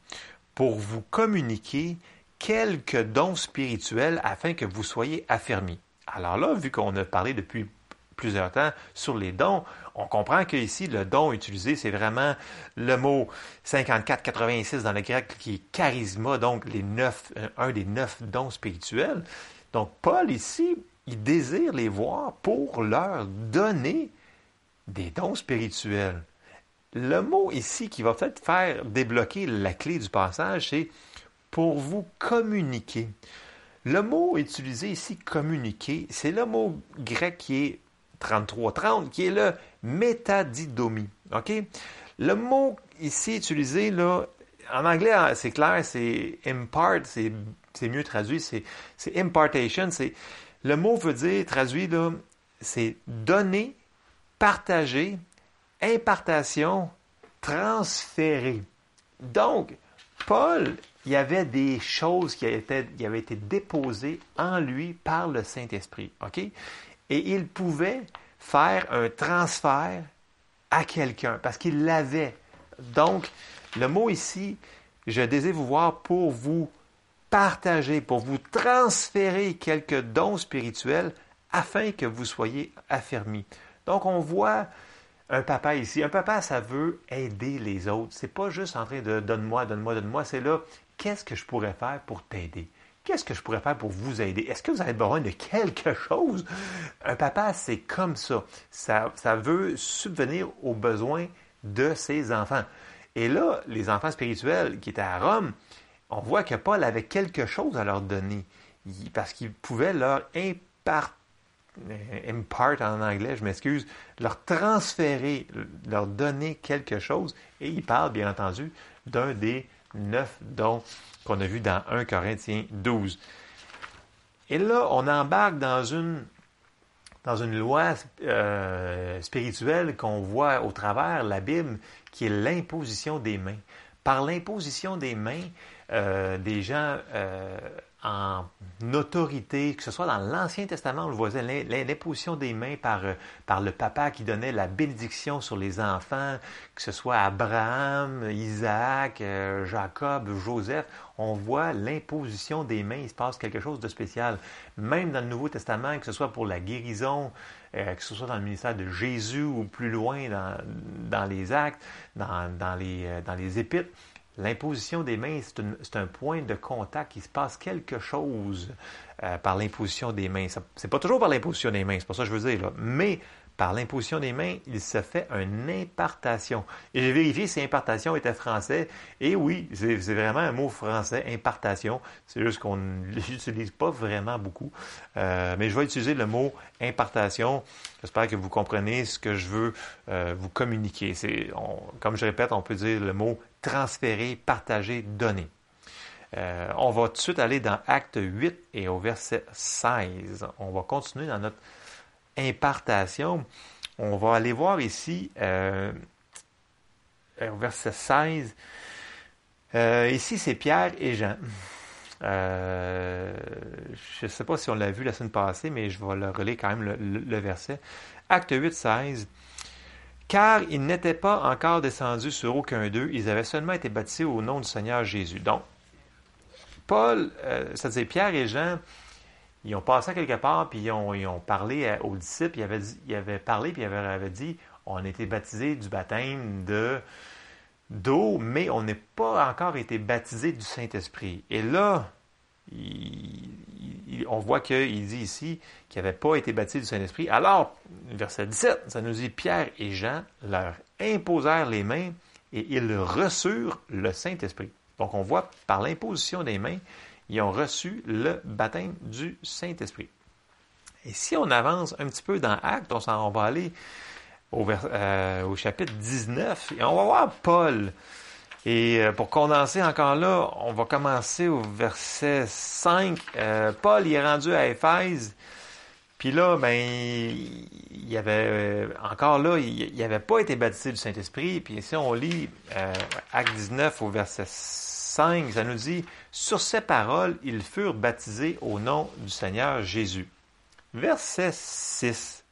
pour 0.56 0.78
vous 0.78 1.02
communiquer 1.10 1.98
quelques 2.40 3.04
dons 3.04 3.36
spirituels 3.36 4.20
afin 4.24 4.54
que 4.54 4.66
vous 4.66 4.84
soyez 4.84 5.26
affermis. 5.30 5.80
Alors 6.08 6.38
là, 6.38 6.54
vu 6.54 6.72
qu'on 6.72 6.96
a 6.96 7.06
parlé 7.06 7.34
depuis 7.34 7.68
plusieurs 8.16 8.52
temps 8.52 8.72
sur 8.94 9.18
les 9.18 9.32
dons, 9.32 9.64
on 9.96 10.06
comprend 10.06 10.46
que 10.46 10.56
ici 10.56 10.88
le 10.88 11.06
don 11.06 11.34
utilisé, 11.34 11.76
c'est 11.76 11.92
vraiment 11.92 12.36
le 12.76 12.96
mot 12.96 13.28
54-86 13.66 14.84
dans 14.84 14.94
le 14.94 15.02
grec 15.02 15.36
qui 15.40 15.56
est 15.56 15.72
charisma, 15.72 16.38
donc 16.38 16.66
les 16.66 16.84
neuf, 16.84 17.34
un 17.58 17.72
des 17.72 17.86
neuf 17.86 18.22
dons 18.22 18.50
spirituels. 18.50 19.24
Donc 19.74 19.92
Paul 20.02 20.30
ici, 20.30 20.78
désire 21.16 21.74
les 21.74 21.90
voir 21.90 22.34
pour 22.34 22.84
leur 22.84 23.26
donner 23.26 24.10
des 24.88 25.10
dons 25.12 25.36
spirituels. 25.36 26.24
Le 26.94 27.22
mot 27.22 27.52
ici 27.52 27.90
qui 27.90 28.02
va 28.02 28.14
peut-être 28.14 28.44
faire 28.44 28.84
débloquer 28.84 29.46
la 29.46 29.74
clé 29.74 29.98
du 30.00 30.10
passage, 30.10 30.70
c'est 30.70 30.90
pour 31.50 31.78
vous 31.80 32.06
communiquer. 32.20 33.08
Le 33.86 34.02
mot 34.02 34.38
utilisé 34.38 34.92
ici, 34.92 35.18
communiquer, 35.18 36.06
c'est 36.10 36.32
le 36.32 36.46
mot 36.46 36.80
grec 37.00 37.38
qui 37.38 37.56
est 37.66 37.80
3330, 38.20 39.10
qui 39.10 39.26
est 39.26 39.32
le 39.32 39.54
métadidomie. 39.84 41.10
Le 42.20 42.34
mot 42.36 42.78
ici 43.00 43.38
utilisé, 43.38 43.92
en 44.72 44.86
anglais, 44.86 45.16
c'est 45.36 45.52
clair, 45.52 45.84
c'est 45.84 46.38
impart, 46.46 47.02
c'est 47.06 47.32
mieux 47.90 48.04
traduit, 48.04 48.40
c'est 48.40 48.64
impartation, 49.18 49.90
c'est 49.90 50.14
le 50.64 50.76
mot 50.76 50.96
veut 50.96 51.14
dire, 51.14 51.46
traduit 51.46 51.88
là, 51.88 52.12
c'est 52.60 52.96
donner, 53.08 53.76
partager, 54.38 55.18
impartation, 55.82 56.90
transférer. 57.42 58.62
Donc, 59.20 59.76
Paul, 60.28 60.76
il 61.06 61.12
y 61.12 61.16
avait 61.16 61.46
des 61.46 61.80
choses 61.80 62.36
qui 62.36 62.46
avaient 62.46 63.20
été, 63.20 63.36
déposées 63.36 64.20
en 64.38 64.60
lui 64.60 64.94
par 64.94 65.28
le 65.28 65.44
Saint-Esprit. 65.44 66.12
OK? 66.22 66.38
Et 66.38 66.54
il 67.10 67.48
pouvait 67.48 68.02
faire 68.40 68.86
un 68.92 69.10
transfert 69.10 70.04
à 70.70 70.86
quelqu'un 70.86 71.40
parce 71.42 71.58
qu'il 71.58 71.84
l'avait. 71.84 72.36
Donc, 72.80 73.30
le 73.76 73.88
mot 73.88 74.10
ici, 74.10 74.58
je 75.08 75.22
désire 75.22 75.54
vous 75.54 75.66
voir 75.66 76.02
pour 76.02 76.32
vous 76.32 76.70
partager, 77.32 78.02
pour 78.02 78.20
vous 78.20 78.38
transférer 78.38 79.56
quelques 79.56 80.02
dons 80.02 80.38
spirituels 80.38 81.14
afin 81.52 81.92
que 81.92 82.06
vous 82.06 82.26
soyez 82.26 82.74
affermis. 82.90 83.46
Donc, 83.88 84.06
on 84.06 84.20
voit 84.20 84.68
un 85.30 85.42
papa 85.42 85.76
ici. 85.76 86.04
Un 86.04 86.10
papa, 86.10 86.42
ça 86.42 86.60
veut 86.60 87.00
aider 87.10 87.58
les 87.58 87.88
autres. 87.88 88.12
C'est 88.12 88.28
pas 88.28 88.50
juste 88.50 88.76
en 88.76 88.86
train 88.86 89.02
de 89.02 89.22
donne-moi, 89.22 89.66
donne-moi, 89.66 89.96
donne-moi. 89.96 90.26
C'est 90.26 90.42
là, 90.42 90.60
qu'est-ce 90.98 91.24
que 91.24 91.36
je 91.36 91.46
pourrais 91.46 91.74
faire 91.74 92.02
pour 92.06 92.22
t'aider? 92.24 92.70
Qu'est-ce 93.04 93.24
que 93.24 93.34
je 93.34 93.42
pourrais 93.42 93.62
faire 93.62 93.78
pour 93.78 93.90
vous 93.90 94.22
aider? 94.22 94.42
Est-ce 94.44 94.62
que 94.62 94.72
vous 94.72 94.82
avez 94.82 94.94
besoin 94.94 95.22
de 95.22 95.32
quelque 95.32 95.94
chose? 96.08 96.46
Un 97.04 97.16
papa, 97.16 97.54
c'est 97.54 97.80
comme 97.80 98.18
ça. 98.18 98.44
ça. 98.70 99.12
Ça 99.16 99.36
veut 99.38 99.78
subvenir 99.78 100.50
aux 100.62 100.76
besoins 100.76 101.28
de 101.64 101.94
ses 101.96 102.34
enfants. 102.34 102.64
Et 103.16 103.28
là, 103.28 103.62
les 103.68 103.90
enfants 103.90 104.12
spirituels 104.12 104.80
qui 104.80 104.90
étaient 104.90 105.02
à 105.02 105.20
Rome, 105.20 105.54
on 106.12 106.22
voit 106.22 106.44
que 106.44 106.56
Paul 106.56 106.84
avait 106.84 107.04
quelque 107.04 107.46
chose 107.46 107.78
à 107.78 107.84
leur 107.84 108.02
donner 108.02 108.46
parce 109.14 109.34
qu'il 109.34 109.52
pouvait 109.52 109.94
leur 109.94 110.24
impart, 110.36 111.16
impart 112.28 112.82
en 112.82 113.02
anglais, 113.02 113.36
je 113.38 113.44
m'excuse, 113.44 113.88
leur 114.20 114.44
transférer, 114.44 115.48
leur 115.88 116.08
donner 116.08 116.56
quelque 116.56 117.00
chose. 117.00 117.36
Et 117.60 117.70
il 117.70 117.84
parle, 117.84 118.12
bien 118.12 118.30
entendu, 118.30 118.72
d'un 119.06 119.34
des 119.34 119.68
neuf 119.94 120.38
dons 120.42 120.84
qu'on 121.26 121.40
a 121.42 121.48
vu 121.48 121.60
dans 121.60 121.84
1 121.90 122.06
Corinthiens 122.06 122.66
12. 122.72 123.20
Et 124.50 124.58
là, 124.58 124.88
on 124.90 125.08
embarque 125.08 125.60
dans 125.60 125.84
une, 125.84 126.26
dans 127.24 127.38
une 127.38 127.58
loi 127.58 127.94
euh, 128.24 129.22
spirituelle 129.22 129.96
qu'on 129.96 130.22
voit 130.22 130.64
au 130.64 130.72
travers 130.72 131.24
la 131.24 131.40
Bible, 131.40 131.80
qui 132.12 132.26
est 132.26 132.30
l'imposition 132.30 133.20
des 133.20 133.38
mains. 133.38 133.58
Par 134.04 134.24
l'imposition 134.24 134.98
des 134.98 135.14
mains, 135.14 135.44
euh, 135.92 136.38
des 136.38 136.62
gens 136.62 136.98
euh, 137.14 137.58
en 138.02 138.46
autorité, 138.94 139.76
que 139.76 139.84
ce 139.84 139.92
soit 139.92 140.06
dans 140.06 140.20
l'Ancien 140.20 140.66
Testament, 140.66 141.06
on 141.06 141.10
le 141.10 141.16
voisait, 141.16 141.44
l'imposition 141.66 142.38
des 142.38 142.54
mains 142.54 142.78
par, 142.82 143.04
euh, 143.04 143.14
par 143.46 143.60
le 143.60 143.72
papa 143.72 144.10
qui 144.10 144.24
donnait 144.24 144.54
la 144.54 144.68
bénédiction 144.68 145.42
sur 145.42 145.58
les 145.58 145.82
enfants, 145.82 146.38
que 146.76 146.82
ce 146.82 146.94
soit 146.94 147.18
Abraham, 147.18 148.32
Isaac, 148.32 149.22
Jacob, 149.66 150.30
Joseph, 150.46 150.86
on 151.18 151.34
voit 151.34 151.74
l'imposition 151.74 152.64
des 152.64 152.84
mains, 152.84 152.96
il 152.96 153.10
se 153.10 153.14
passe 153.14 153.38
quelque 153.38 153.60
chose 153.60 153.82
de 153.82 153.90
spécial. 153.90 154.38
Même 154.78 155.12
dans 155.12 155.22
le 155.22 155.28
Nouveau 155.28 155.50
Testament, 155.50 156.00
que 156.00 156.06
ce 156.06 156.14
soit 156.14 156.32
pour 156.32 156.46
la 156.46 156.62
guérison, 156.62 157.32
que 157.74 158.02
ce 158.04 158.16
soit 158.16 158.28
dans 158.28 158.38
le 158.38 158.42
ministère 158.42 158.76
de 158.76 158.88
Jésus 158.90 159.44
ou 159.44 159.66
plus 159.66 159.92
loin 159.92 160.30
dans, 160.30 160.58
dans 161.10 161.26
les 161.26 161.52
actes, 161.52 161.82
dans, 162.16 162.50
dans 162.58 162.76
les, 162.76 163.22
dans 163.26 163.36
les 163.36 163.60
épîtres, 163.60 163.90
L'imposition 164.38 165.04
des 165.04 165.18
mains, 165.18 165.42
c'est 165.44 165.96
un 165.98 166.08
point 166.08 166.42
de 166.42 166.56
contact. 166.56 167.16
Il 167.18 167.22
se 167.22 167.30
passe 167.30 167.58
quelque 167.58 168.00
chose 168.00 168.74
euh, 169.24 169.38
par 169.38 169.58
l'imposition 169.58 170.14
des 170.14 170.30
mains. 170.30 170.48
Ce 170.48 170.60
n'est 170.60 170.90
pas 170.90 171.00
toujours 171.00 171.20
par 171.20 171.30
l'imposition 171.30 171.70
des 171.70 171.84
mains, 171.84 171.98
c'est 172.00 172.08
pas 172.08 172.14
ça 172.14 172.24
que 172.24 172.30
je 172.30 172.36
veux 172.36 172.56
dire. 172.56 172.72
Mais 172.78 173.20
par 173.62 173.74
l'imposition 173.74 174.20
des 174.20 174.34
mains, 174.34 174.56
il 174.66 174.82
se 174.82 175.04
fait 175.04 175.28
une 175.30 175.70
impartation. 175.70 176.66
Et 176.96 177.02
j'ai 177.02 177.12
vérifié 177.12 177.46
si 177.46 177.62
impartation 177.62 178.16
était 178.16 178.34
français. 178.34 178.88
Et 179.20 179.36
oui, 179.36 179.70
c'est 179.72 180.16
vraiment 180.16 180.40
un 180.40 180.52
mot 180.52 180.68
français, 180.68 181.24
impartation. 181.32 182.02
C'est 182.26 182.44
juste 182.44 182.58
qu'on 182.58 182.78
ne 182.78 183.06
l'utilise 183.14 183.70
pas 183.70 183.92
vraiment 183.92 184.40
beaucoup. 184.40 184.72
Euh, 185.16 185.56
mais 185.60 185.70
je 185.70 185.78
vais 185.78 185.84
utiliser 185.84 186.16
le 186.16 186.26
mot 186.26 186.52
impartation. 186.82 187.62
J'espère 188.02 188.26
que 188.26 188.36
vous 188.36 188.50
comprenez 188.50 189.06
ce 189.06 189.20
que 189.20 189.36
je 189.36 189.48
veux 189.48 189.74
euh, 190.10 190.34
vous 190.36 190.50
communiquer. 190.50 191.14
comme 192.00 192.18
je 192.18 192.26
répète, 192.26 192.54
on 192.54 192.64
peut 192.64 192.74
dire 192.74 193.00
le 193.00 193.14
mot 193.14 193.40
transférer, 193.62 194.40
partager, 194.44 195.04
donner. 195.04 195.48
Euh, 196.36 196.72
on 196.78 196.90
va 196.90 197.10
tout 197.10 197.14
de 197.14 197.18
suite 197.20 197.38
aller 197.38 197.60
dans 197.60 197.78
Acte 197.86 198.18
8 198.20 198.58
et 198.74 198.88
au 198.88 198.98
verset 198.98 199.46
16. 199.52 200.48
On 200.58 200.72
va 200.72 200.82
continuer 200.82 201.28
dans 201.28 201.38
notre 201.38 201.58
impartation. 202.38 203.46
On 203.98 204.18
va 204.18 204.36
aller 204.36 204.54
voir 204.54 204.82
ici, 204.82 205.32
euh, 205.40 205.92
verset 207.40 207.92
16. 207.92 208.56
Euh, 209.76 210.10
ici, 210.12 210.38
c'est 210.38 210.56
Pierre 210.56 210.94
et 211.00 211.16
Jean. 211.16 211.38
je 212.22 213.34
ne 214.24 214.28
sais 214.28 214.44
pas 214.44 214.58
si 214.58 214.70
on 214.70 214.76
l'a 214.76 214.92
vu 214.92 215.04
la 215.04 215.14
semaine 215.14 215.32
passée, 215.32 215.70
mais 215.70 215.90
je 215.90 216.04
vais 216.04 216.16
le 216.16 216.30
relayer 216.30 216.58
quand 216.58 216.70
même 216.70 216.84
le, 216.84 217.40
verset. 217.40 217.80
Acte 218.30 218.52
8, 218.52 218.74
16. 218.74 219.28
Car 220.28 220.62
ils 220.70 220.86
n'étaient 220.86 221.14
pas 221.14 221.42
encore 221.44 221.82
descendus 221.82 222.32
sur 222.32 222.56
aucun 222.56 222.90
d'eux, 222.90 223.10
ils 223.12 223.30
avaient 223.30 223.44
seulement 223.44 223.74
été 223.74 223.90
baptisés 223.90 224.24
au 224.24 224.42
nom 224.42 224.62
du 224.62 224.68
Seigneur 224.68 225.04
Jésus. 225.04 225.40
Donc, 225.40 225.62
Paul, 226.88 227.32
euh, 227.44 227.66
c'est-à-dire 227.76 228.08
Pierre 228.08 228.36
et 228.36 228.48
Jean, 228.48 228.80
ils 229.64 229.76
ont 229.76 229.82
passé 229.82 230.14
quelque 230.14 230.36
part, 230.36 230.70
puis 230.70 230.80
ils 230.80 230.92
ont, 230.92 231.40
parlé 231.40 231.98
aux 232.02 232.16
disciples, 232.16 232.60
ils 232.60 233.16
avaient, 233.16 233.40
parlé, 233.40 233.72
puis 233.72 233.84
ils 233.84 233.86
avaient, 233.86 234.30
dit, 234.30 234.58
on 234.86 234.98
a 234.98 235.08
été 235.08 235.26
baptisés 235.26 235.76
du 235.76 235.90
baptême 235.90 236.66
de 236.66 237.00
d'eau, 237.90 238.38
mais 238.38 238.70
on 238.70 238.84
n'est 238.84 238.96
pas 238.96 239.50
encore 239.50 239.76
été 239.76 239.98
baptisé 239.98 240.54
du 240.54 240.64
Saint-Esprit. 240.64 241.44
Et 241.50 241.62
là, 241.62 242.10
on 244.28 244.40
voit 244.40 244.62
qu'il 244.62 245.06
dit 245.06 245.18
ici 245.18 245.60
qu'il 245.90 246.02
n'avait 246.02 246.16
pas 246.16 246.36
été 246.36 246.54
baptisé 246.54 246.80
du 246.80 246.86
Saint-Esprit. 246.86 247.28
Alors, 247.30 247.76
verset 248.12 248.48
17, 248.48 248.84
ça 248.88 249.02
nous 249.02 249.12
dit 249.12 249.30
Pierre 249.30 249.70
et 249.78 249.92
Jean 249.92 250.24
leur 250.48 250.76
imposèrent 251.02 251.70
les 251.70 251.84
mains 251.84 252.12
et 252.54 252.66
ils 252.70 252.98
reçurent 252.98 253.80
le 253.90 254.14
Saint-Esprit. 254.14 254.70
Donc, 254.98 255.14
on 255.14 255.22
voit 255.22 255.50
par 255.68 255.82
l'imposition 255.82 256.44
des 256.44 256.60
mains, 256.60 256.78
ils 257.32 257.42
ont 257.42 257.52
reçu 257.52 258.04
le 258.06 258.42
baptême 258.44 258.94
du 259.02 259.38
Saint-Esprit. 259.42 260.10
Et 261.06 261.14
si 261.14 261.38
on 261.38 261.50
avance 261.50 261.96
un 261.98 262.08
petit 262.08 262.22
peu 262.22 262.40
dans 262.40 262.58
Actes, 262.62 262.92
on, 262.92 263.00
on 263.10 263.30
va 263.30 263.44
aller 263.44 263.72
au, 264.52 264.70
euh, 264.70 265.56
chapitre 265.56 265.94
19 265.94 266.74
et 266.78 266.84
on 266.84 266.94
va 266.94 267.04
voir 267.04 267.32
Paul. 267.42 267.94
Et 268.66 269.00
euh, 269.00 269.14
pour 269.14 269.30
condenser 269.30 269.82
encore 269.82 270.16
là, 270.16 270.52
on 270.58 270.74
va 270.74 270.84
commencer 270.84 271.48
au 271.48 271.62
verset 271.62 272.44
5. 272.48 273.18
Euh, 273.38 273.72
Paul 273.82 274.06
est 274.12 274.22
rendu 274.22 274.54
à 274.54 274.68
Éphèse. 274.68 275.34
Puis 276.18 276.34
là, 276.34 276.58
ben, 276.58 276.78
il 277.90 278.18
avait 278.18 278.90
encore 279.02 279.40
là, 279.40 279.58
il 279.58 279.96
n'avait 279.96 280.20
pas 280.20 280.40
été 280.40 280.58
baptisé 280.58 280.92
du 280.92 280.98
Saint-Esprit. 280.98 281.62
Puis 281.62 281.82
si 281.82 281.96
on 281.96 282.14
lit 282.14 282.50
Acte 283.32 283.56
19 283.56 284.02
au 284.04 284.10
verset 284.10 284.44
5, 284.46 285.52
ça 285.54 285.64
nous 285.64 285.74
dit 285.74 286.06
Sur 286.32 286.62
ces 286.62 286.82
paroles, 286.82 287.38
ils 287.44 287.62
furent 287.62 287.94
baptisés 287.94 288.58
au 288.62 288.80
nom 288.80 289.10
du 289.18 289.30
Seigneur 289.30 289.82
Jésus. 289.82 290.30
Verset 290.94 291.52
6. 291.54 292.44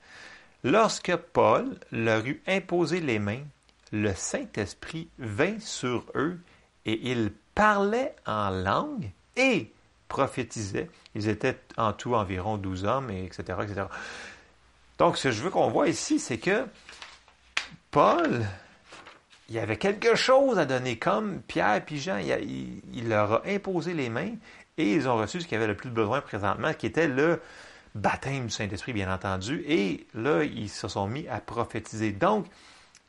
Lorsque 0.63 1.15
Paul 1.15 1.77
leur 1.91 2.25
eut 2.25 2.41
imposé 2.47 2.99
les 2.99 3.19
mains, 3.19 3.43
le 3.91 4.13
Saint-Esprit 4.13 5.07
vint 5.17 5.59
sur 5.59 6.05
eux 6.15 6.37
et 6.85 7.09
ils 7.09 7.31
parlaient 7.55 8.15
en 8.25 8.49
langue 8.49 9.09
et 9.35 9.71
prophétisaient. 10.07 10.89
Ils 11.15 11.29
étaient 11.29 11.57
en 11.77 11.93
tout 11.93 12.15
environ 12.15 12.57
douze 12.57 12.83
hommes, 12.83 13.09
et 13.09 13.23
etc., 13.23 13.59
etc. 13.63 13.83
Donc, 14.97 15.17
ce 15.17 15.29
que 15.29 15.31
je 15.31 15.41
veux 15.41 15.49
qu'on 15.49 15.69
voit 15.69 15.87
ici, 15.87 16.19
c'est 16.19 16.37
que 16.37 16.65
Paul, 17.91 18.45
il 19.49 19.55
y 19.55 19.59
avait 19.59 19.77
quelque 19.77 20.15
chose 20.15 20.59
à 20.59 20.65
donner, 20.65 20.97
comme 20.97 21.41
Pierre 21.41 21.81
et 21.89 21.95
Jean, 21.97 22.17
il, 22.19 23.09
leur 23.09 23.33
a 23.33 23.41
imposé 23.47 23.93
les 23.93 24.09
mains 24.09 24.33
et 24.77 24.93
ils 24.93 25.09
ont 25.09 25.17
reçu 25.17 25.41
ce 25.41 25.47
qu'ils 25.47 25.57
avaient 25.57 25.67
le 25.67 25.75
plus 25.75 25.89
besoin 25.89 26.21
présentement, 26.21 26.73
qui 26.73 26.85
était 26.85 27.07
le 27.07 27.41
baptême 27.95 28.45
du 28.45 28.51
Saint-Esprit, 28.51 28.93
bien 28.93 29.11
entendu, 29.11 29.63
et 29.67 30.05
là, 30.13 30.43
ils 30.43 30.69
se 30.69 30.87
sont 30.87 31.07
mis 31.07 31.27
à 31.27 31.41
prophétiser. 31.41 32.11
Donc, 32.11 32.45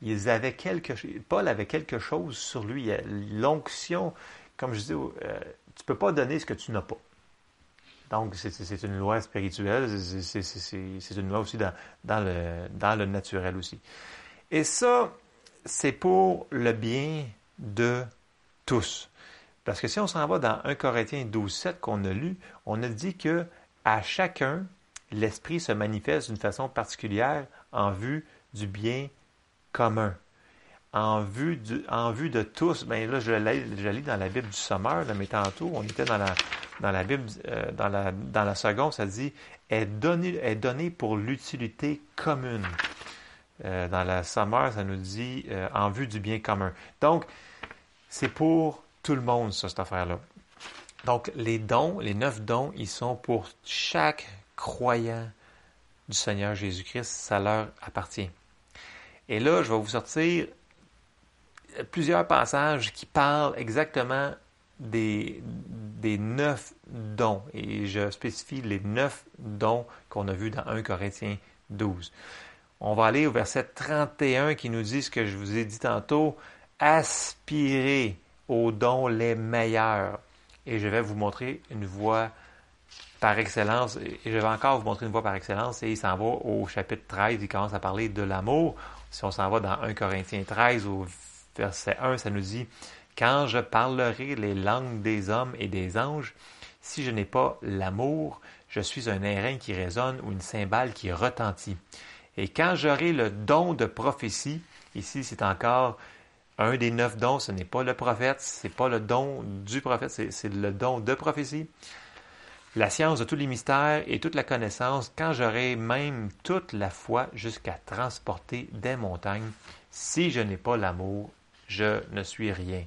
ils 0.01 0.31
avaient 0.31 0.55
quelque 0.55 0.95
Paul 1.29 1.47
avait 1.47 1.67
quelque 1.67 1.99
chose 1.99 2.39
sur 2.39 2.65
lui, 2.65 2.91
l'onction, 3.33 4.15
comme 4.57 4.73
je 4.73 4.81
dis, 4.81 4.93
euh, 4.93 5.09
tu 5.77 5.85
peux 5.85 5.95
pas 5.95 6.13
donner 6.13 6.39
ce 6.39 6.47
que 6.47 6.55
tu 6.55 6.73
n'as 6.73 6.81
pas. 6.81 6.97
Donc, 8.11 8.35
c'est 8.35 8.83
une 8.83 8.99
loi 8.99 9.21
spirituelle, 9.21 9.89
c'est 10.01 11.17
une 11.17 11.29
loi 11.29 11.41
aussi 11.41 11.59
dans, 11.59 11.73
dans, 12.03 12.25
le, 12.25 12.69
dans 12.71 12.99
le 12.99 13.05
naturel 13.05 13.57
aussi. 13.57 13.79
Et 14.51 14.65
ça, 14.65 15.13
c'est 15.65 15.93
pour 15.93 16.47
le 16.51 16.73
bien 16.73 17.25
de 17.59 18.05
tous. 18.67 19.11
Parce 19.65 19.81
que 19.81 19.89
si 19.89 20.01
on 20.01 20.07
s'en 20.07 20.27
va 20.27 20.39
dans 20.39 20.61
1 20.65 20.75
Corinthiens 20.75 21.25
12, 21.25 21.55
7 21.55 21.81
qu'on 21.81 22.05
a 22.05 22.13
lu, 22.13 22.37
on 22.67 22.83
a 22.83 22.89
dit 22.89 23.17
que 23.17 23.45
à 23.85 24.03
chacun, 24.03 24.65
l'esprit 25.11 25.61
se 25.61 25.73
manifeste 25.73 26.29
d'une 26.29 26.39
façon 26.39 26.69
particulière 26.69 27.47
en 27.73 27.91
vue 27.91 28.27
du 28.55 28.67
bien 28.67 29.09
commun. 29.73 30.15
En 30.93 31.23
vue, 31.23 31.57
du, 31.57 31.85
en 31.89 32.11
vue 32.11 32.31
de 32.31 32.43
tous, 32.43 32.85
ben 32.85 33.09
là, 33.09 33.21
je, 33.21 33.31
je 33.31 33.89
lis 33.89 34.03
dans 34.03 34.19
la 34.19 34.29
Bible 34.29 34.49
du 34.49 34.57
Sommeur, 34.57 35.05
mais 35.15 35.27
tantôt, 35.27 35.71
on 35.73 35.85
était 35.85 36.05
dans 36.05 36.19
la, 36.19 36.35
dans 36.81 36.91
la 36.91 37.05
Bible, 37.05 37.27
euh, 37.47 37.71
dans, 37.71 37.89
la, 37.89 38.11
dans 38.11 38.43
la 38.43 38.57
seconde, 38.57 38.93
ça 38.93 39.07
dit 39.07 39.33
est 39.69 39.87
donné, 39.87 40.37
est 40.43 40.57
donné 40.57 40.91
pour 40.91 41.17
l'utilité 41.17 42.01
commune. 42.17 42.67
Euh, 43.65 43.89
dans 43.89 44.05
la 44.05 44.23
Sommeur, 44.23 44.73
ça 44.73 44.85
nous 44.85 44.97
dit 44.97 45.45
euh, 45.51 45.69
en 45.75 45.91
vue 45.91 46.07
du 46.07 46.21
bien 46.21 46.39
commun. 46.39 46.73
Donc, 47.01 47.25
c'est 48.09 48.29
pour 48.29 48.83
tout 49.03 49.15
le 49.15 49.21
monde, 49.21 49.53
ça, 49.53 49.69
cette 49.69 49.81
affaire-là. 49.81 50.19
Donc, 51.05 51.31
les 51.35 51.59
dons, 51.59 51.99
les 51.99 52.15
neuf 52.15 52.41
dons, 52.41 52.73
ils 52.77 52.89
sont 52.89 53.17
pour 53.17 53.49
chaque 53.65 54.29
croyant 54.57 55.29
du 56.09 56.17
Seigneur 56.17 56.55
Jésus-Christ. 56.55 57.05
Ça 57.05 57.39
leur 57.39 57.69
appartient. 57.83 58.31
Et 59.29 59.41
là, 59.41 59.63
je 59.63 59.73
vais 59.73 59.79
vous 59.79 59.89
sortir 59.89 60.47
plusieurs 61.91 62.27
passages 62.27 62.93
qui 62.93 63.07
parlent 63.07 63.55
exactement 63.57 64.33
des, 64.79 65.43
des 65.45 66.19
neuf 66.19 66.73
dons. 66.89 67.43
Et 67.53 67.87
je 67.87 68.11
spécifie 68.11 68.63
les 68.63 68.81
neuf 68.81 69.25
dons 69.39 69.87
qu'on 70.09 70.29
a 70.29 70.33
vus 70.33 70.51
dans 70.51 70.67
1 70.67 70.83
Corinthiens 70.83 71.37
12. 71.71 72.13
On 72.81 72.95
va 72.95 73.07
aller 73.07 73.27
au 73.27 73.33
verset 73.33 73.65
31 73.75 74.55
qui 74.55 74.71
nous 74.71 74.83
dit 74.83 75.03
ce 75.03 75.11
que 75.11 75.27
je 75.27 75.37
vous 75.37 75.57
ai 75.57 75.65
dit 75.65 75.79
tantôt. 75.79 76.37
Aspirez 76.79 78.17
aux 78.49 78.73
dons 78.73 79.07
les 79.07 79.35
meilleurs 79.35 80.19
et 80.67 80.79
je 80.79 80.89
vais 80.89 81.03
vous 81.03 81.15
montrer 81.15 81.61
une 81.71 81.85
voie 81.85 82.31
par 83.21 83.39
excellence, 83.39 83.97
et 83.97 84.19
je 84.25 84.31
vais 84.39 84.43
encore 84.45 84.79
vous 84.79 84.85
montrer 84.85 85.07
une 85.07 85.13
voie 85.13 85.23
par 85.23 85.35
excellence, 85.35 85.83
et 85.83 85.91
il 85.91 85.97
s'en 85.97 86.17
va 86.17 86.25
au 86.25 86.67
chapitre 86.67 87.03
13, 87.07 87.39
il 87.43 87.49
commence 87.49 87.75
à 87.75 87.81
parler 87.81 88.09
de 88.09 88.23
l'amour. 88.23 88.75
Si 89.11 89.25
on 89.25 89.31
s'en 89.31 89.51
va 89.51 89.61
dans 89.61 89.83
1 89.83 89.93
Corinthiens 89.93 90.43
13, 90.43 90.87
au 90.87 91.07
verset 91.57 91.97
1, 92.01 92.17
ça 92.17 92.31
nous 92.31 92.41
dit, 92.41 92.67
Quand 93.17 93.47
je 93.47 93.59
parlerai 93.59 94.37
les 94.37 94.55
langues 94.55 95.03
des 95.03 95.29
hommes 95.29 95.53
et 95.59 95.69
des 95.69 95.99
anges, 95.99 96.35
si 96.81 97.05
je 97.05 97.11
n'ai 97.11 97.27
pas 97.27 97.59
l'amour, 97.61 98.41
je 98.69 98.81
suis 98.81 99.11
un 99.11 99.23
airain 99.23 99.59
qui 99.59 99.75
résonne 99.75 100.21
ou 100.23 100.33
une 100.33 100.41
cymbale 100.41 100.95
qui 100.95 101.13
retentit. 101.13 101.77
Et 102.41 102.49
quand 102.49 102.75
j'aurai 102.75 103.13
le 103.13 103.29
don 103.29 103.75
de 103.75 103.85
prophétie, 103.85 104.63
ici 104.95 105.25
c'est 105.25 105.43
encore 105.43 105.99
un 106.57 106.79
des 106.79 106.91
neuf 106.91 107.19
dons, 107.19 107.39
ce 107.39 107.53
n'est 107.53 107.67
pas 107.67 107.83
le 107.83 107.93
prophète, 107.93 108.41
c'est 108.41 108.75
pas 108.75 108.89
le 108.89 108.99
don 108.99 109.43
du 109.43 109.83
prophète, 109.83 110.11
c'est 110.11 110.49
le 110.49 110.73
don 110.73 111.01
de 111.01 111.13
prophétie. 111.13 111.69
La 112.77 112.89
science 112.89 113.19
de 113.19 113.25
tous 113.25 113.37
les 113.37 113.47
mystères 113.47 114.05
et 114.07 114.21
toute 114.21 114.35
la 114.35 114.43
connaissance, 114.43 115.13
quand 115.19 115.35
j'aurai 115.35 115.77
même 115.77 116.31
toute 116.43 116.73
la 116.73 116.89
foi 116.89 117.27
jusqu'à 117.35 117.79
transporter 117.85 118.71
des 118.73 118.97
montagnes, 118.97 119.51
si 119.91 120.31
je 120.31 120.41
n'ai 120.41 120.57
pas 120.57 120.79
l'amour, 120.79 121.31
je 121.69 122.01
ne 122.11 122.23
suis 122.23 122.53
rien. 122.53 122.87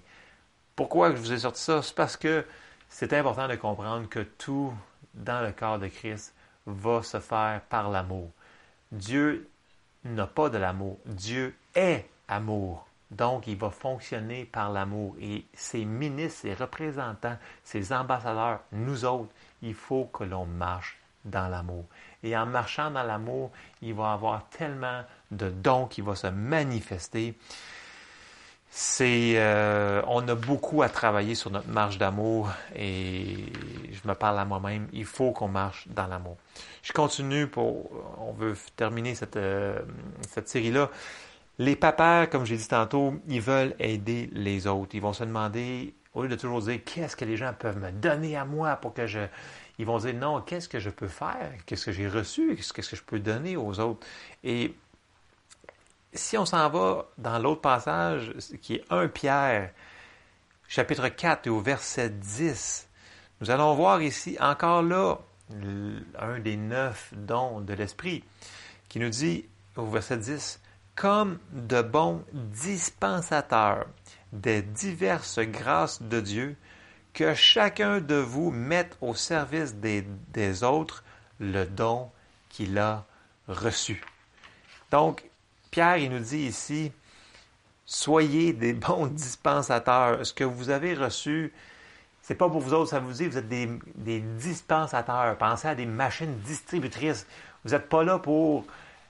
Pourquoi 0.75 1.11
je 1.11 1.17
vous 1.17 1.31
ai 1.31 1.37
sorti 1.37 1.61
ça? 1.61 1.83
C'est 1.83 1.93
parce 1.93 2.17
que 2.17 2.43
c'est 2.89 3.13
important 3.13 3.47
de 3.47 3.55
comprendre 3.55 4.09
que 4.09 4.21
tout 4.21 4.73
dans 5.13 5.41
le 5.45 5.51
corps 5.51 5.77
de 5.77 5.89
Christ 5.89 6.33
va 6.65 7.03
se 7.03 7.19
faire 7.19 7.61
par 7.69 7.91
l'amour. 7.91 8.31
Dieu 8.93 9.49
n'a 10.05 10.27
pas 10.27 10.49
de 10.49 10.57
l'amour. 10.59 10.99
Dieu 11.05 11.55
est 11.73 12.07
amour. 12.27 12.85
Donc, 13.09 13.47
il 13.47 13.57
va 13.57 13.69
fonctionner 13.71 14.45
par 14.45 14.71
l'amour. 14.71 15.15
Et 15.19 15.45
ses 15.53 15.83
ministres, 15.83 16.41
ses 16.41 16.53
représentants, 16.53 17.37
ses 17.63 17.91
ambassadeurs, 17.91 18.61
nous 18.71 19.03
autres, 19.05 19.31
il 19.63 19.73
faut 19.73 20.05
que 20.05 20.23
l'on 20.23 20.45
marche 20.45 20.99
dans 21.25 21.47
l'amour. 21.47 21.85
Et 22.21 22.37
en 22.37 22.45
marchant 22.45 22.91
dans 22.91 23.03
l'amour, 23.03 23.51
il 23.81 23.93
va 23.95 24.13
avoir 24.13 24.47
tellement 24.49 25.03
de 25.31 25.49
dons 25.49 25.87
qui 25.87 26.01
vont 26.01 26.15
se 26.15 26.27
manifester. 26.27 27.35
C'est, 28.75 29.33
euh, 29.35 30.01
on 30.07 30.27
a 30.27 30.33
beaucoup 30.33 30.81
à 30.81 30.89
travailler 30.89 31.35
sur 31.35 31.51
notre 31.51 31.69
marche 31.69 31.99
d'amour 31.99 32.49
et 32.75 33.35
je 33.91 34.07
me 34.07 34.15
parle 34.15 34.39
à 34.39 34.45
moi-même. 34.45 34.87
Il 34.91 35.05
faut 35.05 35.31
qu'on 35.31 35.47
marche 35.47 35.87
dans 35.89 36.07
l'amour. 36.07 36.37
Je 36.81 36.91
continue 36.91 37.45
pour, 37.45 37.91
on 38.17 38.33
veut 38.33 38.57
terminer 38.75 39.13
cette, 39.13 39.37
euh, 39.37 39.79
cette 40.27 40.49
série-là. 40.49 40.89
Les 41.59 41.75
papas, 41.75 42.25
comme 42.25 42.47
j'ai 42.47 42.57
dit 42.57 42.67
tantôt, 42.67 43.13
ils 43.27 43.41
veulent 43.41 43.75
aider 43.77 44.31
les 44.33 44.65
autres. 44.65 44.95
Ils 44.95 45.01
vont 45.03 45.13
se 45.13 45.23
demander, 45.23 45.93
au 46.15 46.23
lieu 46.23 46.29
de 46.29 46.35
toujours 46.35 46.63
dire 46.63 46.79
qu'est-ce 46.83 47.15
que 47.15 47.25
les 47.25 47.37
gens 47.37 47.53
peuvent 47.53 47.77
me 47.77 47.91
donner 47.91 48.35
à 48.35 48.43
moi 48.43 48.75
pour 48.77 48.95
que 48.95 49.05
je. 49.05 49.19
Ils 49.77 49.85
vont 49.85 49.99
dire 49.99 50.15
non, 50.15 50.41
qu'est-ce 50.41 50.67
que 50.67 50.79
je 50.79 50.89
peux 50.89 51.07
faire? 51.07 51.51
Qu'est-ce 51.67 51.85
que 51.85 51.91
j'ai 51.91 52.07
reçu? 52.07 52.55
Qu'est-ce 52.55 52.89
que 52.89 52.95
je 52.95 53.03
peux 53.03 53.19
donner 53.19 53.55
aux 53.55 53.79
autres? 53.79 54.05
Et 54.43 54.73
si 56.13 56.37
on 56.37 56.45
s'en 56.45 56.69
va 56.69 57.05
dans 57.17 57.39
l'autre 57.39 57.61
passage, 57.61 58.33
qui 58.61 58.75
est 58.75 58.85
1 58.89 59.07
Pierre, 59.07 59.71
chapitre 60.67 61.07
4 61.07 61.47
et 61.47 61.49
au 61.49 61.59
verset 61.59 62.09
10, 62.09 62.87
nous 63.41 63.51
allons 63.51 63.73
voir 63.75 64.01
ici 64.01 64.37
encore 64.39 64.83
là 64.83 65.17
un 66.19 66.39
des 66.39 66.55
neuf 66.55 67.13
dons 67.15 67.61
de 67.61 67.73
l'Esprit 67.73 68.23
qui 68.89 68.99
nous 68.99 69.09
dit 69.09 69.45
au 69.75 69.85
verset 69.85 70.17
10, 70.17 70.59
comme 70.95 71.39
de 71.51 71.81
bons 71.81 72.23
dispensateurs 72.31 73.85
des 74.31 74.61
diverses 74.61 75.39
grâces 75.39 76.01
de 76.01 76.19
Dieu, 76.19 76.55
que 77.13 77.33
chacun 77.33 77.99
de 77.99 78.15
vous 78.15 78.51
mette 78.51 78.97
au 79.01 79.13
service 79.13 79.75
des, 79.75 80.03
des 80.29 80.63
autres 80.63 81.03
le 81.39 81.65
don 81.65 82.11
qu'il 82.49 82.77
a 82.77 83.05
reçu. 83.47 84.03
Donc, 84.91 85.23
Pierre, 85.73 85.97
il 85.97 86.11
nous 86.11 86.19
dit 86.19 86.45
ici, 86.45 86.91
soyez 87.83 88.53
des 88.53 88.73
bons 88.73 89.07
dispensateurs. 89.11 90.23
Ce 90.23 90.31
que 90.31 90.43
vous 90.43 90.69
avez 90.69 90.93
reçu, 90.93 91.51
C'est 92.21 92.35
pas 92.35 92.47
pour 92.47 92.59
vous 92.61 92.75
autres, 92.75 92.91
ça 92.91 92.99
vous 92.99 93.11
dit, 93.11 93.27
vous 93.27 93.39
êtes 93.39 93.49
des, 93.49 94.19
dispensateurs. 94.19 95.35
Pensez 95.35 95.67
à 95.67 95.73
des 95.73 95.87
machines 95.87 96.37
distributrices. 96.41 97.25
Vous 97.65 97.71
n'êtes 97.71 97.89
pas 97.89 98.03
là 98.03 98.19
pour, 98.19 98.65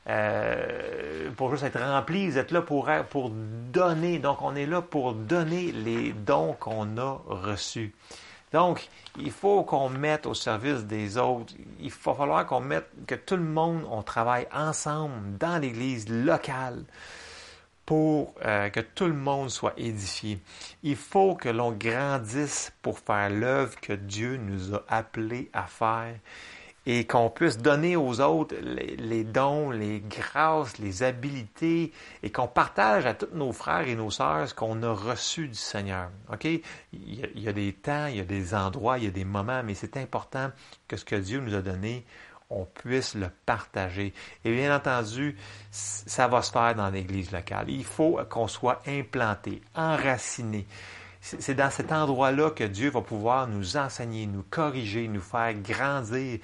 euh, 0.08 1.32
pour 1.36 1.52
juste 1.52 1.64
être 1.64 1.82
rempli, 1.82 2.30
vous 2.30 2.38
êtes 2.38 2.52
là 2.52 2.62
pour, 2.62 2.90
pour 3.10 3.30
donner. 3.30 4.20
Donc, 4.20 4.42
on 4.42 4.56
est 4.56 4.66
là 4.66 4.82
pour 4.82 5.16
donner 5.16 5.74
les 5.74 6.14
dons 6.14 6.56
qu'on 6.58 6.98
a 6.98 7.22
reçus. 7.26 7.94
Donc, 8.54 8.88
il 9.20 9.32
faut 9.32 9.64
qu'on 9.64 9.90
mette 9.90 10.28
au 10.28 10.36
service 10.36 10.86
des 10.86 11.18
autres. 11.18 11.54
Il 11.80 11.90
va 11.90 12.14
falloir 12.14 12.46
qu'on 12.46 12.62
mette, 12.62 12.88
que 13.08 13.16
tout 13.16 13.36
le 13.36 13.44
monde, 13.44 13.86
on 13.90 14.04
travaille 14.04 14.48
ensemble 14.54 15.38
dans 15.40 15.60
l'Église 15.60 16.08
locale 16.08 16.84
pour 17.86 18.34
euh, 18.46 18.70
que 18.70 18.80
tout 18.80 19.08
le 19.08 19.14
monde 19.14 19.50
soit 19.50 19.74
édifié. 19.76 20.40
Il 20.84 20.96
faut 20.96 21.36
que 21.36 21.50
l'on 21.50 21.72
grandisse 21.72 22.72
pour 22.82 23.00
faire 23.00 23.30
l'œuvre 23.30 23.78
que 23.82 23.94
Dieu 23.94 24.38
nous 24.38 24.76
a 24.76 24.84
appelés 24.88 25.50
à 25.52 25.64
faire 25.64 26.16
et 26.86 27.06
qu'on 27.06 27.30
puisse 27.30 27.58
donner 27.58 27.96
aux 27.96 28.20
autres 28.20 28.56
les, 28.62 29.24
dons, 29.24 29.72
les 29.72 30.02
grâces, 30.02 30.78
les 30.80 31.04
habilités 31.04 31.92
et 32.24 32.32
qu'on 32.32 32.48
partage 32.48 33.06
à 33.06 33.14
tous 33.14 33.30
nos 33.34 33.54
frères 33.54 33.88
et 33.88 33.96
nos 33.96 34.12
sœurs 34.12 34.50
ce 34.50 34.54
qu'on 34.54 34.84
a 34.84 34.92
reçu 34.92 35.48
du 35.48 35.56
Seigneur. 35.56 36.10
OK? 36.32 36.46
Il 36.46 36.62
y, 37.36 37.48
a, 37.48 37.54
des 37.54 37.72
temps, 37.74 38.08
il 38.08 38.18
y 38.18 38.20
a 38.20 38.26
des 38.26 38.54
endroits, 38.54 38.98
il 38.98 39.06
y 39.06 39.08
a 39.08 39.12
des 39.12 39.26
moments, 39.26 39.64
mais 39.64 39.76
c'est 39.76 39.98
important 39.98 40.52
que 40.88 40.98
ce 40.98 41.06
que 41.06 41.16
Dieu 41.16 41.40
nous 41.40 41.56
a 41.56 41.62
donné, 41.62 42.06
on 42.50 42.66
puisse 42.66 43.16
le 43.16 43.30
partager. 43.46 44.14
Et 44.44 44.54
bien 44.54 44.76
entendu, 44.76 45.38
ça 45.72 46.28
va 46.28 46.42
se 46.42 46.52
faire 46.52 46.76
dans 46.76 46.90
l'Église 46.90 47.32
locale. 47.32 47.70
Il 47.70 47.86
faut 47.86 48.20
qu'on 48.30 48.48
soit 48.48 48.82
implanté, 48.88 49.62
enraciné. 49.74 50.68
C'est 51.22 51.56
dans 51.56 51.70
cet 51.70 51.94
endroit-là 51.94 52.52
que 52.52 52.66
Dieu 52.66 52.90
va 52.90 53.00
pouvoir 53.00 53.48
nous 53.48 53.78
enseigner, 53.78 54.26
nous 54.26 54.44
corriger, 54.50 55.08
nous 55.08 55.22
faire 55.22 55.54
grandir. 55.54 56.40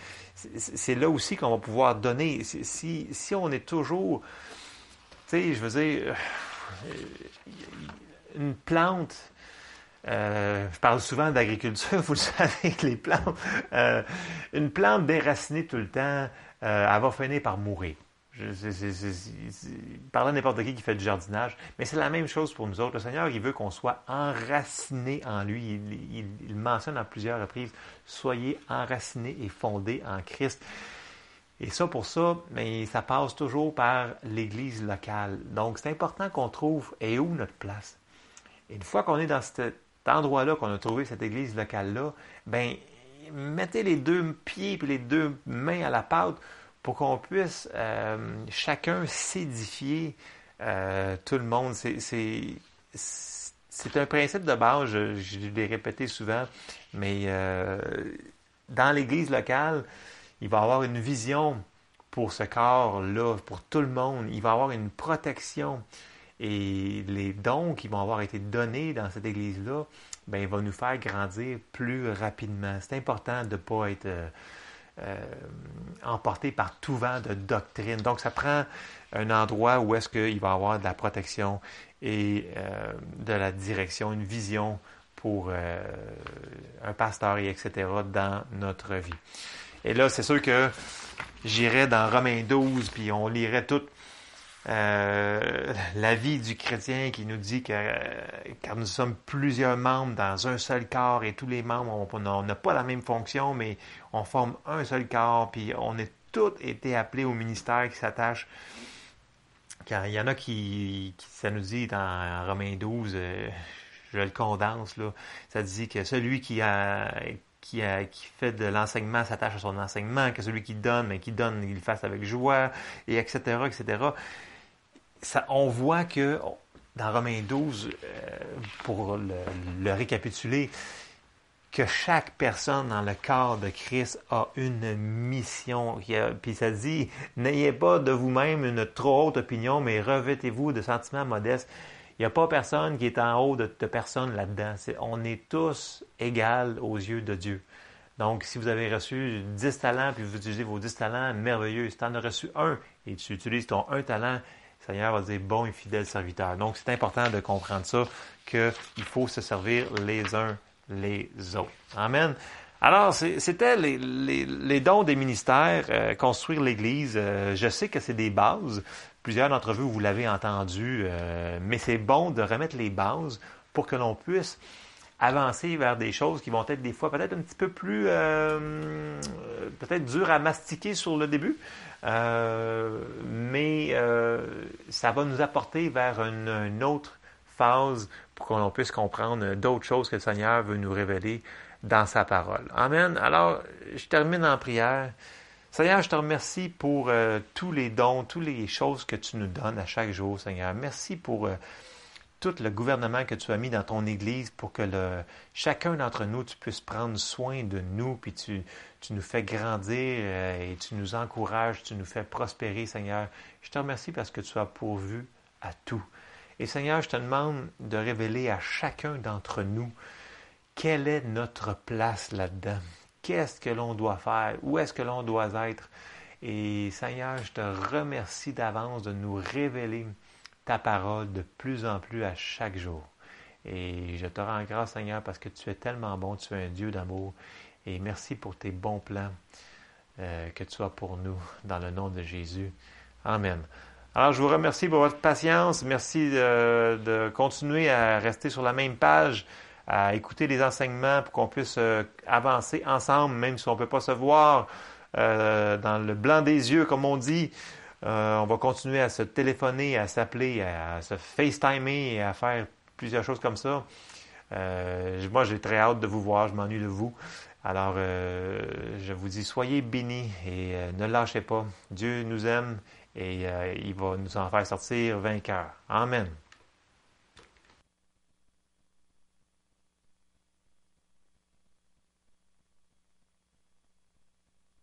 C'est 0.58 0.96
là 0.96 1.10
aussi 1.10 1.36
qu'on 1.36 1.52
va 1.52 1.58
pouvoir 1.58 1.96
donner. 1.96 2.44
Si, 2.44 3.08
si 3.12 3.36
on 3.36 3.52
est 3.52 3.66
toujours, 3.66 4.22
tu 5.28 5.38
sais, 5.38 5.54
je 5.54 5.60
veux 5.60 5.82
dire, 5.82 6.16
euh, 6.86 6.94
une 8.36 8.56
plante, 8.56 9.16
euh, 10.08 10.68
je 10.72 10.80
parle 10.80 11.02
souvent 11.02 11.32
d'agriculture, 11.32 12.02
vous 12.04 12.14
le 12.14 12.20
savez, 12.20 12.76
les 12.84 12.96
plantes. 12.96 13.38
Euh, 13.74 14.04
une 14.54 14.72
plante 14.72 15.06
déracinée 15.06 15.66
tout 15.68 15.78
le 15.78 15.90
temps, 15.90 16.30
elle 16.62 17.02
va 17.02 17.12
finir 17.12 17.42
par 17.42 17.58
mourir. 17.58 17.96
Parler 20.12 20.30
à 20.30 20.32
n'importe 20.32 20.64
qui 20.64 20.74
qui 20.74 20.82
fait 20.82 20.96
du 20.96 21.04
jardinage, 21.04 21.58
mais 21.78 21.86
c'est 21.86 21.98
la 21.98 22.10
même 22.10 22.28
chose 22.28 22.54
pour 22.54 22.68
nous 22.68 22.80
autres. 22.80 22.94
Le 22.94 23.00
Seigneur, 23.00 23.28
il 23.28 23.42
veut 23.42 23.52
qu'on 23.52 23.72
soit 23.72 24.04
enraciné 24.08 25.22
en 25.26 25.44
lui. 25.44 25.82
Il, 26.48 26.56
mentionne 26.56 26.98
à 26.98 27.04
plusieurs 27.04 27.40
reprises 27.40 27.72
soyez 28.06 28.60
enracinés 28.70 29.38
et 29.42 29.50
fondés 29.50 30.02
en 30.06 30.22
Christ. 30.22 30.64
Et 31.60 31.70
ça, 31.70 31.88
pour 31.88 32.06
ça, 32.06 32.38
mais 32.52 32.86
ça 32.86 33.02
passe 33.02 33.36
toujours 33.36 33.76
par 33.76 34.08
l'Église 34.24 34.84
locale. 34.84 35.40
Donc, 35.46 35.78
c'est 35.78 35.90
important 35.90 36.30
qu'on 36.30 36.48
trouve 36.48 36.96
et 37.02 37.20
où 37.20 37.36
notre 37.36 37.54
place. 37.54 38.00
Une 38.70 38.84
fois 38.84 39.04
qu'on 39.04 39.18
est 39.18 39.28
dans 39.28 39.42
cet 39.42 39.76
endroit-là, 40.06 40.56
qu'on 40.56 40.74
a 40.74 40.78
trouvé 40.78 41.04
cette 41.04 41.22
Église 41.22 41.56
locale-là, 41.56 42.14
ben 42.46 42.76
mettez 43.34 43.84
les 43.84 43.98
deux 43.98 44.34
pieds 44.46 44.80
et 44.82 44.86
les 44.86 44.98
deux 44.98 45.36
mains 45.46 45.84
à 45.84 45.90
la 45.90 46.02
pâte 46.02 46.38
pour 46.84 46.96
qu'on 46.96 47.18
puisse 47.18 47.70
euh, 47.76 48.46
chacun 48.50 49.06
s'édifier 49.06 50.16
euh, 50.62 51.18
tout 51.26 51.38
le 51.38 51.44
monde. 51.44 51.74
C'est 51.74 52.58
un 53.96 54.06
principe 54.06 54.44
de 54.44 54.56
base, 54.56 54.90
je, 54.90 55.50
l'ai 55.50 55.66
répété 55.66 56.08
souvent, 56.08 56.46
mais 56.94 57.24
euh, 57.26 57.80
dans 58.70 58.94
l'Église 58.94 59.30
locale, 59.30 59.84
il 60.42 60.50
va 60.50 60.60
y 60.60 60.64
avoir 60.64 60.84
une 60.84 61.00
vision 61.00 61.62
pour 62.12 62.34
ce 62.34 62.44
corps-là, 62.44 63.38
pour 63.46 63.62
tout 63.62 63.82
le 63.82 63.88
monde. 63.88 64.28
Il 64.32 64.42
va 64.42 64.50
y 64.50 64.54
avoir 64.54 64.72
une 64.72 64.90
protection. 64.90 65.84
Et 66.42 67.04
les 67.08 67.34
dons 67.34 67.74
qui 67.74 67.90
vont 67.90 68.00
avoir 68.00 68.22
été 68.22 68.40
donnés 68.40 68.94
dans 68.94 69.10
cette 69.10 69.26
Église-là, 69.26 69.84
ben, 70.28 70.48
va 70.48 70.62
nous 70.62 70.72
faire 70.72 70.98
grandir 70.98 71.60
plus 71.74 72.10
rapidement. 72.12 72.80
C'est 72.80 72.96
important 72.96 73.44
de 73.44 73.52
ne 73.52 73.58
pas 73.58 73.92
être 73.92 74.08
euh, 75.02 75.18
emporté 76.04 76.52
par 76.52 76.80
tout 76.80 76.96
vent 76.96 77.20
de 77.20 77.34
doctrine. 77.34 77.98
Donc, 77.98 78.20
ça 78.20 78.32
prend 78.32 78.66
un 79.14 79.30
endroit 79.32 79.80
où 79.80 79.96
est-ce 79.96 80.10
qu'il 80.10 80.40
va 80.40 80.54
avoir 80.54 80.80
de 80.80 80.84
la 80.84 80.94
protection 80.94 81.60
et 82.02 82.48
euh, 82.56 82.94
de 83.20 83.34
la 83.34 83.52
direction, 83.52 84.14
une 84.14 84.24
vision 84.24 84.80
pour 85.16 85.50
euh, 85.50 85.82
un 86.84 86.94
pasteur 86.94 87.38
et 87.38 87.50
etc. 87.50 87.88
dans 88.12 88.44
notre 88.54 88.96
vie. 88.96 89.14
Et 89.84 89.94
là, 89.94 90.10
c'est 90.10 90.24
sûr 90.24 90.42
que 90.42 90.70
j'irai 91.44 91.88
dans 91.88 92.10
Romains 92.10 92.44
12, 92.44 92.90
puis 92.90 93.12
on 93.12 93.28
lirait 93.28 93.66
toute 93.66 93.90
euh, 94.68 95.74
la 95.96 96.16
vie 96.16 96.40
du 96.40 96.58
chrétien 96.58 97.12
qui 97.12 97.26
nous 97.26 97.38
dit 97.38 97.64
que 97.64 97.74
car 98.62 98.76
nous 98.76 98.86
sommes 98.86 99.16
plusieurs 99.26 99.78
membres 99.78 100.16
dans 100.16 100.48
un 100.48 100.58
seul 100.58 100.88
corps 100.88 101.24
et 101.24 101.34
tous 101.34 101.48
les 101.48 101.64
membres, 101.64 102.10
on 102.12 102.44
n'a 102.44 102.56
pas 102.56 102.74
la 102.74 102.84
même 102.84 103.02
fonction, 103.02 103.54
mais 103.54 103.78
on 104.12 104.26
forme 104.26 104.56
un 104.66 104.84
seul 104.84 105.08
corps, 105.08 105.50
puis 105.52 105.74
on 105.78 105.98
est 105.98 106.12
tous 106.34 106.52
été 106.60 106.96
appelés 106.96 107.24
au 107.24 107.34
ministère 107.34 107.90
qui 107.90 107.96
s'attache. 107.96 108.48
Car 109.86 110.06
il 110.08 110.14
y 110.14 110.20
en 110.20 110.28
a 110.28 110.36
qui, 110.36 111.16
ça 111.18 111.52
nous 111.52 111.62
dit 111.62 111.88
dans 111.88 112.46
Romains 112.46 112.76
12, 112.76 113.14
euh, 113.16 113.50
je 114.14 114.20
le 114.20 114.30
condense, 114.30 114.98
là, 114.98 115.14
ça 115.48 115.64
dit 115.64 115.88
que 115.88 116.04
celui 116.04 116.42
qui 116.42 116.62
a 116.62 117.14
qui, 117.62 117.82
a, 117.84 118.06
qui 118.06 118.26
fait 118.26 118.52
de 118.52 118.66
l'enseignement 118.66 119.24
s'attache 119.26 119.56
à 119.56 119.60
son 119.60 119.78
enseignement, 119.78 120.32
que 120.32 120.42
celui 120.42 120.64
qui 120.64 120.74
donne, 120.74 121.08
mais 121.08 121.20
qui 121.20 121.32
donne, 121.32 121.64
il 121.64 121.76
le 121.76 121.82
fasse 121.82 122.04
avec 122.04 122.24
joie, 122.24 122.72
et 123.08 123.18
etc., 123.18 123.60
etc 123.68 124.12
on 125.48 125.70
voit 125.70 126.06
que 126.06 126.40
dans 126.96 127.14
Romains 127.14 127.42
12, 127.42 127.90
euh, 127.90 128.28
pour 128.84 129.18
le, 129.18 129.94
récapituler, 129.94 130.70
que 131.72 131.86
chaque 131.86 132.32
personne 132.32 132.90
dans 132.90 133.02
le 133.02 133.14
corps 133.14 133.58
de 133.58 133.70
Christ 133.70 134.20
a 134.32 134.48
une 134.56 134.96
mission. 134.96 136.00
Puis 136.42 136.56
ça 136.56 136.72
dit, 136.72 137.10
n'ayez 137.38 137.72
pas 137.72 138.00
de 138.00 138.12
vous-même 138.12 138.66
une 138.66 138.86
trop 138.86 139.28
haute 139.28 139.38
opinion, 139.38 139.80
mais 139.80 140.02
revêtez-vous 140.02 140.74
de 140.74 140.82
sentiments 140.82 141.26
modestes. 141.26 141.70
Il 142.18 142.24
n'y 142.24 142.26
a 142.26 142.32
pas 142.32 142.48
personne 142.48 142.98
qui 142.98 143.06
est 143.06 143.18
en 143.18 143.40
haut 143.40 143.56
de, 143.56 143.66
personne 143.66 144.36
là-dedans. 144.36 144.76
on 145.00 145.24
est 145.24 145.48
tous 145.48 146.04
égaux 146.20 146.82
aux 146.82 146.98
yeux 146.98 147.22
de 147.22 147.36
Dieu. 147.36 147.64
Donc, 148.18 148.44
si 148.44 148.58
vous 148.58 148.68
avez 148.68 148.94
reçu 148.94 149.42
10 149.56 149.80
talents, 149.80 150.12
puis 150.14 150.24
vous 150.26 150.36
utilisez 150.36 150.64
vos 150.66 150.80
10 150.80 150.96
talents, 150.96 151.34
merveilleux. 151.34 151.90
Si 151.90 151.98
tu 151.98 152.04
en 152.04 152.14
as 152.16 152.20
reçu 152.20 152.50
un 152.56 152.78
et 153.08 153.16
tu 153.16 153.32
utilises 153.32 153.68
ton 153.68 153.86
un 153.90 154.02
talent, 154.02 154.42
Seigneur 154.90 155.14
va 155.14 155.22
dire 155.22 155.40
bon 155.40 155.66
et 155.66 155.72
fidèle 155.72 156.06
serviteur. 156.06 156.58
Donc, 156.58 156.78
c'est 156.78 156.92
important 156.92 157.30
de 157.30 157.40
comprendre 157.40 157.86
ça, 157.86 158.06
qu'il 158.46 159.04
faut 159.04 159.28
se 159.28 159.40
servir 159.40 159.86
les 160.06 160.34
uns 160.34 160.58
les 160.90 161.30
autres. 161.56 161.70
Amen. 161.96 162.36
Alors, 162.82 163.14
c'était 163.14 163.76
les, 163.76 164.80
dons 164.80 165.04
des 165.04 165.16
ministères, 165.16 165.86
euh, 165.90 166.16
construire 166.16 166.62
l'Église. 166.62 167.14
Euh, 167.18 167.56
je 167.56 167.68
sais 167.68 167.90
que 167.90 168.00
c'est 168.00 168.14
des 168.14 168.30
bases. 168.30 168.84
Plusieurs 169.22 169.50
d'entre 169.50 169.74
vous, 169.74 169.92
vous 169.92 170.00
l'avez 170.00 170.28
entendu, 170.28 171.04
euh, 171.04 171.60
mais 171.62 171.78
c'est 171.78 171.98
bon 171.98 172.32
de 172.32 172.42
remettre 172.42 172.78
les 172.78 172.90
bases 172.90 173.40
pour 173.74 173.86
que 173.86 173.96
l'on 173.96 174.16
puisse 174.16 174.58
avancer 175.20 175.76
vers 175.76 175.98
des 175.98 176.14
choses 176.14 176.42
qui 176.42 176.50
vont 176.50 176.66
être 176.68 176.82
des 176.82 176.94
fois 176.94 177.12
peut-être 177.12 177.34
un 177.34 177.42
petit 177.42 177.56
peu 177.56 177.68
plus 177.68 178.06
peut-être 178.06 180.06
dures 180.06 180.32
à 180.32 180.40
mastiquer 180.40 180.96
sur 180.96 181.18
le 181.18 181.28
début, 181.28 181.58
euh, 182.04 183.00
mais 183.26 183.90
euh, 183.92 184.46
ça 184.90 185.12
va 185.12 185.26
nous 185.26 185.42
apporter 185.42 185.90
vers 185.90 186.22
une, 186.22 186.84
autre 186.84 187.20
phase 187.58 188.10
pour 188.36 188.48
qu'on 188.48 188.70
puisse 188.72 188.92
comprendre 188.92 189.56
d'autres 189.56 189.86
choses 189.86 190.10
que 190.10 190.16
le 190.16 190.22
Seigneur 190.22 190.64
veut 190.64 190.78
nous 190.78 190.92
révéler 190.92 191.44
dans 191.84 192.06
sa 192.06 192.26
parole. 192.26 192.66
Amen. 192.76 193.18
Alors, 193.18 193.62
je 193.96 194.06
termine 194.08 194.46
en 194.46 194.58
prière. 194.58 195.12
Seigneur, 195.72 196.02
je 196.02 196.10
te 196.10 196.16
remercie 196.16 196.70
pour 196.70 197.10
euh, 197.10 197.40
tous 197.54 197.72
les 197.72 197.90
dons, 197.90 198.24
toutes 198.24 198.46
les 198.46 198.66
choses 198.68 199.06
que 199.06 199.16
tu 199.16 199.38
nous 199.38 199.48
donnes 199.48 199.78
à 199.78 199.86
chaque 199.86 200.12
jour, 200.12 200.40
Seigneur. 200.40 200.74
Merci 200.74 201.16
pour 201.16 201.50
tout 202.40 202.56
le 202.62 202.70
gouvernement 202.70 203.26
que 203.26 203.36
tu 203.36 203.52
as 203.52 203.58
mis 203.58 203.70
dans 203.70 203.84
ton 203.84 204.06
Église 204.06 204.50
pour 204.50 204.72
que 204.72 204.84
chacun 205.54 205.96
d'entre 205.96 206.26
nous, 206.26 206.44
tu 206.44 206.56
puisses 206.58 206.80
prendre 206.80 207.18
soin 207.18 207.64
de 207.64 207.82
nous, 207.82 208.16
puis 208.16 208.34
tu, 208.34 208.64
tu 209.02 209.14
nous 209.14 209.22
fais 209.22 209.44
grandir 209.44 210.20
euh, 210.22 210.72
et 210.72 210.76
tu 210.78 210.96
nous 210.96 211.16
encourages, 211.16 211.84
tu 211.84 211.96
nous 211.96 212.06
fais 212.06 212.24
prospérer, 212.24 212.86
Seigneur. 212.86 213.28
Je 213.62 213.70
te 213.70 213.78
remercie 213.78 214.12
parce 214.12 214.32
que 214.32 214.42
tu 214.42 214.58
as 214.58 214.66
pourvu 214.66 215.28
à 215.62 215.74
tout. 215.74 216.04
Et 216.60 216.66
Seigneur, 216.66 217.02
je 217.02 217.10
te 217.10 217.18
demande 217.18 217.70
de 217.80 217.98
révéler 217.98 218.50
à 218.50 218.60
chacun 218.60 219.16
d'entre 219.16 219.64
nous 219.64 219.92
quelle 220.76 221.08
est 221.10 221.26
notre 221.26 221.76
place 221.76 222.32
là-dedans. 222.32 222.80
Qu'est-ce 223.22 223.60
que 223.60 223.70
l'on 223.70 223.94
doit 223.96 224.18
faire? 224.18 224.56
Où 224.62 224.80
est-ce 224.80 224.94
que 224.94 225.02
l'on 225.02 225.24
doit 225.24 225.50
être? 225.68 225.90
Et 226.42 226.90
Seigneur, 226.92 227.38
je 227.44 227.52
te 227.52 227.62
remercie 227.62 228.54
d'avance 228.54 229.04
de 229.04 229.12
nous 229.12 229.34
révéler 229.34 230.06
ta 230.66 230.80
parole 230.80 231.32
de 231.32 231.42
plus 231.42 231.86
en 231.86 232.00
plus 232.00 232.24
à 232.24 232.36
chaque 232.36 232.78
jour. 232.78 233.04
Et 233.66 234.18
je 234.18 234.28
te 234.28 234.42
rends 234.42 234.64
grâce, 234.64 234.94
Seigneur, 234.94 235.22
parce 235.22 235.38
que 235.38 235.50
tu 235.50 235.70
es 235.70 235.76
tellement 235.76 236.18
bon, 236.18 236.36
tu 236.36 236.54
es 236.54 236.66
un 236.66 236.70
Dieu 236.70 236.92
d'amour. 236.92 237.34
Et 237.86 238.00
merci 238.00 238.36
pour 238.36 238.56
tes 238.56 238.72
bons 238.72 239.00
plans 239.00 239.32
euh, 240.20 240.50
que 240.50 240.64
tu 240.64 240.82
as 240.84 240.90
pour 240.90 241.18
nous, 241.18 241.38
dans 241.64 241.80
le 241.80 241.92
nom 241.92 242.10
de 242.10 242.22
Jésus. 242.22 242.72
Amen. 243.26 243.62
Alors, 244.16 244.34
je 244.34 244.42
vous 244.42 244.48
remercie 244.48 244.88
pour 244.90 245.00
votre 245.00 245.18
patience. 245.18 245.84
Merci 245.84 246.30
de, 246.30 247.00
de 247.04 247.30
continuer 247.30 247.90
à 247.90 248.20
rester 248.20 248.50
sur 248.50 248.62
la 248.62 248.74
même 248.74 248.96
page, 248.96 249.46
à 249.88 250.16
écouter 250.16 250.48
les 250.48 250.64
enseignements 250.64 251.22
pour 251.24 251.32
qu'on 251.32 251.48
puisse 251.48 251.76
euh, 251.78 252.04
avancer 252.28 252.84
ensemble, 252.86 253.36
même 253.36 253.58
si 253.58 253.68
on 253.68 253.74
ne 253.74 253.78
peut 253.78 253.88
pas 253.88 254.00
se 254.00 254.12
voir 254.12 254.68
euh, 255.18 255.78
dans 255.78 255.98
le 255.98 256.14
blanc 256.14 256.42
des 256.42 256.72
yeux, 256.72 256.86
comme 256.86 257.06
on 257.06 257.18
dit. 257.18 257.52
Euh, 258.06 258.40
on 258.40 258.46
va 258.46 258.58
continuer 258.58 259.02
à 259.02 259.10
se 259.10 259.24
téléphoner, 259.24 259.98
à 259.98 260.08
s'appeler, 260.08 260.62
à 260.62 261.02
se 261.02 261.16
FaceTimer 261.18 262.14
et 262.14 262.22
à 262.22 262.34
faire 262.34 262.66
plusieurs 262.98 263.24
choses 263.24 263.40
comme 263.40 263.58
ça. 263.58 263.86
Euh, 264.52 265.28
moi, 265.32 265.44
j'ai 265.44 265.60
très 265.60 265.78
hâte 265.78 266.00
de 266.00 266.08
vous 266.08 266.22
voir, 266.22 266.48
je 266.48 266.54
m'ennuie 266.54 266.80
de 266.80 266.88
vous. 266.88 267.14
Alors, 267.64 267.96
euh, 267.98 268.62
je 269.00 269.14
vous 269.14 269.28
dis, 269.28 269.44
soyez 269.44 269.82
bénis 269.82 270.32
et 270.48 270.76
ne 270.98 271.06
lâchez 271.06 271.42
pas. 271.42 271.66
Dieu 271.92 272.24
nous 272.24 272.46
aime 272.46 272.80
et 273.16 273.46
il 273.84 273.94
va 273.96 274.16
nous 274.18 274.38
en 274.38 274.50
faire 274.50 274.66
sortir 274.66 275.20
vainqueurs. 275.20 275.72
Amen. 275.90 276.28